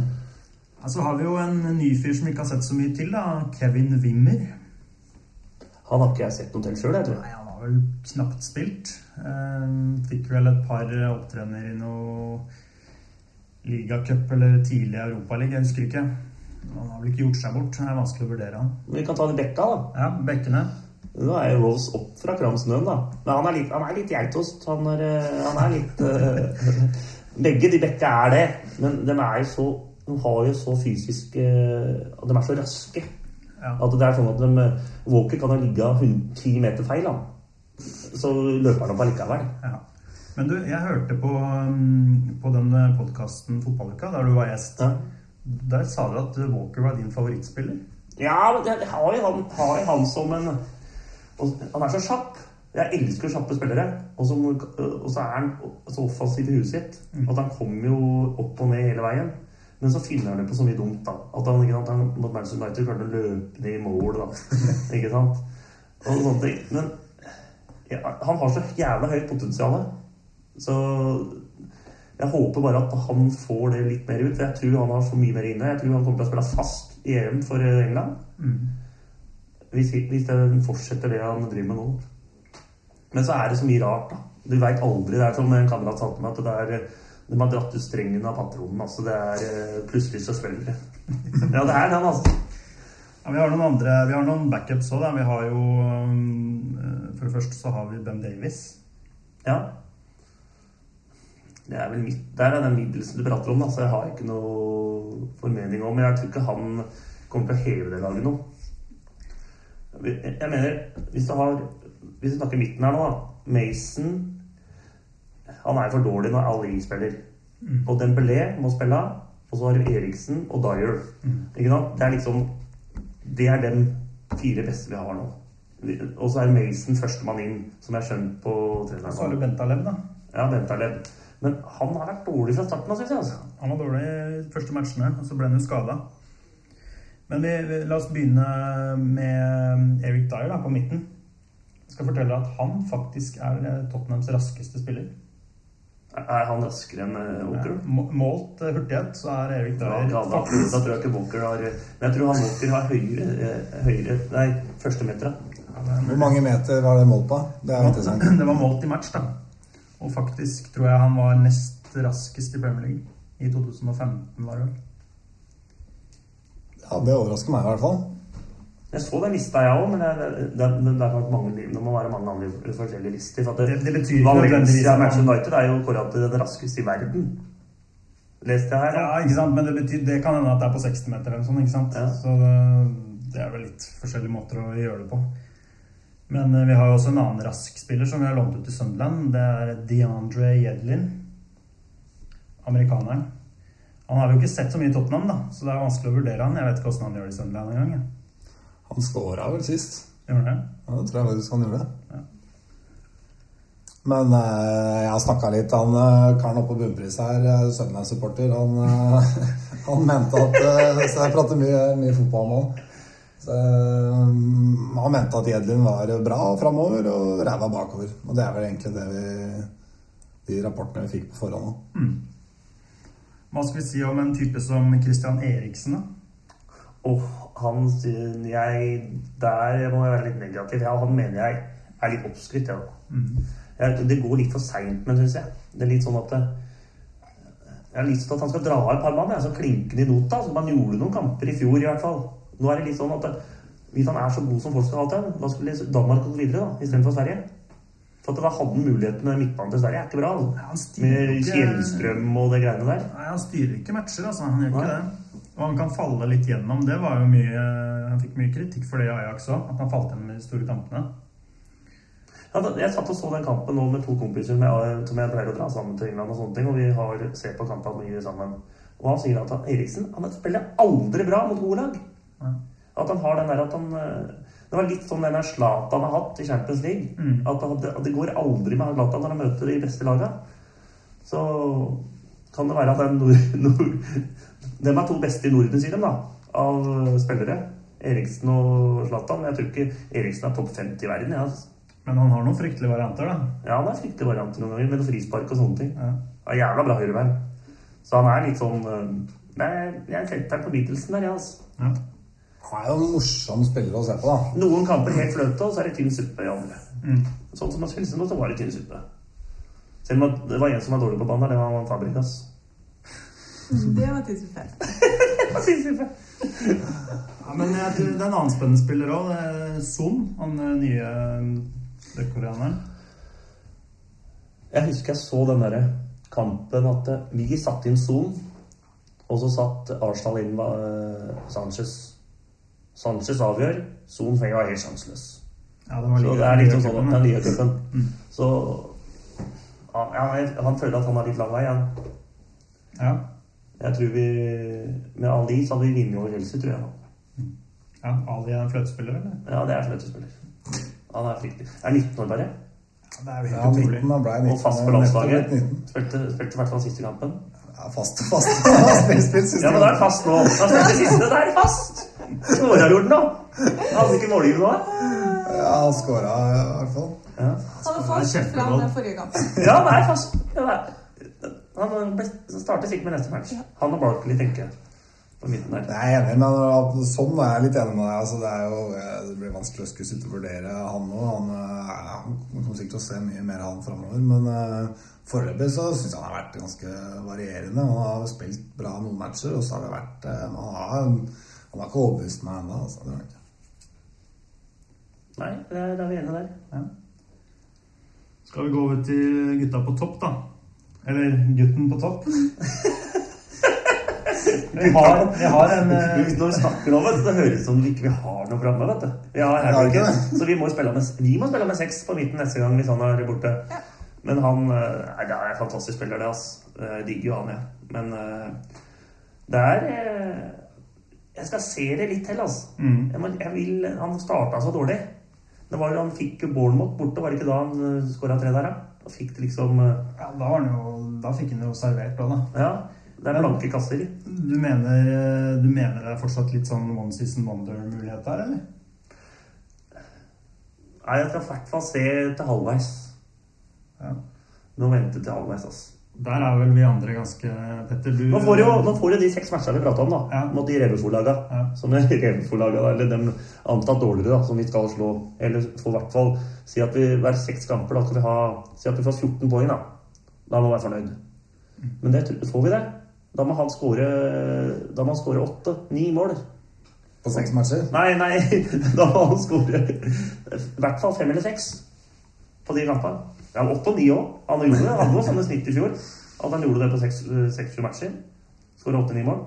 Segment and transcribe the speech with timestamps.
[0.87, 3.11] Så har vi jo en ny fyr som vi ikke har sett så mye til,
[3.11, 3.25] da.
[3.57, 4.39] Kevin Wimmer.
[5.89, 7.19] Han har ikke jeg sett noe til sjøl, jeg tror.
[7.19, 7.77] Nei, han har vel
[8.13, 8.93] knapt spilt.
[9.19, 9.69] Eh,
[10.09, 12.39] fikk vel et par opptrener i noe
[13.69, 16.05] ligacup eller tidlig europaliga, jeg husker ikke.
[16.75, 17.73] Han har vel ikke gjort seg bort.
[17.75, 18.71] Det er vanskelig å vurdere han.
[18.93, 19.81] Vi kan ta de bekka, da.
[19.99, 20.63] Ja, bekkene.
[21.19, 22.97] Nå er jo Rose opp fra Kramsnøen, da.
[23.25, 24.63] Men han er litt, han er litt geitost.
[24.69, 26.99] Han er, eh, han er litt eh,
[27.49, 28.47] Begge de bekka er det,
[28.83, 29.67] men de er jo så
[30.09, 31.99] De har jo så fysisk eh,
[32.29, 33.03] De er så raske.
[33.59, 33.75] Ja.
[33.75, 34.65] At det er sånn at de,
[35.11, 37.15] Walker kan ha ligga 10 meter feil, da.
[37.79, 39.45] Så løper han opp allikevel.
[39.63, 39.77] Ja.
[40.37, 44.79] Men du, jeg hørte på, um, på den podkasten Fotballuka, der du var gjest.
[44.79, 44.93] Ja.
[45.71, 47.75] Der sa du at Walker var din favorittspiller.
[48.19, 50.49] Ja, men jeg har jo han, har han som en
[51.39, 52.39] Han er så kjapp.
[52.75, 53.85] Jeg elsker kjappe spillere.
[54.17, 54.35] Og så,
[55.03, 55.51] og så er han
[55.87, 56.99] så offensiv i huet sitt
[57.29, 57.99] at han kommer jo
[58.37, 59.31] opp og ned hele veien.
[59.79, 61.13] Men så finner han det på så mye dumt, da.
[61.39, 64.27] At han, ikke sant, han mot Manchester United klarte å løpe ned i mål, da.
[64.97, 65.39] ikke sant?
[66.05, 66.57] Og sånne ting.
[66.75, 66.89] Men
[67.89, 69.79] ja, han har så jævla høyt potensial.
[70.59, 70.75] Så
[72.19, 74.35] jeg håper bare at han får det litt mer ut.
[74.35, 75.71] For jeg tror han har så mye mer inne.
[75.71, 78.17] Jeg tror han kommer til å spille fast i EM for England.
[79.71, 81.89] Hvis, hvis den fortsetter det han driver med nå.
[83.15, 84.19] Men så er det så mye rart, da.
[84.49, 85.15] Du veit aldri.
[85.15, 86.89] Det er som en kamerat sa til meg, at det er
[87.29, 88.81] de har dratt ut strengen av patronen.
[88.81, 90.77] Altså det er eh, Plutselig så svelger det.
[91.53, 92.33] Ja, det er den, altså.
[93.23, 95.05] Ja, vi har noen andre, vi har noen backups òg.
[95.13, 96.79] Vi har jo um,
[97.17, 98.63] For det første så har vi Ben Davies.
[99.45, 99.59] Ja.
[101.69, 104.09] Det er vel mitt, Der er den middelsen du prater om, da, så jeg har
[104.09, 105.93] ikke noe formening om.
[105.93, 106.81] Men jeg tror ikke han
[107.29, 108.39] kommer til å heve det laget noe.
[109.99, 111.61] Jeg mener, hvis du har
[112.19, 113.25] Hvis du snakker midten her nå, da.
[113.49, 114.28] Mason
[115.69, 117.17] Han er for dårlig når Ali spiller.
[117.87, 119.01] Og Dembélé må spille.
[119.51, 120.97] Og så har du Eriksen og Dyer.
[121.57, 121.97] Ikke sant?
[121.97, 122.49] Det er liksom
[123.37, 123.95] Det er de
[124.37, 125.25] fire beste vi har nå.
[126.17, 128.53] Og så er Mason førstemann inn, som jeg har skjønt på
[128.89, 129.39] Så har du.
[129.39, 129.93] Bentaleb, da.
[130.35, 131.07] Ja, Bentaleb.
[131.41, 133.17] Men han har vært dårlig fra starten av, syns jeg.
[133.17, 133.37] altså.
[133.61, 135.95] Han var dårlig i første matchene, og så ble han jo skada.
[137.29, 138.47] Men vi, vi, la oss begynne
[138.99, 141.05] med Eric Dyer da, på midten.
[141.85, 143.61] Jeg skal fortelle at han faktisk er
[143.91, 145.07] Tottenhams raskeste spiller.
[146.17, 147.75] Er han raskere enn eh, Walker?
[147.85, 151.11] Må- Målt eh, hurtighet så er Erik Ja, da, da, faktisk da tror jeg ikke
[151.17, 154.47] Walker har Men jeg tror han Walker har høyere, eh, høyere Nei,
[154.81, 155.33] førstemetera.
[156.09, 157.37] Hvor mange meter var det målt på?
[157.63, 158.25] Det er interessant.
[158.41, 159.21] Det var målt i match, da.
[160.01, 163.05] Og faktisk tror jeg han var nest raskest i Premier League.
[163.39, 164.73] I 2015, var det vel.
[166.89, 167.99] Ja, Det overrasker meg i hvert fall.
[168.89, 171.91] Jeg så den lista, jeg òg, men det, det, det, det, er mange, det må
[171.93, 173.45] være mange andre forskjellige lister.
[173.45, 177.27] For Det, det betyr Valencia Manchester United er jo kåret til den raskeste i verden.
[178.49, 178.95] Leste jeg her.
[178.95, 179.03] da.
[179.03, 181.35] Ja, ikke sant, men det, betyr, det kan hende at det er på 60 meter
[181.35, 181.99] eller sånn, ikke sant?
[182.01, 182.09] Ja.
[182.17, 182.55] Så det,
[183.35, 185.21] det er vel litt forskjellige måter å gjøre det på.
[186.33, 188.65] Men eh, vi har jo også en annen rask spiller som vi har lånt ut
[188.65, 189.27] til Sunderland.
[189.35, 191.09] Det er DeAndre Yedlin.
[192.69, 193.27] Amerikaneren.
[194.09, 196.09] Han har vi jo ikke sett så mye i Tottenham, da, så det er vanskelig
[196.09, 196.57] å vurdere han.
[196.57, 197.91] Jeg vet ikke hvordan han gjør det i Sunderland engang.
[197.93, 198.18] jeg.
[198.89, 200.05] Han skåra vel sist.
[200.29, 200.57] Gjorde det?
[200.85, 201.85] Ja, det tror jeg faktisk han gjorde.
[204.09, 208.53] Men eh, jeg har snakka litt Han eh, karen oppe på bunnpris her, eh, Sunderland-supporter,
[208.55, 209.33] han, eh,
[209.89, 212.85] han mente at Så jeg prater mye, mye fotball med han.
[213.39, 213.57] Så,
[214.99, 218.09] han mente at Jedlin var bra framover og ræva bakover.
[218.27, 219.27] Og det er vel egentlig det vi
[220.49, 222.07] de rapportene vi fikk på forhånd òg.
[223.53, 226.01] Hva skal vi si om en type som Christian Eriksen, da?
[227.09, 227.21] Og
[227.61, 229.03] han sier, jeg,
[229.41, 230.81] Der må jeg være litt negativ.
[230.85, 231.59] Ja, han mener jeg
[232.01, 232.71] er litt oppskrytt.
[233.79, 235.53] Jeg, det går litt for seint, men syns jeg.
[235.73, 236.41] Det er litt sånn at det,
[237.89, 240.03] Jeg har lyst til at han skal dra av et par mann, jeg, så klinkende
[240.03, 240.41] i nota.
[240.45, 242.19] Som han gjorde noen kamper i fjor, i hvert fall.
[242.59, 243.31] Nå er det litt sånn at det,
[243.95, 246.65] hvis han er så god som folk skal ha til, da skulle Danmark gått videre
[246.65, 247.39] da, istedenfor Sverige.
[248.25, 250.01] For at da hadde han muligheten med midtbanen til Sverige.
[250.03, 250.31] er ikke bra.
[250.69, 251.01] altså.
[251.01, 253.07] Med Kjellstrøm og det greiene der.
[253.15, 254.43] Nei, han styrer ikke matcher, altså.
[254.43, 254.91] Han gjør ikke Nei.
[254.91, 255.28] det.
[255.59, 256.85] Og han kan falle litt gjennom.
[256.87, 257.63] Det var jo mye
[258.09, 260.43] Han fikk mye kritikk for det i Ajax òg, at han falt gjennom i de
[260.43, 261.03] store kampene.
[262.49, 265.51] Ja, jeg satt og så den kampen nå med to kompiser med, som jeg pleier
[265.51, 266.31] å dra sammen til England.
[266.33, 268.55] Og sånne ting, og vi har sett på kampen mye sammen.
[268.99, 271.99] Og han sier at han, Eriksen han spiller aldri bra mot gode lag.
[272.41, 272.53] Ja.
[272.99, 273.91] At han har den der at han
[274.69, 277.13] Det var litt sånn den Zlatan har hatt i Champions League.
[277.17, 277.45] Mm.
[277.47, 280.29] At, det, at det går aldri med Zlatan når han møter de beste lagene.
[281.29, 281.39] Så
[282.55, 283.95] kan det være at den nord, nord,
[284.85, 286.13] Dem er to beste i Norden, sier de, da.
[286.59, 287.57] Av spillere.
[287.99, 289.43] Eriksen og Zlatan.
[289.49, 291.35] Jeg tror ikke Eriksen er topp 50 i verden.
[291.35, 291.43] Ja.
[291.43, 291.67] altså.
[292.05, 293.49] Men han har noen fryktelige varianter, da.
[293.67, 295.91] Ja, han er fryktelige varianter noen ganger, med noe frispark og sånne ting.
[295.97, 296.13] Ja.
[296.47, 297.33] Han er jævla bra høyrebein.
[298.07, 299.03] Så han er litt sånn øh,
[299.59, 299.67] Nei,
[300.07, 301.65] jeg er fetteren på Beatlesen der, ja, altså.
[301.81, 301.91] Ja.
[302.69, 304.61] Han er jo en morsom spiller å se på, da.
[304.61, 306.77] Noen kamper helt fløte, og så er det tynn suppe i andre.
[307.03, 307.23] Mm.
[307.57, 309.01] Sånn som han spilte nå, så var det tynn suppe.
[310.07, 312.33] Selv om det var en som var dårlig på banen, det var Fabrikas.
[313.69, 316.07] Det var suppe.
[317.49, 319.29] Ja, men jeg tror det er en annen spennende spiller òg.
[319.83, 322.75] Son, han eh, nye koreaneren.
[324.73, 325.81] Jeg husker jeg så den derre
[326.31, 328.35] kampen at eh, vi satte inn Son,
[329.29, 330.61] og så satt Arsenal inn
[331.49, 331.95] Sanchez.
[332.97, 335.25] Sanchez avgjør, Son var helt sjanseløs.
[335.89, 337.69] Ja, det var Så det er liksom sånn at den nye cupen.
[337.93, 338.07] Mm.
[338.31, 338.47] Så
[339.93, 341.63] ja, jeg- han føler at han har litt lang vei.
[341.63, 341.75] Ja.
[343.01, 343.13] Ja.
[343.81, 344.25] Jeg tror vi
[345.15, 346.79] Med Ali så hadde vi vunnet over Chelsea, tror jeg.
[348.05, 348.11] ja.
[348.35, 349.31] Ali er en fløtespiller, eller?
[349.51, 350.27] Ja, det er fløtespiller.
[351.15, 351.67] Han er fryktelig.
[351.83, 352.39] Er 19 år bare.
[352.39, 353.99] Ja, det er jo helt Ja, utrolig.
[354.01, 354.51] 19, han ble 19.
[354.51, 355.45] Og fast på landslaget.
[355.49, 355.87] blitt 19.
[355.91, 357.31] Spilte, spilte i hvert fall siste kampen.
[357.79, 358.49] Ja, fast, fast.
[358.67, 360.35] fast spilt, siste Ja, men da er det fast nå.
[360.59, 361.95] Da spilte siste, da er det fast!
[362.53, 363.21] Skåra gjorde den, da.
[363.89, 364.73] Han hadde ikke målgivende nå.
[365.59, 367.09] Ja, han skåra i hvert fall.
[367.39, 367.49] Ja,
[367.87, 368.55] Han hadde kjempegodt.
[368.55, 369.41] fram den forrige kampen.
[369.67, 370.35] ja det er fast.
[370.55, 370.81] Ja, det er.
[371.79, 372.19] Han
[372.59, 373.55] starter sikkert med neste match.
[373.79, 374.71] Han og Barkley, tenker jeg.
[375.39, 375.85] På midten der.
[375.87, 378.15] Jeg er enig, men sånn er jeg litt enig med deg.
[378.17, 381.21] Altså, det, er jo, eh, det blir vanskelig å skulle sitte og vurdere han nå.
[381.29, 384.25] Han, uh, kommer sikkert til å se mye mer av han framover.
[384.33, 386.97] Men uh, foreløpig så syns jeg han har vært ganske
[387.29, 387.87] varierende.
[387.87, 391.09] Han har spilt bra noen matcher, og så har det vært uh, men han, har,
[391.71, 392.83] han har ikke overbevist meg ennå.
[392.83, 393.43] Altså, det har ikke.
[395.39, 396.53] Nei, det er, da er vi enige der.
[396.75, 396.83] Ja.
[398.49, 400.35] Skal vi gå over til gutta på topp, da?
[401.09, 402.25] Eller gutten på topp?
[404.79, 407.65] Vi har, vi har en eh, Når vi snakker om det du, det høres ut
[407.65, 408.87] som vi ikke har noe framme.
[408.87, 409.09] vet du.
[409.35, 410.05] Vi har Ja, Harry ikke
[410.39, 412.87] så vi må, spille med, vi må spille med seks på midten neste gang hvis
[412.91, 413.51] han er borte.
[414.23, 416.29] Men han eh, nei, Det er en fantastisk spiller, det.
[416.31, 416.45] ass.
[416.79, 417.91] Jeg digger jo han, jeg.
[417.91, 418.79] Men eh,
[419.51, 420.41] det er eh,
[421.39, 422.73] Jeg skal se det litt til, altså.
[422.79, 423.01] mm.
[423.13, 424.99] Jeg, må, jeg vil, han starta så dårlig.
[425.69, 428.69] Det var Han fikk Bournemouth borte, var det ikke da han skåra tre der?
[428.71, 428.73] da?
[429.09, 432.61] Da fikk det liksom eh, ja, da, jo, da fikk han jo servert òg, da.
[432.61, 432.71] Ja.
[433.19, 434.03] Det er blanke kasser.
[434.25, 438.61] Du mener, eh, du mener det er fortsatt litt sånn one season wonder-mulighet der, eller?
[441.07, 442.03] Nei, jeg skal i hvert fall se
[442.37, 442.91] til halvveis.
[443.97, 444.13] Ja.
[444.77, 445.98] Nå vente til halvveis, altså.
[446.19, 447.49] Der er vel vi andre ganske
[447.87, 450.19] Petter, du Nå får jo, nå får jo de seks matchene vi prata om, da.
[450.33, 450.41] Ja.
[450.51, 451.35] Mot de Revefo-laga.
[451.47, 451.61] Ja.
[451.79, 453.29] Som Revefo-laga, eller dem
[453.63, 455.13] antatt dårligere, da, som vi skal slå.
[455.39, 456.33] Eller få i hvert fall
[456.67, 458.35] Si at vi hver seks kamper, da skal vi ha
[458.75, 459.79] Si at vi får 14 poeng, da.
[460.49, 461.09] Da må vi være fornøyd.
[462.03, 462.83] Men det får vi det.
[463.39, 464.07] Da må han skåre
[464.91, 466.35] Da må han skåre åtte-ni mål.
[467.23, 467.87] På seks matcher.
[467.95, 468.35] Nei, nei,
[468.99, 471.71] da må han skåre i hvert fall fem eller seks
[472.67, 473.38] på de kampene.
[473.55, 474.25] Ja, åtte og ni òg.
[474.49, 474.89] Han gjorde det.
[474.89, 475.95] Han hadde jo samme snitt i fjor.
[476.43, 476.99] At han gjorde det på
[477.55, 478.11] seks-sju matcher.
[478.79, 479.41] Skåra åtte-ni mål.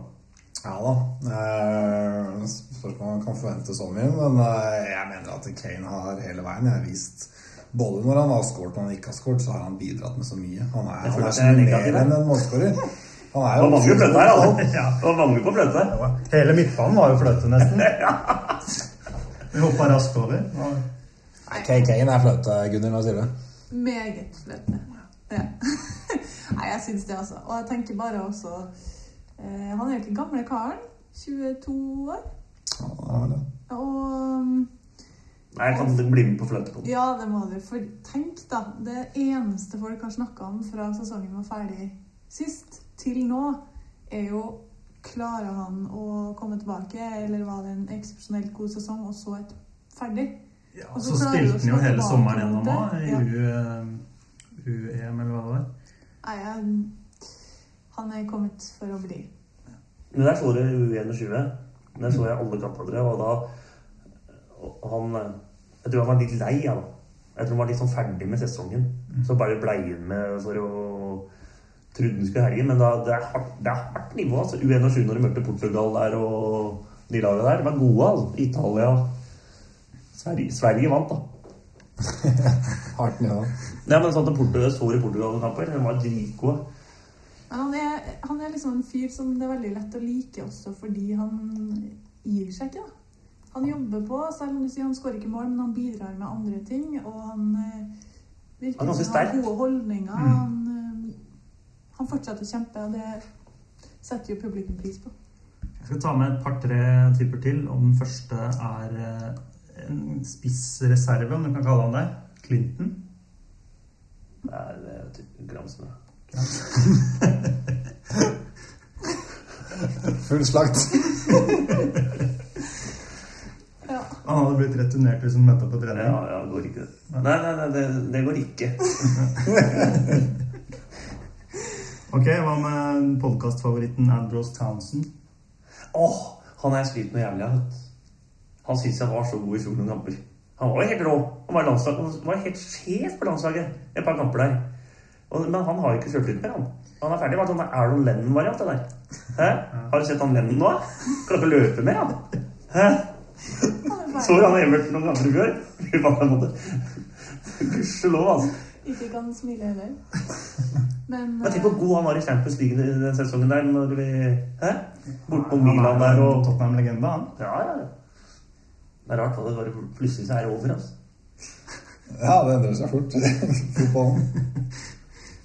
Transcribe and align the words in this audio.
Ja 0.65 0.75
da. 0.79 0.95
Eh, 1.35 2.43
Spørs 2.47 2.99
om 3.01 3.07
man 3.07 3.23
kan 3.25 3.37
forvente 3.37 3.75
så 3.75 3.89
mye, 3.91 4.11
men 4.11 4.37
eh, 4.45 4.91
jeg 4.93 5.07
mener 5.11 5.33
at 5.35 5.49
Kane 5.59 5.89
har 5.95 6.21
hele 6.23 6.45
veien 6.45 6.69
jeg 6.69 6.75
har 6.77 6.85
vist 6.87 7.29
både 7.73 8.03
når 8.05 8.21
han 8.21 8.31
har 8.35 8.43
skåret 8.45 8.75
og 8.77 8.77
når 8.77 8.83
han 8.91 8.97
ikke 8.99 9.09
har 9.09 9.17
skåret, 9.17 9.43
så 9.43 9.55
har 9.55 9.63
han 9.65 9.79
bidratt 9.81 10.17
med 10.19 10.27
så 10.29 10.37
mye. 10.37 10.67
Han 10.75 10.91
er, 10.93 10.99
han 11.09 11.23
er 11.25 11.31
så 11.33 11.47
er 11.47 11.57
mye 11.57 11.71
mer 11.73 11.99
enn 12.03 12.13
en 12.19 12.27
målskårer. 12.29 12.81
Han 13.33 13.47
er 13.49 13.55
Det 13.57 13.63
var 13.65 13.71
mange 13.73 13.87
fløter 13.87 14.03
fløte 14.03 14.19
her, 14.21 14.33
altså. 14.35 14.67
Ja. 14.79 14.87
Det 15.01 15.07
var 15.09 15.17
mange 15.23 15.45
på 15.47 15.55
fløte. 15.57 15.85
Hele 16.37 16.57
midtbanen 16.59 16.99
var 17.01 17.15
jo 17.15 17.21
fløte, 17.23 17.53
nesten. 17.55 17.83
Vi 19.53 19.61
hoppa 19.61 19.89
raskt 19.89 20.17
over. 20.17 20.45
Og 20.59 21.65
Kane 21.67 22.13
er 22.13 22.21
fløte, 22.27 22.59
Gunnhild. 22.75 22.93
Hva 22.93 23.03
sier 23.07 23.19
du? 23.23 23.42
Meget 23.73 24.37
fløte. 24.45 24.81
Ja. 25.31 25.43
Nei, 26.57 26.67
jeg 26.73 26.81
syns 26.87 27.05
det, 27.05 27.17
altså. 27.17 27.35
Og 27.45 27.57
jeg 27.57 27.67
tenker 27.69 27.97
bare 27.97 28.23
også 28.23 28.49
eh, 29.39 29.73
Han 29.73 29.81
er 29.81 29.93
jo 29.93 29.99
ikke 29.99 30.15
gamle 30.15 30.45
karen. 30.45 30.83
22 31.15 32.11
år. 32.11 32.23
Ja, 32.81 32.87
det 32.87 33.15
er 33.15 33.21
vel 33.21 33.31
det. 33.31 33.41
Og 33.71 34.47
Nei, 35.57 35.67
jeg 35.67 35.77
kan 35.77 36.11
bli 36.13 36.23
med 36.31 36.39
på 36.39 36.47
fløte. 36.47 36.73
på 36.73 36.81
den. 36.81 36.89
ja, 36.89 37.17
det 37.21 37.29
må 37.29 37.39
du. 37.39 37.61
For 37.61 37.79
tenk, 38.05 38.45
da. 38.51 38.63
Det 38.85 39.07
eneste 39.15 39.79
folk 39.79 40.03
har 40.03 40.11
snakka 40.11 40.45
om 40.45 40.65
fra 40.65 40.93
sesongen 40.97 41.37
var 41.37 41.43
ferdig 41.43 41.93
sist, 42.29 42.83
til 42.97 43.27
nå, 43.29 43.55
er 44.11 44.29
jo 44.29 44.45
Klarer 45.03 45.51
han 45.51 45.87
å 45.91 46.33
komme 46.39 46.61
tilbake, 46.61 47.03
eller 47.25 47.41
var 47.45 47.65
det 47.65 47.73
en 47.73 47.89
eksepsjonelt 47.91 48.53
god 48.55 48.69
sesong, 48.71 49.01
og 49.09 49.15
så 49.19 49.33
et 49.41 49.55
ferdig? 49.91 50.29
Ja, 50.79 50.87
Og 50.95 51.03
så 51.05 51.17
spilte 51.19 51.59
han 51.59 51.69
jo 51.69 51.77
hele 51.77 51.97
tilbake 51.97 52.09
sommeren 52.09 52.39
gjennom 52.41 52.69
òg, 52.73 52.95
i 53.03 53.13
U-EM, 54.63 55.21
eller 55.21 55.33
hva 55.33 55.43
det 55.43 55.53
var. 55.53 55.65
Nei, 56.23 56.37
han 57.97 58.13
er 58.17 58.29
kommet 58.31 58.67
for 58.79 58.95
å 58.95 59.01
bli. 59.03 59.21
Men 60.15 60.29
der 60.29 60.39
så 60.39 60.53
du 60.55 60.61
U21. 60.63 61.51
Der 62.01 62.13
så 62.15 62.25
jeg 62.29 62.39
alle 62.39 62.61
kampene. 62.61 63.03
Og 63.05 63.21
da 63.21 63.31
han 64.89 65.17
Jeg 65.83 65.93
tror 65.93 66.05
han 66.05 66.11
var 66.13 66.21
litt 66.23 66.35
lei 66.39 66.57
han. 66.69 66.83
Jeg 67.37 67.47
tror 67.47 67.57
han 67.57 67.63
var 67.63 67.71
litt 67.73 67.81
sånn 67.81 67.91
ferdig 67.93 68.29
med 68.29 68.41
sesongen. 68.41 68.87
Så 69.27 69.37
bare 69.37 69.61
blei 69.61 69.81
han 69.91 70.05
med 70.09 70.41
for 70.45 70.61
å 70.63 70.73
Trodde 71.93 72.17
han 72.17 72.25
skulle 72.25 72.47
herje, 72.47 72.63
men 72.65 72.79
da, 72.81 72.87
det, 73.05 73.13
er 73.13 73.25
hardt, 73.35 73.49
det 73.61 73.69
er 73.69 73.81
hardt 73.93 74.15
nivå. 74.17 74.39
altså. 74.41 74.57
U21 74.57 75.03
når 75.05 75.19
de 75.19 75.25
møtte 75.27 75.43
Portugal 75.45 75.91
der 75.99 76.15
og 76.17 76.87
de 77.13 77.21
lagene 77.21 77.45
der. 77.45 77.59
De 77.61 77.67
var 77.67 77.77
gode, 77.77 78.07
altså. 78.07 78.31
Italia 78.41 78.87
Sverige, 80.23 80.53
Sverige 80.55 80.91
vant, 80.91 81.11
da. 81.11 81.17
Hardt 82.99 83.21
nivå. 83.21 83.43
Nei, 83.91 83.99
men 83.99 84.13
sånn 84.15 84.29
at 84.31 84.39
Portugal, 84.39 84.71
så 84.75 84.93
i 84.95 85.01
Portugal-kamper. 85.03 85.73
De 85.73 85.83
var 85.83 85.99
dritgode. 85.99 86.79
Han 87.53 87.75
er, 87.77 87.99
han 88.25 88.41
er 88.41 88.53
liksom 88.55 88.79
en 88.79 88.87
fyr 88.87 89.11
som 89.13 89.35
det 89.37 89.45
er 89.45 89.53
veldig 89.57 89.73
lett 89.75 89.97
å 89.99 90.01
like 90.01 90.45
også 90.47 90.73
fordi 90.79 91.11
han 91.19 91.35
gir 92.25 92.53
seg 92.55 92.71
ikke. 92.71 92.87
da. 92.87 93.03
Han 93.53 93.67
jobber 93.69 94.07
på, 94.09 94.21
selv 94.33 94.55
om 94.55 94.63
du 94.65 94.71
sier 94.73 94.87
han 94.87 94.95
skårer 94.97 95.19
ikke 95.19 95.29
mål, 95.35 95.51
men 95.51 95.61
han 95.61 95.75
bidrar 95.77 96.15
med 96.17 96.27
andre 96.29 96.63
ting. 96.65 96.95
Og 97.03 97.19
han 97.27 97.51
eh, 97.61 98.07
virker 98.63 98.87
Han 98.87 98.95
som 98.97 99.13
han 99.13 99.27
har 99.27 99.35
gode 99.37 99.57
holdninger. 99.59 100.15
Mm. 100.17 100.33
Han, 100.39 100.55
eh, 100.79 101.91
han 101.99 102.09
fortsetter 102.09 102.47
å 102.47 102.53
kjempe, 102.55 102.87
og 102.87 102.97
det 102.97 103.91
setter 104.01 104.33
jo 104.33 104.41
publikum 104.47 104.79
pris 104.81 105.03
på. 105.03 105.13
Jeg 105.67 105.91
skal 105.91 106.01
ta 106.07 106.15
med 106.17 106.31
et 106.31 106.45
par-tre 106.47 106.81
typer 107.19 107.43
til, 107.45 107.67
og 107.69 107.83
den 107.83 107.97
første 107.99 108.39
er 108.55 108.97
en 109.89 110.25
spissreserve, 110.27 111.35
om 111.35 111.43
du 111.47 111.51
kan 111.55 111.65
kalle 111.65 111.83
han 111.87 111.97
det. 111.97 112.07
Clinton. 112.43 112.89
Nei, 114.43 114.73
det 114.83 114.91
er 114.99 115.05
typ 115.17 115.31
Gramsnø. 115.51 115.87
Full 120.29 120.45
slakt. 120.47 120.79
Ja. 123.89 124.01
Han 124.27 124.39
hadde 124.39 124.57
blitt 124.59 124.77
returnert 124.79 125.23
hvis 125.23 125.35
han 125.39 125.47
møtte 125.47 125.65
opp 125.67 125.73
på 125.75 125.81
trening. 125.83 126.07
Ja, 126.07 126.21
ja, 126.31 126.37
det 126.45 126.51
går 126.55 126.63
ikke. 126.71 126.85
Nei, 127.17 127.23
nei, 127.29 127.53
nei 127.59 127.69
det, 127.75 127.85
det 128.15 128.21
går 128.29 128.37
ikke. 128.47 128.69
Ok, 132.13 132.27
hva 132.45 132.59
med 132.61 133.15
podkastfavoritten 133.23 134.11
Andros 134.13 134.51
Townsend? 134.53 135.07
Åh, 135.97 136.19
han 136.61 136.75
har 136.75 136.83
jeg 136.83 136.89
skrytt 136.91 137.15
noe 137.15 137.23
jævlig 137.23 137.45
av. 137.47 137.55
Han 138.69 138.79
syntes 138.79 139.01
jeg 139.01 139.11
var 139.11 139.25
så 139.31 139.39
god 139.43 139.57
i 139.57 139.63
fjor 139.63 139.79
noen 139.79 139.89
kamper. 139.95 140.19
Han 140.63 140.71
var 140.71 140.83
jo 140.83 140.89
helt 140.93 141.07
rå. 141.07 141.17
Han 141.49 141.57
var, 141.57 141.71
han 141.71 142.27
var 142.27 142.45
helt 142.45 142.59
sjef 142.61 143.19
på 143.19 143.27
landslaget 143.27 143.97
et 143.97 144.05
par 144.05 144.17
kamper 144.17 144.45
der. 144.45 144.57
Og, 145.31 145.47
men 145.51 145.65
han 145.65 145.79
har 145.81 145.95
jo 145.95 145.99
ikke 145.99 146.13
selvtillit 146.13 146.43
mer, 146.43 146.53
han. 146.57 146.67
Han 147.03 147.13
er 147.15 147.19
ferdig. 147.23 147.39
med 147.39 147.51
sånn 147.51 147.63
Aaron 147.65 148.05
Lennon-variant? 148.07 148.61
Har 149.39 149.99
du 149.99 150.05
sett 150.07 150.21
han 150.23 150.37
Lennon 150.37 150.61
nå? 150.61 150.73
Klarer 151.29 151.41
ikke 151.41 151.49
å 151.49 151.53
løpe 151.55 151.87
mer, 151.87 152.03
han. 152.03 152.43
Hæ? 152.75 152.89
Så 154.23 154.37
han 154.39 154.59
Everton 154.61 154.93
noen 154.95 155.09
ganger 155.09 155.31
i 155.31 155.33
fjor? 155.35 155.55
Fy 155.81 156.03
faen, 156.05 156.37
Gudskjelov, 157.63 158.29
altså. 158.35 158.69
Ikke 158.93 159.09
kan 159.13 159.33
smile 159.35 159.73
heller. 159.73 159.91
Men 161.09 161.27
Men 161.39 161.51
tenk 161.53 161.67
hvor 161.67 161.75
god 161.79 161.97
han 161.97 162.07
var 162.11 162.19
i 162.19 162.23
Champions 162.29 162.61
League 162.61 162.87
den 163.03 163.17
sesongen 163.17 163.51
der. 163.51 163.63
Når 163.63 163.97
vi, 163.99 164.07
hæ? 164.63 164.73
Bort 165.31 165.51
på 165.51 165.57
Milan 165.57 166.01
der 166.01 166.23
og 166.23 166.45
Tottenham-legende, 166.45 167.09
han. 167.09 167.27
Ja, 167.41 167.59
ja. 167.67 167.75
ja. 167.81 167.91
Det 169.13 169.19
er 169.19 169.27
rart 169.27 169.35
hva 169.37 169.43
det 169.45 169.59
bare 169.59 169.71
plutselig 169.99 170.25
så 170.25 170.39
er 170.39 170.47
det 170.47 170.53
over. 170.55 170.71
altså. 170.73 170.93
Ja, 172.23 172.37
det 172.47 172.53
endrer 172.55 172.77
seg 172.79 172.93
fort. 172.93 173.17
Fotballen. 173.77 174.23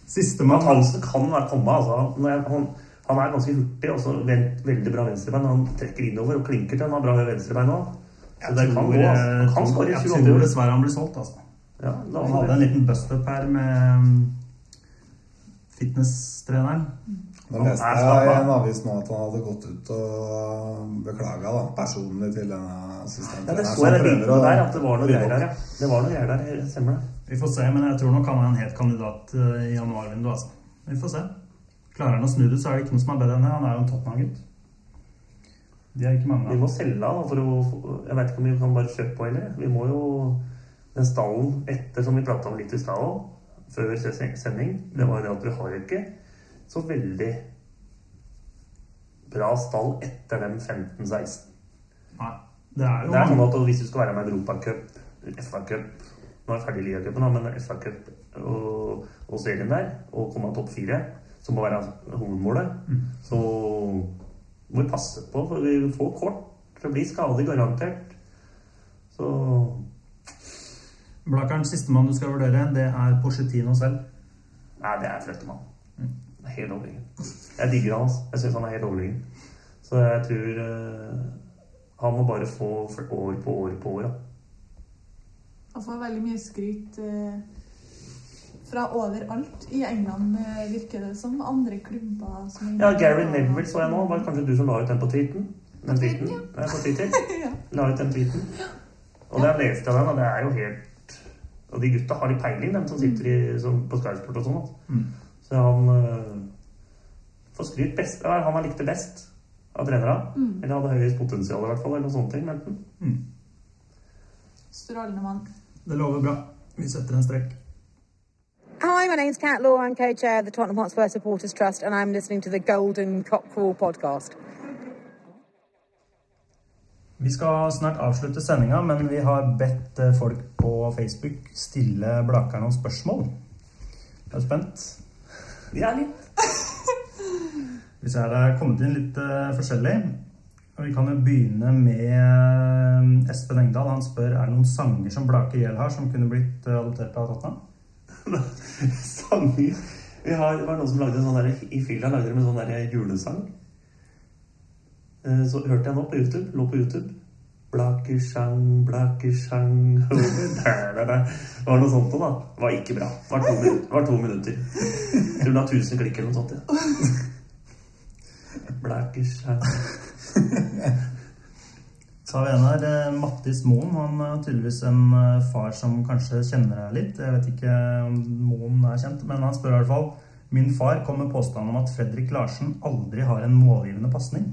Sistemann. 0.07 0.63
Hansen 0.63 1.03
kan 1.03 1.25
være 1.33 1.49
komme. 1.51 1.73
altså. 1.75 1.97
Han, 2.15 2.45
han, 2.47 2.67
han 3.09 3.19
er 3.25 3.33
ganske 3.33 3.55
hurtig 3.57 3.91
og 3.91 3.99
så 4.05 4.13
veld, 4.29 4.45
veldig 4.69 4.93
bra 4.93 5.03
venstrebein. 5.09 5.49
Han 5.51 5.65
trekker 5.81 6.07
innover 6.07 6.39
og 6.39 6.45
klinker 6.47 6.77
til. 6.77 6.85
Han 6.85 6.95
har 6.95 7.03
bra 7.09 7.25
venstrebein 7.27 7.73
òg. 7.75 7.91
Så 8.45 8.53
det 8.55 8.69
kan 8.71 8.87
gå. 8.93 9.03
Han 9.03 9.51
kan 9.57 9.69
skåre 9.73 9.91
i 9.91 9.95
jeg 9.97 10.05
28 10.05 10.23
tror 10.23 10.37
år. 10.37 10.41
dessverre 10.45 10.71
han 10.77 10.85
blir 10.85 10.95
solgt, 10.95 11.19
altså. 11.25 11.43
Ja, 11.83 11.91
Han 12.15 12.31
hadde 12.37 12.53
en 12.53 12.63
liten 12.63 12.87
bust-up 12.87 13.27
her 13.27 13.51
med 13.51 13.99
um, 13.99 14.33
fitness-treneren. 15.75 16.87
Nå 17.47 17.61
leste 17.63 17.89
jeg 17.95 18.23
i 18.27 18.31
en 18.33 18.49
avis 18.51 18.79
nå 18.83 18.93
at 18.99 19.09
han 19.13 19.21
hadde 19.21 19.39
gått 19.45 19.65
ut 19.69 19.89
og 19.95 20.95
beklaga 21.05 21.51
da, 21.55 21.61
personlig 21.77 22.27
til 22.35 22.49
denne 22.51 22.73
ja, 22.73 22.97
assistenttreneren. 23.05 23.61
det 23.61 23.69
så 23.69 23.75
så 23.77 23.85
jeg 23.87 23.93
det 23.93 24.01
bildet 24.09 24.41
der, 24.43 24.63
at 24.65 24.75
det 24.75 24.81
var 24.83 24.99
noe 24.99 25.07
greier 25.07 25.31
der. 25.31 25.45
ja. 25.45 25.77
Det 25.79 25.89
var 25.91 26.03
noe 26.03 26.11
greier 26.11 26.33
der, 26.33 26.65
stemmer 26.73 26.97
det. 26.97 27.13
Vi 27.29 27.39
får 27.39 27.53
se, 27.53 27.69
men 27.71 27.87
jeg 27.87 27.99
tror 28.01 28.11
nok 28.17 28.27
han 28.31 28.41
er 28.41 28.49
en 28.49 28.59
het 28.59 28.75
kandidat 28.75 29.31
eh, 29.37 29.63
i 29.69 29.77
januarvinduet, 29.77 30.33
altså. 30.33 30.51
Vi 30.91 30.99
får 30.99 31.13
se. 31.13 31.23
Klarer 31.95 32.19
han 32.19 32.27
å 32.27 32.33
snu 32.33 32.43
det, 32.51 32.59
så 32.59 32.69
er 32.69 32.75
det 32.75 32.85
ikke 32.85 32.97
noe 32.97 33.05
som 33.05 33.15
er 33.15 33.23
bedre 33.23 33.39
enn 33.39 33.47
det. 33.47 33.53
Han 33.55 33.69
er 33.69 33.73
jo 33.77 33.85
en 33.85 33.89
Tottenham-gutt. 33.93 34.43
De 35.97 36.05
er 36.05 36.19
ikke 36.19 36.29
mange 36.29 36.51
Vi 36.51 36.59
må 36.61 36.67
selge 36.69 36.99
han 36.99 37.01
da, 37.01 37.25
for 37.31 37.41
å 37.41 37.95
Jeg 38.05 38.19
vet 38.19 38.29
ikke 38.29 38.43
om 38.43 38.51
vi 38.51 38.59
kan 38.59 38.75
bare 38.75 38.93
kjøpe 38.93 39.15
på 39.17 39.27
heller. 39.29 39.49
Vi 39.57 39.71
må 39.71 39.87
jo 39.87 40.03
Den 40.97 41.07
stallen 41.07 41.57
etter, 41.71 42.03
som 42.03 42.15
vi 42.19 42.27
prata 42.27 42.51
om 42.51 42.59
litt 42.59 42.73
i 42.73 42.79
stad 42.81 42.97
òg, 42.97 43.19
før 43.69 43.91
sending, 43.95 44.71
det 44.97 45.05
var 45.05 45.21
det 45.21 45.29
at 45.29 45.43
vi 45.43 45.51
har 45.53 45.73
jo 45.73 45.81
ikke 45.83 45.99
så 46.67 46.83
veldig 46.87 47.31
bra 49.31 49.51
stall 49.59 49.97
etter 50.05 50.43
den 50.43 50.59
15-16. 50.59 51.47
Nei. 52.19 52.33
Det 52.77 52.85
er 52.85 53.05
jo 53.05 53.13
Det 53.13 53.19
er 53.19 53.31
sånn 53.31 53.43
at 53.47 53.57
hvis 53.67 53.81
du 53.81 53.87
skal 53.89 54.03
være 54.05 54.15
med 54.17 54.29
i 54.29 54.33
Europacup, 54.35 54.99
FA-cup 55.49 56.05
Nå 56.47 56.53
er 56.53 56.59
jeg 56.59 56.63
ferdig 56.63 56.81
i 56.81 56.85
ligacupen, 56.85 57.25
men 57.35 57.47
FA-cup 57.59 58.11
og, 58.39 59.07
og 59.27 59.41
serien 59.43 59.67
der, 59.67 59.89
og 60.13 60.29
komme 60.31 60.53
topp 60.55 60.69
fire, 60.71 61.01
som 61.43 61.57
må 61.57 61.65
være 61.65 61.81
hovedmålet, 62.13 62.69
så 63.27 63.39
må 64.69 64.81
vi 64.81 64.87
passe 64.87 65.25
på, 65.33 65.43
for 65.49 65.59
vi 65.65 65.91
får 65.97 66.13
kort. 66.21 66.37
Det 66.79 66.91
blir 66.93 67.09
skadelig, 67.09 67.49
garantert. 67.49 68.15
Så 69.17 69.27
Blakkaren, 71.27 71.65
sistemann 71.65 72.07
du 72.07 72.15
skal 72.15 72.31
vurdere, 72.37 72.69
det 72.75 72.87
er 72.87 73.19
Porcetino 73.23 73.73
selv. 73.75 73.99
Nei, 74.79 74.95
det 75.01 75.09
er 75.09 75.19
Fløttemann. 75.25 75.65
Er 75.99 76.26
Helt 76.55 76.71
overlegen. 76.71 77.03
Jeg 77.59 77.71
digger 77.71 77.93
han. 77.93 78.03
altså. 78.03 78.19
Jeg 78.31 78.39
syns 78.39 78.53
han 78.53 78.63
er 78.63 78.69
helt 78.69 78.83
overlegen. 78.83 79.25
Så 79.81 79.97
jeg 79.97 80.23
tror 80.27 80.47
uh, 80.63 81.19
han 82.03 82.17
må 82.17 82.27
bare 82.27 82.47
få 82.47 82.65
år 83.11 83.35
på 83.43 83.51
år 83.51 83.71
på 83.81 83.89
år. 83.89 84.01
Ja. 84.01 84.09
han 85.73 85.83
får 85.83 86.03
veldig 86.03 86.21
mye 86.23 86.39
skryt 86.39 86.99
uh, 86.99 87.33
fra 88.71 88.87
overalt 88.95 89.67
i 89.71 89.83
England, 89.83 90.35
uh, 90.35 90.73
virker 90.73 91.07
det 91.07 91.17
som. 91.17 91.41
Andre 91.41 91.79
klubber 91.79 92.49
som 92.49 92.79
Ja, 92.79 92.91
Gary 92.99 93.31
Neville 93.31 93.65
så 93.65 93.81
jeg 93.81 93.91
nå. 93.91 94.07
Var 94.07 94.17
det 94.17 94.25
kanskje 94.25 94.45
du 94.47 94.57
som 94.57 94.67
la 94.67 94.81
ut 94.81 94.89
den 94.89 94.99
på 94.99 95.09
tweeten? 95.09 95.47
Den 95.87 95.97
tweeten, 95.97 96.27
Ja. 96.27 96.61
Ja, 96.61 96.67
på 96.67 96.77
Twitter. 96.83 97.05
ja. 97.45 97.51
La 97.71 97.93
ut 97.93 97.97
den 97.97 98.11
tweeten. 98.11 98.41
Og 99.29 99.41
der 99.41 99.57
leste 99.57 99.91
jeg 99.91 99.99
den, 99.99 100.09
og 100.09 100.17
det 100.17 100.23
er 100.23 100.43
jo 100.43 100.49
helt 100.49 101.19
Og 101.71 101.81
de 101.81 101.89
gutta 101.91 102.13
har 102.13 102.27
litt 102.31 102.41
peiling, 102.41 102.73
dem 102.73 102.87
som 102.87 102.99
sitter 102.99 103.25
i, 103.25 103.59
som, 103.59 103.81
på 103.89 103.97
Skysport 103.99 104.37
og 104.39 104.43
sånn. 104.45 104.61
Mm. 104.87 105.01
Så 105.47 105.55
han 105.55 105.89
øh, 105.89 106.37
får 107.53 107.63
skryt 107.63 107.95
best. 107.95 108.23
Ja, 108.23 108.39
han 108.43 108.53
har 108.53 108.63
likt 108.63 108.77
det 108.77 108.85
best 108.85 109.27
av 109.75 109.85
trenere. 109.85 110.33
Mm. 110.35 110.63
Eller 110.63 110.75
hadde 110.75 110.99
høyest 110.99 111.17
potensial, 111.17 111.63
i 111.63 111.71
hvert 111.71 111.81
fall. 111.81 111.95
Eller 111.95 112.07
noen 112.07 112.15
sånne 112.17 112.31
ting. 112.31 112.45
Men 112.45 112.85
Mm. 112.99 113.25
Strålende 114.71 115.21
mann. 115.21 115.47
Det 115.85 115.97
lover 115.97 116.21
bra. 116.21 116.35
Vi 116.75 116.89
setter 116.89 117.15
en 117.15 117.23
strek. 117.23 117.55
Hi, 118.81 119.07
my 119.09 119.15
name's 119.15 119.37
Kat 119.37 119.61
Law. 119.61 119.77
I'm 119.77 119.95
co-chair 119.95 120.39
of 120.39 120.45
the 120.45 120.51
Tottenham 120.51 120.77
Hotspur 120.77 121.07
Supporters 121.07 121.53
Trust, 121.53 121.83
and 121.83 121.95
I'm 121.95 122.13
listening 122.13 122.41
to 122.41 122.49
the 122.49 122.59
Golden 122.59 123.23
Cockerel 123.23 123.73
podcast. 123.73 124.37
Vi 127.17 127.31
skal 127.31 127.71
snart 127.71 127.97
avslutte 127.97 128.41
sendinga, 128.41 128.81
men 128.81 129.09
vi 129.09 129.17
har 129.17 129.55
bedt 129.59 129.99
eh, 129.99 130.13
folk 130.19 130.37
på 130.57 130.91
Facebook 130.91 131.49
stille 131.53 132.23
Blakeren 132.27 132.61
noen 132.61 132.73
spørsmål. 132.73 133.23
Jeg 133.25 134.33
Er 134.33 134.39
du 134.39 134.45
spent? 134.45 135.06
Ja, 135.75 135.91
litt. 135.97 136.27
Vi 137.99 138.11
ser 138.13 138.29
det 138.31 138.39
er 138.39 138.55
kommet 138.59 138.83
inn 138.85 138.95
litt 138.95 139.19
uh, 139.19 139.51
forskjellig. 139.57 139.97
Og 140.77 140.85
vi 140.85 140.93
kan 140.93 141.07
jo 141.09 141.15
begynne 141.25 141.71
med 141.73 142.03
eh, 142.05 143.31
Espen 143.33 143.57
Engdahl. 143.63 143.87
Han 143.89 144.03
spør 144.05 144.35
er 144.35 144.45
det 144.45 144.53
noen 144.53 144.67
sanger 144.69 145.09
som 145.09 145.25
Blake 145.25 145.57
Gjell 145.57 145.79
har, 145.79 145.89
som 145.89 146.11
kunne 146.13 146.29
blitt 146.29 146.67
eh, 146.69 146.77
adoptert 146.77 147.17
av 147.17 147.31
Tottenham. 147.31 147.57
Sanger. 149.17 149.79
Vi 150.27 150.37
har, 150.37 150.59
det 150.59 150.67
var 150.67 150.77
noen 150.77 150.91
som 150.91 151.01
lagde 151.01 151.17
en 151.17 151.25
sånn 151.25 151.39
der, 151.39 151.49
I 151.73 151.81
Finland 151.81 152.13
lagde 152.13 152.29
de 152.29 152.37
en 152.37 152.45
sånn 152.45 152.61
der 152.61 152.93
julesang. 152.93 153.39
Så 155.49 155.63
hørte 155.65 155.89
jeg 155.89 155.97
nå 155.97 156.03
på 156.11 156.19
YouTube. 156.21 156.51
Lå 156.53 156.67
på 156.69 156.77
YouTube. 156.83 157.09
Der, 160.65 161.05
der. 161.11 161.23
Det 161.29 161.67
var 161.67 161.81
noe 161.81 161.91
sånt 161.91 162.11
da. 162.13 162.29
Det 162.57 162.65
var 162.65 162.77
ikke 162.77 162.97
bra. 162.99 163.09
Det 163.23 163.31
var 163.31 163.41
to, 163.45 163.55
minutter. 163.61 163.89
var 163.93 164.05
to 164.05 164.19
minutter. 164.21 164.53
Jeg 165.13 165.41
tror 165.41 165.51
det 165.51 165.59
var 165.61 165.73
1000 165.73 166.01
klikk 166.03 166.21
eller 166.21 166.31
noe 166.31 166.39
sånt. 166.39 166.51
Ja. 166.53 166.61
Blakesjang 168.81 169.61
Så 172.27 172.37
har 172.37 172.45
vi 172.45 172.51
en 172.51 172.65
her, 172.65 172.83
eh, 173.07 173.13
Mattis 173.19 173.63
Moen. 173.65 173.93
Han 173.95 174.21
er 174.21 174.41
tydeligvis 174.43 174.81
en 174.83 175.13
eh, 175.15 175.45
far 175.53 175.71
som 175.71 176.01
kanskje 176.05 176.41
kjenner 176.43 176.81
deg 176.81 176.95
litt. 176.97 177.21
Jeg 177.23 177.35
vet 177.37 177.47
ikke 177.53 177.75
om 178.03 178.17
Moen 178.49 178.81
er 178.91 178.99
kjent, 178.99 179.23
men 179.29 179.45
han 179.47 179.55
spør 179.55 179.71
i 179.71 179.77
hvert 179.77 179.93
fall 179.93 180.09
Min 180.51 180.69
far 180.75 181.01
kom 181.05 181.17
med 181.19 181.31
påstand 181.31 181.69
om 181.69 181.75
at 181.75 181.89
Fredrik 181.91 182.29
Larsen 182.31 182.77
aldri 182.87 183.23
har 183.27 183.43
en 183.43 183.55
målgivende 183.55 184.11
pasning. 184.11 184.45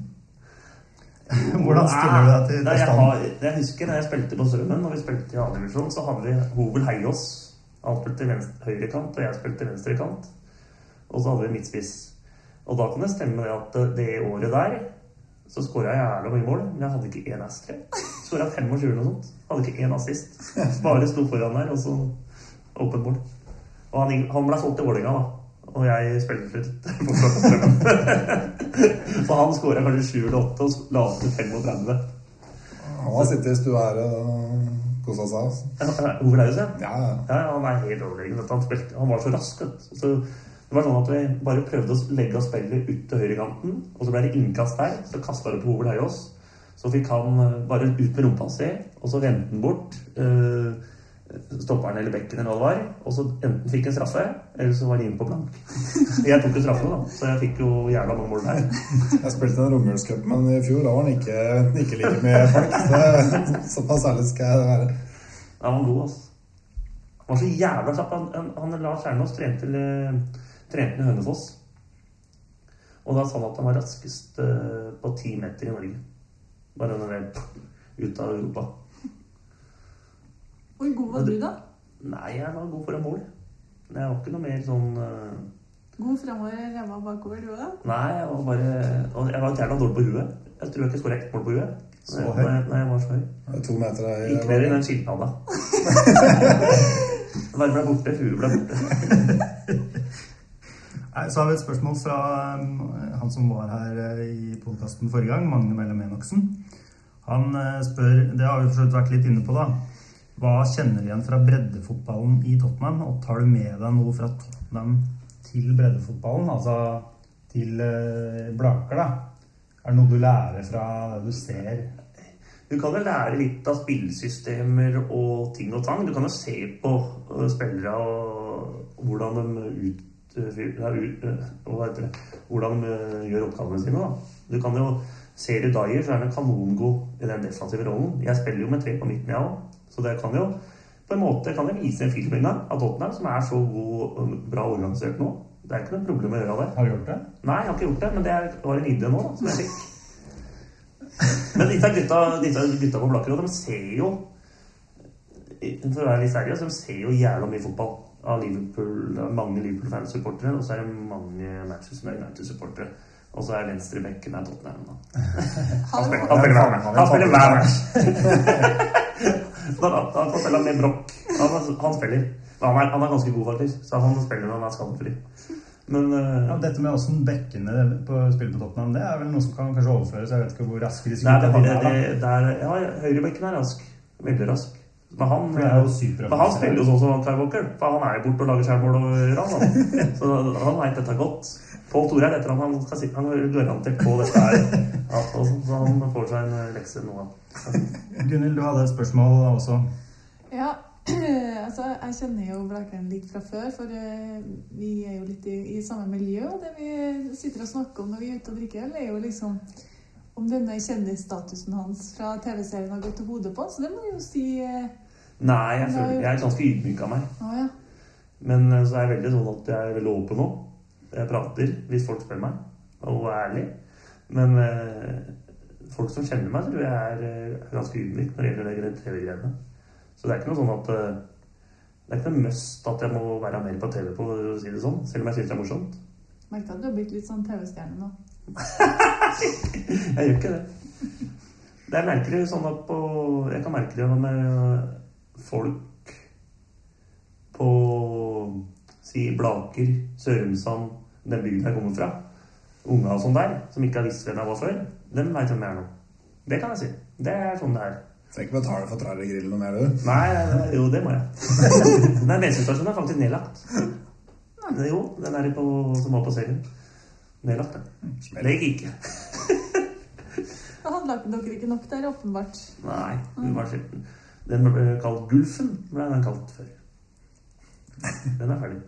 Hvordan 1.64 1.86
stiller 1.88 2.24
du 2.24 2.30
deg 2.30 2.48
til 2.50 2.64
Nei, 2.66 2.74
jeg, 2.80 3.28
jeg 3.40 3.56
husker 3.58 3.88
da 3.88 3.98
jeg 3.98 4.06
spilte 4.08 4.38
på 4.38 4.46
Strømmen, 4.48 4.82
når 4.84 4.94
vi 4.94 5.02
spilte 5.02 5.36
i 5.36 5.40
annen 5.40 5.62
divisjon, 5.62 5.92
så 5.94 6.04
hadde 6.08 6.24
vi 6.26 6.34
Hovel 6.56 6.88
Heiås. 6.88 7.22
Han 7.84 8.00
spilte 8.00 8.26
høyre 8.28 8.40
høyrekant, 8.66 9.16
og 9.16 9.24
jeg 9.24 9.38
spilte 9.38 9.68
venstrekant. 9.68 10.28
Og 11.08 11.22
så 11.22 11.30
hadde 11.30 11.46
vi 11.46 11.54
midtspiss. 11.56 11.94
Og 12.64 12.78
da 12.80 12.90
kan 12.92 13.04
det 13.04 13.10
stemme 13.12 13.44
det 13.44 13.52
at 13.52 13.78
eh, 13.80 13.90
det 13.96 14.10
året 14.24 14.52
der 14.52 14.76
så 15.54 15.62
skåra 15.62 15.92
jeg 15.92 16.00
jævla 16.00 16.30
mye 16.32 16.46
mål, 16.46 16.60
men 16.72 16.82
jeg 16.82 16.90
hadde 16.90 17.08
ikke 17.10 17.34
én 17.36 17.42
ass, 17.44 17.60
tror 17.62 17.74
jeg. 17.76 18.04
Skåra 18.24 18.46
25 18.50 18.86
eller 18.88 18.96
noe 18.96 19.10
sånt. 19.10 19.32
Hadde 19.50 19.66
ikke 19.68 19.84
én 19.84 19.94
assist. 19.94 20.38
Bare 20.82 21.08
sto 21.08 21.26
foran 21.28 21.56
der, 21.58 21.70
og 21.70 21.78
så 21.78 21.92
åpent 22.80 23.04
mål. 23.04 23.18
Og 23.92 23.98
han, 24.02 24.24
han 24.32 24.48
ble 24.48 24.60
solgt 24.60 24.80
til 24.80 24.88
Vålerenga, 24.88 25.12
da. 25.18 25.43
Og 25.74 25.86
jeg 25.88 26.22
spilte 26.22 26.50
fritt. 26.54 26.72
Så 29.26 29.38
han 29.38 29.54
skåra 29.56 29.82
kanskje 29.82 30.04
7 30.10 30.26
eller 30.28 30.40
8 30.40 30.66
og 30.66 30.94
la 30.94 31.04
opp 31.08 31.20
til 31.22 31.30
35. 31.34 32.00
Han 33.04 33.12
har 33.18 33.28
sittet 33.28 33.52
i 33.52 33.58
stua 33.58 33.82
her 33.88 33.96
og 34.04 34.24
kosa 35.04 35.26
seg. 35.28 35.44
Altså. 35.84 36.12
Ove 36.24 36.36
Laus, 36.40 36.56
ja. 36.56 36.66
Ja, 36.80 36.92
ja. 37.02 37.12
Ja, 37.28 37.40
han 37.52 37.66
er 37.68 37.82
helt 37.88 38.04
overlegen. 38.06 38.40
Han, 38.50 38.62
spilte, 38.64 38.98
han 38.98 39.10
var 39.10 39.22
så 39.22 39.34
rask. 39.34 39.64
Så 39.90 40.14
det 40.14 40.78
var 40.78 40.86
sånn 40.86 41.02
at 41.02 41.10
vi 41.12 41.18
bare 41.46 41.66
prøvde 41.68 41.94
å 41.94 42.14
legge 42.16 42.38
oss 42.40 42.48
spillet 42.48 42.88
ut 42.88 43.02
til 43.10 43.20
høyrekanten, 43.20 43.74
og 43.94 44.06
så 44.06 44.14
ble 44.14 44.24
det 44.24 44.32
innkast 44.38 44.80
der. 44.80 44.96
Så 45.10 45.20
kasta 45.22 45.52
det 45.54 45.60
på 45.62 45.74
Ove 45.76 45.98
oss. 46.02 46.18
Så 46.80 46.90
fikk 46.90 47.06
han 47.12 47.38
eh, 47.38 47.60
bare 47.70 47.92
ut 47.92 48.00
med 48.02 48.24
rumpa 48.24 48.48
si, 48.50 48.66
og 49.00 49.06
så 49.12 49.20
vendte 49.22 49.52
han 49.52 49.62
bort 49.62 49.94
eh, 50.18 50.72
stopperen 51.60 51.96
eller 51.98 52.12
bekken 52.12 52.38
eller 52.38 52.50
hva 52.50 52.56
det 52.58 52.64
var. 52.64 52.82
Og 53.04 53.14
så 53.16 53.24
enten 53.46 53.70
fikk 53.72 53.88
en 53.88 53.96
straffe, 53.96 54.24
eller 54.58 54.74
så 54.76 54.88
var 54.90 55.00
de 55.00 55.06
inne 55.08 55.18
på 55.18 55.28
blank. 55.28 55.56
Jeg 56.28 56.42
tok 56.42 56.58
jo 56.58 56.64
straffen, 56.66 56.92
da, 56.92 56.98
så 57.16 57.30
jeg 57.30 57.40
fikk 57.46 57.62
jo 57.64 57.70
jævla 57.92 58.18
mange 58.18 58.30
mål 58.34 58.44
der. 58.44 58.60
Jeg 59.22 59.32
spilte 59.32 59.64
en 59.64 59.74
romjulscup, 59.74 60.28
men 60.30 60.46
i 60.52 60.60
fjor 60.66 60.84
da 60.84 60.94
var 60.94 61.08
han 61.08 61.16
ikke, 61.16 61.40
ikke 61.84 62.00
like 62.02 62.22
mye 62.26 62.44
folk. 62.52 62.78
Så, 62.84 63.00
såpass 63.78 64.06
ærlig 64.12 64.28
skal 64.30 64.52
jeg 64.52 64.68
være. 64.68 64.86
Ja, 64.92 65.66
han 65.70 65.80
var 65.80 65.90
god, 65.90 66.00
altså. 66.06 66.22
Han 67.24 67.32
var 67.32 67.40
så 67.40 67.50
jævla 67.64 67.98
kjapp. 67.98 68.16
Han, 68.18 68.30
han, 68.34 68.54
han 68.60 68.80
Lars 68.82 69.06
Ernås 69.08 69.36
trente, 69.36 69.84
trente 70.72 71.00
i 71.00 71.08
Hønefoss. 71.08 71.44
Og 73.04 73.16
da 73.16 73.24
sa 73.24 73.38
han 73.38 73.50
at 73.50 73.60
han 73.60 73.68
var 73.68 73.78
raskest 73.80 74.38
eh, 74.44 74.90
på 75.00 75.12
ti 75.20 75.34
meter 75.40 75.68
i 75.68 75.72
Norge. 75.72 75.96
Bare 76.78 76.96
når 76.98 77.12
det 77.14 77.44
ut 78.04 78.20
av 78.20 78.32
Europa. 78.34 78.68
Hvor 80.78 80.94
god 80.98 81.12
var 81.12 81.26
du, 81.28 81.34
da? 81.40 81.50
Nei, 82.14 82.30
jeg 82.36 82.50
var 82.54 82.66
god 82.70 82.84
foran 82.84 83.02
mål. 83.02 83.20
Men 83.90 84.00
Jeg 84.02 84.10
var 84.10 84.16
ikke 84.20 84.32
noe 84.34 84.44
mer 84.44 84.62
sånn 84.66 84.88
uh... 84.98 85.34
God 85.94 86.16
fremover, 86.18 86.62
ræva 86.74 86.96
bakover, 87.04 87.40
du 87.44 87.52
òg? 87.54 87.74
Nei, 87.86 88.06
jeg 88.18 88.26
var 88.30 88.40
bare 88.48 88.70
Og 89.14 89.28
jeg 89.30 89.42
var 89.44 89.58
jævla 89.60 89.76
dårlig 89.78 89.94
på 89.94 90.06
huet. 90.08 90.32
Jeg 90.60 90.72
tror 90.72 90.82
jeg 90.82 90.90
ikke 90.90 91.02
skåra 91.04 91.18
ett 91.20 91.34
mål 91.34 91.44
på 91.44 91.54
huet. 91.54 91.82
Så 92.04 92.20
høy. 92.20 92.42
nei, 92.44 92.78
jeg 92.80 92.88
var 92.90 92.98
så 93.04 93.14
høy. 93.14 93.22
Det 93.46 93.60
er 93.60 93.64
To 93.68 93.78
meter 93.80 94.08
høy. 94.10 94.24
Gikk 94.32 94.48
ned 94.50 94.66
i 94.66 94.72
den 94.74 94.86
skilpadda. 94.88 95.28
Varmen 97.58 97.76
ble 97.76 97.84
borte, 97.86 98.16
huet 98.18 98.36
ble 98.40 98.50
borte. 98.56 98.74
Nei, 101.14 101.30
Så 101.30 101.40
har 101.40 101.46
vi 101.46 101.54
et 101.54 101.62
spørsmål 101.62 101.96
fra 102.02 102.16
um, 102.58 102.80
han 103.20 103.30
som 103.30 103.50
var 103.50 103.68
her 103.70 103.98
eh, 104.08 104.24
i 104.34 104.56
podkasten 104.64 105.10
forrige 105.10 105.30
gang, 105.30 105.46
Magne 105.50 105.74
Mellom 105.78 106.00
Enoksen. 106.02 106.40
Han 107.28 107.54
eh, 107.54 107.78
spør, 107.86 108.16
det 108.34 108.48
har 108.48 108.60
vi 108.60 108.68
for 108.68 108.74
så 108.74 108.86
vidt 108.88 108.96
vært 108.98 109.12
litt 109.14 109.28
inne 109.30 109.44
på, 109.46 109.54
da. 109.54 109.68
Hva 110.40 110.54
kjenner 110.66 111.02
du 111.02 111.08
igjen 111.08 111.24
fra 111.24 111.38
breddefotballen 111.42 112.40
i 112.50 112.56
Tottenham? 112.58 113.02
Og 113.06 113.20
tar 113.22 113.42
du 113.42 113.50
med 113.50 113.76
deg 113.78 113.98
noe 113.98 114.14
fra 114.16 114.30
Tottenham 114.34 114.96
til 115.46 115.74
breddefotballen? 115.78 116.50
Altså 116.50 116.78
til 117.54 117.78
eh, 117.80 118.50
Blaker, 118.58 118.98
da? 118.98 119.06
Er 119.84 119.92
det 119.92 119.98
noe 120.00 120.10
du 120.10 120.16
lærer 120.18 120.64
fra 120.66 120.86
det 121.14 121.28
du 121.28 121.36
ser? 121.36 121.84
Du 122.70 122.78
kan 122.80 122.96
jo 122.96 123.04
lære 123.04 123.38
litt 123.38 123.68
av 123.70 123.76
spillesystemer 123.82 124.96
og 125.04 125.52
ting 125.54 125.74
og 125.76 125.84
tang. 125.86 126.02
Du 126.06 126.14
kan 126.16 126.26
jo 126.26 126.32
se 126.32 126.56
på 126.82 126.94
øh, 127.30 127.46
spillere 127.52 127.94
og 127.94 129.04
hvordan 129.04 129.38
de 129.38 129.68
ut, 129.84 130.02
ja, 130.34 130.90
det? 130.90 132.08
Hvordan 132.48 132.80
de 132.82 132.94
gjør 133.28 133.46
oppgavene 133.50 133.84
sine. 133.84 134.00
Da. 134.00 134.08
Du 134.50 134.58
kan 134.62 134.80
jo 134.80 134.88
Ser 135.34 135.64
du 135.64 135.72
Dyer, 135.74 136.02
så 136.02 136.12
er 136.14 136.20
han 136.22 136.32
kanongod 136.32 137.22
i 137.22 137.26
den 137.26 137.42
defensive 137.42 137.84
rollen. 137.88 138.20
Jeg 138.22 138.36
spiller 138.36 138.60
jo 138.60 138.70
med 138.70 138.80
tre 138.80 138.92
på 138.98 139.04
midten, 139.08 139.28
jeg 139.28 139.36
òg. 139.36 139.56
Så 139.94 140.02
det 140.02 140.18
kan 140.20 140.34
jo 140.34 140.48
på 141.08 141.14
en 141.14 141.20
måte 141.20 141.52
kan 141.54 141.68
jeg 141.68 141.82
vise 141.82 142.04
en 142.04 142.12
film 142.12 142.34
en 142.38 142.46
av 142.48 142.78
Tottenham 142.80 143.12
som 143.12 143.26
er 143.28 143.42
så 143.44 143.58
god 143.60 144.36
bra 144.50 144.68
organisert 144.72 145.18
nå. 145.20 145.32
Det 145.64 145.76
er 145.76 145.84
ikke 145.84 145.96
noe 145.96 146.06
problem 146.08 146.36
å 146.36 146.38
gjøre 146.40 146.56
det. 146.60 146.68
Har 146.76 146.84
du 146.86 146.90
gjort 146.92 147.10
det? 147.10 147.18
Nei, 147.48 147.56
jeg 147.56 147.68
har 147.68 147.74
ikke 147.74 147.86
gjort 147.86 148.00
det, 148.04 148.10
men 148.14 148.24
det 148.24 148.38
var 148.64 148.80
en 148.80 148.88
idé 148.92 149.10
nå 149.12 149.20
da, 149.24 149.34
som 149.38 149.50
jeg 149.50 149.58
fikk. 149.62 149.74
Men 151.54 151.68
disse 151.70 151.88
gutta, 151.94 152.16
disse 152.42 152.62
gutta 152.80 152.98
på 152.98 153.08
Blakkerud, 153.12 153.42
de 153.44 153.50
ser 153.52 153.92
jo 153.94 154.08
For 155.60 156.00
å 156.02 156.08
være 156.08 156.24
litt 156.24 156.32
seriøs, 156.32 156.64
de 156.64 156.74
ser 156.74 156.98
jo 157.04 157.12
jævla 157.14 157.46
mye 157.46 157.62
fotball 157.62 157.92
av 158.26 158.42
Liverpool. 158.42 159.14
Det 159.14 159.22
er 159.22 159.36
mange 159.38 159.62
Liverpool-fansupportere, 159.62 160.56
og 160.58 160.64
så 160.66 160.74
er 160.74 160.82
det 160.82 160.96
mange 161.12 161.52
Manchester 161.68 162.16
United-supportere. 162.16 162.90
Og 163.34 163.46
så 163.46 163.56
er 163.60 163.70
venstrebekken 163.70 164.34
er 164.34 164.44
Tottenham. 164.50 164.82
da. 164.90 165.22
Han 165.94 166.10
spiller 167.06 167.30
hver 167.30 167.56
match. 167.56 169.40
Han 169.64 170.30
han 170.54 170.64
med 170.64 170.80
Broch. 170.80 171.14
Han, 171.40 171.76
han 171.80 171.94
spiller. 171.94 172.24
Han 172.60 172.76
er, 172.80 172.90
han 172.94 173.02
er 173.02 173.12
ganske 173.12 173.32
god, 173.34 173.44
faktisk. 173.52 173.84
Så 173.84 174.00
han 174.00 174.16
spiller 174.22 174.46
når 174.46 174.58
han 174.58 174.66
er 174.68 174.74
skadefri. 174.74 175.14
Men 175.86 176.12
uh, 176.12 176.46
Ja, 176.48 176.56
dette 176.62 176.80
med 176.80 176.96
åssen 176.96 177.24
bekkene 177.26 177.74
på, 178.08 178.20
spiller 178.32 178.54
på 178.54 178.62
Tottenham, 178.62 178.94
det 178.96 179.02
er 179.04 179.18
vel 179.20 179.32
noe 179.32 179.42
som 179.44 179.52
kan 179.56 179.74
kanskje 179.76 179.92
overføres? 179.92 180.32
Jeg 180.32 180.44
vet 180.44 180.54
ikke 180.54 180.68
hvor 180.70 180.80
raske 180.84 181.12
de 181.12 181.18
er. 181.18 181.44
det 182.22 182.30
er, 182.30 182.48
ja, 182.62 182.78
høyrebekken 183.04 183.48
er 183.50 183.58
rask. 183.58 183.84
Veldig 184.24 184.48
rask. 184.48 184.80
Men 185.18 185.28
han, 185.30 185.50
er 185.62 185.76
jo 185.78 185.90
men 186.18 186.38
han 186.40 186.52
spiller 186.54 186.80
jo 186.80 186.84
sånn 186.88 186.98
som 186.98 187.20
Kyle 187.22 187.38
Walker. 187.38 187.66
For 187.78 187.94
han 187.94 188.06
er 188.08 188.16
jo 188.16 188.22
borte 188.24 188.44
og 188.44 188.50
lager 188.50 188.66
skjærmål 188.66 188.96
og 188.98 189.12
gjør 189.20 189.42
han. 189.52 189.76
Så 190.18 190.30
han 190.64 190.80
veit 190.80 190.98
dette 190.98 191.14
godt. 191.20 191.50
Pål 191.92 192.08
Tore 192.10 192.26
er 192.26 192.38
etter 192.40 192.50
ham. 192.50 192.62
Han 192.64 192.80
skal 192.82 193.12
han 193.14 193.28
er 193.30 193.44
garantert 193.54 194.00
på 194.02 194.16
dette 194.18 194.40
her. 194.42 194.56
Ja, 195.12 195.20
så, 195.30 195.44
så 195.66 195.78
han 195.84 196.00
får 196.10 196.26
seg 196.32 196.48
en 196.48 196.74
lekse 196.74 197.04
nå. 197.04 197.28
Gunhild, 198.24 198.56
du 198.56 198.64
hadde 198.64 198.82
et 198.82 198.90
spørsmål 198.90 199.36
også. 199.52 199.78
Ja, 200.50 200.72
altså 201.66 201.86
jeg 201.92 202.16
kjenner 202.18 202.48
jo 202.48 202.60
Blakeren 202.66 203.06
litt 203.12 203.30
fra 203.30 203.42
før, 203.44 203.68
for 203.76 203.94
eh, 203.94 204.40
vi 204.74 205.04
er 205.04 205.20
jo 205.20 205.28
litt 205.28 205.46
i, 205.46 205.58
i 205.76 205.82
samme 205.86 206.08
miljø. 206.10 206.48
Og 206.48 206.64
det 206.64 206.74
vi 206.80 207.36
sitter 207.38 207.62
og 207.62 207.70
snakker 207.70 208.02
om 208.02 208.14
når 208.14 208.24
vi 208.24 208.30
er 208.32 208.40
ute 208.40 208.54
og 208.54 208.58
drikker 208.58 208.88
øl, 208.88 208.96
er 208.98 209.10
jo 209.12 209.22
liksom 209.22 209.58
om 210.34 210.50
denne 210.50 210.80
kjendisstatusen 210.82 211.76
hans 211.78 212.08
fra 212.16 212.34
TV-serien 212.42 212.90
har 212.90 213.02
gått 213.04 213.20
til 213.20 213.28
hodet 213.30 213.54
på. 213.54 213.68
Så 213.70 213.84
det 213.84 213.92
må 213.94 214.02
vi 214.02 214.14
jo 214.16 214.22
si 214.22 214.46
eh, 214.66 214.88
Nei, 215.44 215.74
jeg, 215.80 215.90
føler, 215.92 216.20
jeg 216.22 216.30
er 216.30 216.40
ganske 216.40 216.64
ydmyk 216.64 217.00
av 217.04 217.10
meg. 217.12 217.24
Ah, 217.44 217.56
ja. 217.58 217.66
Men 218.48 218.68
eh, 218.72 218.84
så 218.88 218.96
er 218.96 219.06
jeg 219.06 219.16
veldig 219.18 219.32
sånn 219.34 219.50
at 219.50 219.72
jeg 219.72 219.90
er 219.90 219.98
veldig 219.98 220.14
åpen 220.14 220.40
nå. 220.40 220.46
Jeg 221.14 221.30
prater 221.30 221.74
hvis 221.90 222.06
folk 222.08 222.22
spør 222.24 222.40
meg, 222.46 222.56
og 223.04 223.28
er 223.28 223.42
ærlig. 223.42 223.64
Men 224.34 224.56
eh, 224.62 225.18
folk 225.94 226.10
som 226.10 226.26
kjenner 226.26 226.50
meg, 226.52 226.70
tror 226.70 226.82
jeg 226.82 227.12
er 227.12 227.22
eh, 227.28 227.68
ganske 227.74 228.00
ydmyk 228.00 228.32
når 228.34 228.46
det 228.46 228.54
gjelder 228.54 228.88
det 228.88 229.02
TV-greiene. 229.02 229.52
Så 230.16 230.26
det 230.26 230.34
er 230.34 230.40
ikke 230.42 230.52
noe 230.52 230.60
sånn 230.62 230.74
at 230.78 230.90
eh, 230.94 231.20
Det 232.04 232.12
er 232.14 232.20
ikke 232.20 232.32
noe 232.34 232.46
must 232.46 232.88
at 232.90 233.04
jeg 233.04 233.12
må 233.14 233.36
være 233.40 233.62
mer 233.64 233.78
på 233.80 233.92
TV 233.92 234.10
på 234.16 234.26
å 234.28 234.56
si 234.60 234.72
det 234.72 234.82
sånn, 234.82 234.98
selv 235.08 235.24
om 235.24 235.30
jeg 235.30 235.38
syns 235.38 235.48
det 235.48 235.54
er 235.54 235.60
morsomt. 235.60 235.94
Merket 236.52 236.74
at 236.74 236.82
du 236.82 236.88
har 236.88 236.96
blitt 236.96 237.14
litt 237.14 237.28
sånn 237.28 237.44
TV-stjerne 237.46 237.96
nå. 238.00 238.10
Jeg 240.14 240.26
gjør 240.28 240.34
ikke 240.34 240.50
det. 240.52 241.30
Det 241.88 241.96
er 241.96 242.08
merkelig 242.10 242.42
sånn 242.50 242.66
at 242.68 242.82
på 242.84 242.98
Jeg 243.54 243.62
kan 243.64 243.72
merke 243.72 243.96
det 243.96 244.08
med 244.20 245.03
folk 245.38 246.12
på 247.54 247.68
si 249.04 249.28
Blaker, 249.38 249.90
Sørumsand, 250.18 250.90
den 251.24 251.42
bygda 251.44 251.68
jeg 251.70 251.76
kommer 251.78 251.94
fra. 251.96 252.08
Unga 252.84 253.14
og 253.14 253.20
sånn 253.22 253.36
der, 253.36 253.54
som 253.72 253.84
ikke 253.86 254.00
har 254.02 254.08
visst 254.08 254.26
hvem 254.26 254.40
jeg 254.40 254.48
var 254.50 254.58
før. 254.60 254.80
Dem 255.14 255.30
veit 255.34 255.48
hvem 255.52 255.62
jeg 255.64 255.70
er 255.70 255.78
nå. 255.78 255.84
Det 256.50 256.58
kan 256.60 256.74
jeg 256.74 256.80
si. 256.82 256.88
Det 257.24 257.32
er 257.32 257.54
sånn 257.60 257.76
det 257.76 257.84
er. 257.86 257.94
Trenger 258.34 258.48
ikke 258.50 258.58
betale 258.58 258.88
for 258.90 258.98
trailergrill 259.00 259.46
noe 259.52 259.60
mer, 259.60 259.76
du. 259.78 260.02
Nei, 260.08 260.24
det- 260.50 260.74
jo, 260.74 260.88
det 260.90 261.04
må 261.04 261.12
jeg. 261.14 261.22
Den 262.28 262.40
bensinstasjonen 262.42 262.90
er 262.90 262.96
faktisk 262.98 263.20
nedlagt. 263.22 263.62
Jo, 264.88 264.98
den 265.20 265.34
er 265.36 265.50
på, 265.54 265.64
som 266.00 266.12
var 266.16 266.24
på 266.24 266.32
serien. 266.34 266.58
Nedlagt, 267.44 267.76
den. 267.76 268.14
Det 268.42 268.54
gikk 268.58 268.64
ikke. 268.72 268.92
Da 270.84 270.90
handla 270.92 271.16
dere 271.24 271.54
ikke 271.54 271.68
nok 271.70 271.84
der, 271.88 272.08
åpenbart. 272.10 272.58
Nei, 272.84 273.14
hun 273.38 273.54
var 273.56 273.68
sjelden. 273.70 274.02
Den 274.48 274.64
ble 274.68 274.98
kalt 275.02 275.28
Gulfen, 275.30 275.70
ble 275.92 276.08
den 276.10 276.24
kalt 276.24 276.50
før. 276.52 276.66
Den 278.38 278.50
er 278.50 278.58
ferdig. 278.60 278.82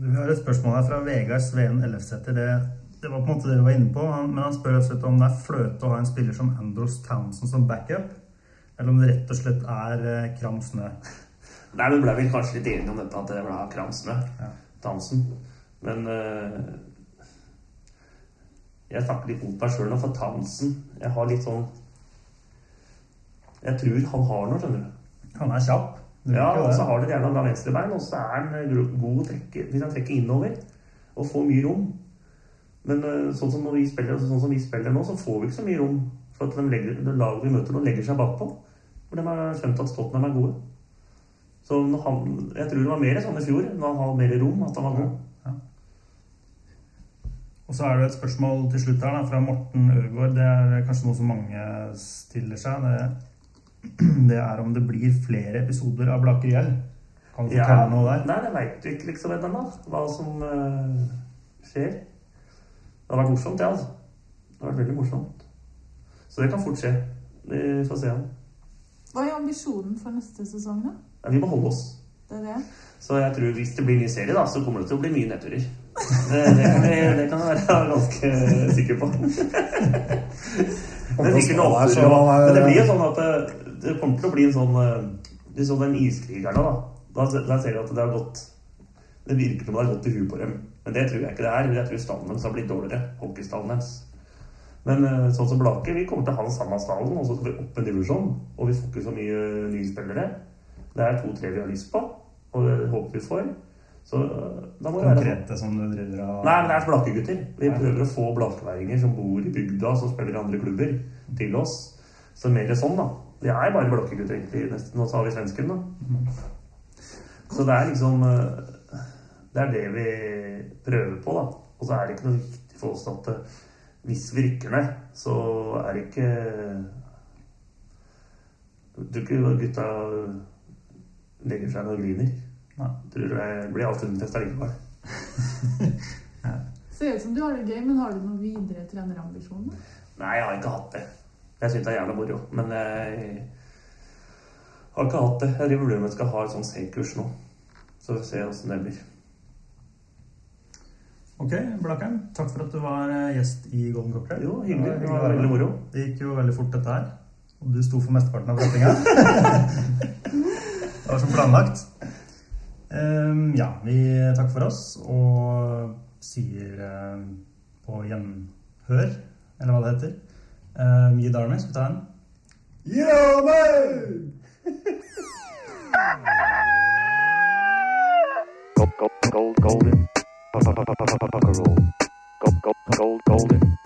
Vi 0.00 0.12
har 0.14 0.30
et 0.30 0.38
spørsmål 0.38 0.76
her 0.76 0.86
fra 0.86 1.00
Vegard 1.04 1.42
Sveen 1.42 1.80
Ellefsæter. 1.84 2.36
Det, 2.36 2.44
det 3.02 3.10
var 3.10 3.24
på 3.24 3.26
en 3.26 3.32
måte 3.38 3.50
det 3.50 3.56
du 3.58 3.64
var 3.66 3.74
inne 3.74 3.92
på, 3.94 4.04
han- 4.12 4.30
men 4.34 4.44
han 4.44 4.54
spør 4.54 4.78
slett 4.86 5.04
om 5.08 5.18
det 5.18 5.26
er 5.30 5.40
fløte 5.46 5.86
å 5.86 5.90
ha 5.94 5.98
en 5.98 6.06
spiller 6.06 6.36
som 6.36 6.52
Andros 6.60 7.00
Townsend 7.06 7.50
som 7.50 7.66
backup, 7.68 8.12
eller 8.78 8.90
om 8.94 9.00
det 9.02 9.10
rett 9.10 9.30
og 9.34 9.36
slett 9.40 9.66
er 9.66 10.06
eh, 10.12 10.30
kram 10.40 10.60
snø. 10.62 10.86
Nei, 11.74 11.90
Vi 11.90 12.00
ble 12.02 12.14
vel 12.20 12.30
kanskje 12.32 12.58
litt 12.60 12.66
enige 12.70 12.90
om 12.94 12.96
dette, 13.02 13.16
at 13.18 13.28
det 13.34 13.42
ble 13.46 13.58
kramsnø. 13.74 14.14
Ja. 14.40 14.48
Townsend. 14.82 15.34
Men 15.82 16.06
eh, 16.06 16.60
Jeg 18.90 19.04
snakker 19.06 19.28
litt 19.30 19.42
mot 19.44 19.60
meg 19.60 19.70
sjøl 19.74 19.90
nå, 19.92 19.96
for 20.02 20.12
Townsend 20.16 20.74
Jeg 21.00 21.10
har 21.14 21.28
litt 21.30 21.44
sånn 21.46 21.62
Jeg 23.64 23.80
tror 23.80 24.04
han 24.12 24.28
har 24.30 24.46
noe, 24.50 24.60
skjønner 24.60 24.84
du. 24.84 25.34
Han 25.40 25.54
er 25.56 25.64
kjapp. 25.66 25.98
Du 26.24 26.34
Ja, 26.36 26.50
og 26.60 26.74
så 26.74 26.84
har 26.84 26.98
han 26.98 27.06
et 27.06 27.14
jævla 27.14 27.32
bra 27.32 27.42
venstrebein, 27.46 27.92
og 27.96 28.00
så 28.04 28.16
er 28.20 28.34
han 28.34 28.54
eh, 28.58 28.72
god 29.00 29.20
å 29.22 29.26
trekke 29.28 29.66
hvis 29.70 29.82
han 29.82 29.92
trekker 29.92 30.18
innover 30.18 30.56
og 31.16 31.28
får 31.28 31.46
mye 31.48 31.62
rom. 31.64 31.86
Men 32.88 33.04
eh, 33.04 33.30
sånn 33.36 33.52
som, 33.52 33.68
vi 33.72 33.86
spiller, 33.88 34.18
sånn 34.20 34.42
som 34.42 34.52
vi 34.52 34.60
spiller 34.60 34.92
nå, 34.92 35.04
så 35.04 35.16
får 35.20 35.38
vi 35.40 35.48
ikke 35.48 35.58
så 35.60 35.68
mye 35.68 35.80
rom. 35.80 36.02
For 36.36 36.48
at 36.48 36.58
de, 36.58 36.66
legger, 36.72 37.00
de 37.04 37.16
laget 37.16 37.46
vi 37.46 37.54
møter 37.54 37.76
nå, 37.76 37.84
legger 37.84 38.04
seg 38.04 38.20
bakpå. 38.20 38.50
For 39.08 39.20
de 39.20 39.24
har 39.26 39.56
skjønt 39.58 39.80
at 39.82 39.96
Tottenham 39.96 40.28
er 40.28 40.36
gode. 40.36 40.52
Så 41.68 41.80
han, 42.04 42.22
jeg 42.56 42.68
tror 42.68 42.84
det 42.84 42.92
var 42.92 43.02
mer 43.02 43.20
sånn 43.24 43.40
i 43.40 43.44
fjor, 43.44 43.66
når 43.76 43.88
han 43.88 44.00
har 44.00 44.14
mer 44.20 44.38
rom, 44.40 44.62
at 44.66 44.78
han 44.80 44.88
var 44.88 44.96
god. 45.00 45.18
Og 47.70 47.76
så 47.78 47.84
er 47.86 48.00
det 48.00 48.06
et 48.08 48.14
spørsmål 48.16 48.64
til 48.70 48.80
slutt 48.82 49.04
her 49.06 49.12
da, 49.14 49.26
fra 49.30 49.38
Morten 49.40 49.90
Ødegaard. 49.94 50.32
Det 50.34 50.42
er 50.42 50.80
kanskje 50.88 51.06
noe 51.06 51.18
som 51.20 51.28
mange 51.30 51.66
stiller 52.02 52.58
seg. 52.58 52.82
Det, 52.82 52.94
det 54.30 54.38
er 54.38 54.62
om 54.62 54.74
det 54.74 54.82
blir 54.88 55.12
flere 55.26 55.62
episoder 55.64 56.12
av 56.12 56.22
Blaker 56.24 56.48
Gjell. 56.52 56.72
Kan 57.36 57.48
du 57.48 57.54
fortelle 57.56 57.88
noe 57.92 58.04
der? 58.08 58.26
Nei, 58.28 58.38
det 58.44 58.52
veit 58.54 58.84
vi 58.84 58.94
ikke 58.96 59.12
liksom 59.12 59.32
ennå, 59.36 59.62
hva 59.88 60.02
som 60.12 60.42
uh, 60.44 61.06
skjer. 61.64 61.94
Det 62.00 63.14
har 63.14 63.22
vært 63.22 63.32
morsomt, 63.32 63.58
det, 63.58 63.70
altså. 63.70 63.88
Det 64.50 64.60
har 64.60 64.72
vært 64.72 64.82
veldig 64.82 64.98
morsomt. 64.98 65.46
Så 66.28 66.42
det 66.42 66.50
kan 66.52 66.62
fort 66.62 66.78
skje. 66.78 66.92
Vi 67.50 67.62
får 67.88 68.02
se. 68.02 68.12
Hva 69.14 69.24
er 69.24 69.32
ambisjonen 69.38 69.96
for 69.98 70.14
neste 70.14 70.44
sesong, 70.46 70.84
da? 70.84 70.92
Ja, 71.24 71.32
vi 71.34 71.40
må 71.42 71.48
holde 71.50 71.72
oss. 71.72 71.80
Det 72.30 72.38
er 72.38 72.44
det? 72.52 72.60
Så 73.00 73.16
jeg 73.16 73.32
tror 73.34 73.56
hvis 73.56 73.72
det 73.76 73.84
blir 73.86 73.98
ny 73.98 74.08
serie, 74.12 74.34
da, 74.36 74.44
så 74.46 74.60
kommer 74.62 74.84
det 74.84 74.90
til 74.90 74.98
å 74.98 75.02
bli 75.02 75.10
mye 75.14 75.30
nedturer. 75.32 75.64
Det, 76.30 76.42
det, 76.56 76.68
kan 76.68 76.84
vi, 76.84 76.92
det 77.18 77.24
kan 77.32 77.40
jeg 77.40 77.64
være 77.66 77.88
ganske 77.90 78.28
sikker 78.76 79.00
på. 79.00 79.08
Men, 81.16 81.34
det 82.54 82.62
blir 82.64 82.76
jo 82.78 82.84
sånn 82.86 83.02
at 83.08 83.18
det, 83.82 83.96
kommer 84.00 84.20
til 84.20 84.30
å 84.30 84.34
bli 84.34 84.46
en 84.48 84.56
sånn 84.56 84.76
Litt 84.76 85.56
Det 85.56 85.64
er 85.64 85.68
sånn 85.72 85.84
den 85.84 85.98
iskrigerne, 85.98 86.62
da. 86.62 86.74
Da, 87.16 87.26
da 87.48 87.58
ser 87.58 87.74
du 87.74 87.80
at 87.82 87.90
det 87.90 88.04
har 88.04 88.12
gått 88.14 88.44
Det 89.26 89.38
virker 89.38 89.66
som 89.66 89.74
det 89.74 89.82
har 89.82 89.90
gått 89.94 90.06
i 90.10 90.14
huet 90.14 90.28
på 90.30 90.38
dem. 90.40 90.54
Men 90.84 90.96
det 90.96 91.08
tror 91.10 91.24
jeg 91.24 91.34
ikke 91.34 91.44
det 91.44 91.50
er. 91.52 91.72
Jeg 91.76 91.88
tror 91.88 92.00
stallen 92.04 92.30
deres 92.30 92.46
har 92.46 92.54
blitt 92.54 92.70
dårligere. 92.70 93.00
Hockeystallen 93.20 93.74
deres. 93.74 93.90
Men 94.88 95.04
eh, 95.04 95.26
sånn 95.36 95.48
som 95.50 95.60
Blake, 95.60 95.94
vi 95.94 96.06
kommer 96.08 96.24
til 96.26 96.34
å 96.34 96.40
ha 96.40 96.46
den 96.46 96.54
samme 96.54 96.78
stallen, 96.80 97.18
og 97.20 97.26
så 97.28 97.36
skal 97.36 97.50
vi 97.50 97.64
opp 97.64 97.80
en 97.80 97.88
divisjon. 97.88 98.30
Og 98.56 98.70
vi 98.70 98.76
får 98.76 98.88
ikke 98.88 99.04
så 99.04 99.16
mye 99.16 99.40
nye 99.74 99.88
spillere. 99.88 100.28
Det 100.94 101.04
er 101.06 101.18
to-tre 101.20 101.52
vi 101.52 101.60
har 101.60 101.68
lyst 101.70 101.90
på, 101.92 102.00
og 102.00 102.64
det 102.66 102.88
håper 102.90 103.18
vi 103.18 103.24
får. 103.26 103.50
Så 104.10 104.22
eh, 104.24 104.60
da 104.80 104.90
må 104.90 105.02
det 105.02 105.10
være. 105.10 105.20
Konkrete 105.20 105.58
som 105.60 105.76
du 105.76 105.84
driver 105.92 106.22
av 106.24 106.44
Nei, 106.48 106.56
men 106.56 106.70
det 106.70 106.76
er 106.78 106.86
blakegutter. 106.88 107.42
Vi 107.60 107.72
prøver 107.76 108.04
å 108.04 108.10
få 108.16 108.28
blakeværinger 108.38 109.02
som 109.02 109.16
bor 109.18 109.40
i 109.44 109.52
bygda, 109.54 109.96
som 110.00 110.14
spiller 110.14 110.36
i 110.36 110.40
andre 110.40 110.62
klubber, 110.62 110.94
til 111.38 111.58
oss. 111.60 111.76
Så 112.34 112.50
mer 112.52 112.72
sånn, 112.78 112.96
da. 112.98 113.10
Vi 113.40 113.48
er 113.48 113.72
bare 113.72 113.88
blokkegutter, 113.88 114.34
egentlig. 114.34 114.66
nesten. 114.72 114.98
Nå 114.98 115.06
så 115.08 115.16
har 115.16 115.24
vi 115.24 115.32
svensken, 115.32 115.68
da. 115.68 115.76
Så 117.50 117.64
det 117.66 117.74
er 117.74 117.88
liksom 117.88 118.22
eh, 118.22 119.00
Det 119.54 119.62
er 119.62 119.72
det 119.72 119.86
vi 119.94 120.06
prøver 120.84 121.22
på, 121.24 121.34
da. 121.38 121.44
Og 121.78 121.86
så 121.86 121.96
er 121.96 122.06
det 122.06 122.16
ikke 122.16 122.28
noe 122.28 122.38
viktig 122.38 122.80
for 122.80 122.94
oss 122.94 123.08
at 123.10 123.32
eh, 123.32 123.58
hvis 124.02 124.30
vi 124.36 124.44
rykker 124.46 124.70
ned, 124.72 124.86
så 125.14 125.34
er 125.84 125.92
det 125.92 126.04
ikke 126.06 126.28
Jeg 128.96 129.10
tror 129.12 129.20
ikke 129.20 129.58
gutta 129.60 129.86
legger 131.40 131.68
seg 131.72 131.84
ned 131.84 131.92
og 131.92 132.00
griner. 132.04 132.30
Nei. 132.80 132.90
Tror 133.12 133.34
det 133.34 133.72
blir 133.74 133.86
alt 133.86 134.04
underfest 134.04 134.36
allikevel. 134.36 134.72
Ser 136.96 137.14
ut 137.16 137.22
som 137.22 137.34
du 137.34 137.40
har 137.42 137.56
det 137.56 137.68
gøy, 137.68 137.80
men 137.84 137.96
har 138.00 138.12
du 138.12 138.20
noen 138.20 138.40
videre 138.42 138.84
trenerambisjoner? 138.90 139.76
Nei, 140.20 140.34
jeg 140.36 140.44
har 140.44 140.58
ikke 140.58 140.72
hatt 140.74 140.96
det. 140.96 141.04
Jeg 141.60 141.70
syns 141.70 141.84
det 141.86 141.92
er 141.92 142.00
jævla 142.00 142.16
moro. 142.16 142.40
Men 142.56 142.72
jeg 142.72 143.46
har 144.96 145.06
ikke 145.06 145.22
hatt 145.26 145.40
det. 145.44 145.50
Jeg 145.58 145.68
driver 145.68 145.84
vurderer 145.84 146.02
om 146.02 146.08
jeg 146.08 146.16
skal 146.16 146.34
ha 146.34 146.44
et 146.44 146.54
sånt 146.56 146.68
C-kurs 146.68 147.14
nå. 147.18 147.26
Så 148.00 148.12
vi 148.12 148.18
får 148.18 148.28
se 148.30 148.44
åssen 148.46 148.72
det 148.72 148.82
blir. 148.84 149.00
Ok, 151.40 151.52
Blakkern. 151.80 152.18
Takk 152.36 152.50
for 152.52 152.66
at 152.66 152.72
du 152.72 152.80
var 152.82 153.08
eh, 153.08 153.36
gjest 153.38 153.68
i 153.72 153.90
Golden 153.92 154.12
Cocktail. 154.12 154.42
Jo, 154.44 154.58
hyggelig. 154.64 154.98
Det 155.00 155.08
var 155.08 155.28
veldig 155.28 155.48
moro. 155.48 155.68
Det 155.92 156.04
gikk 156.04 156.24
jo 156.26 156.36
veldig 156.36 156.56
fort, 156.56 156.72
dette 156.74 156.96
her. 156.96 157.06
Og 157.60 157.74
du 157.76 157.80
sto 157.84 158.00
for 158.00 158.12
mesteparten 158.16 158.52
av 158.52 158.60
pratinga. 158.60 158.90
det 160.32 161.08
var 161.08 161.22
som 161.22 161.32
planlagt. 161.32 161.84
Um, 162.90 163.54
ja, 163.56 163.70
vi 163.84 163.96
takker 164.36 164.52
for 164.52 164.66
oss 164.66 164.82
og 165.00 165.94
sier 166.24 166.80
uh, 166.82 167.20
på 167.86 168.02
gjenhør, 168.08 169.12
eller 169.60 169.72
hva 169.72 169.82
det 169.84 169.92
heter. 169.94 170.14
Uh, 170.78 171.18
Gi 171.18 171.28
Darmy, 171.32 171.58
skal 171.58 171.68
vi 171.68 171.74
ta 171.74 171.86
en? 171.86 171.96
Gold, 178.76 178.92
gold, 179.32 179.56
golden. 179.62 180.08
Pucker 180.52 181.52
roll. 181.58 181.76
Gold, 182.40 182.60
gold, 182.62 182.76
gold, 182.96 183.20
golden. 183.26 183.76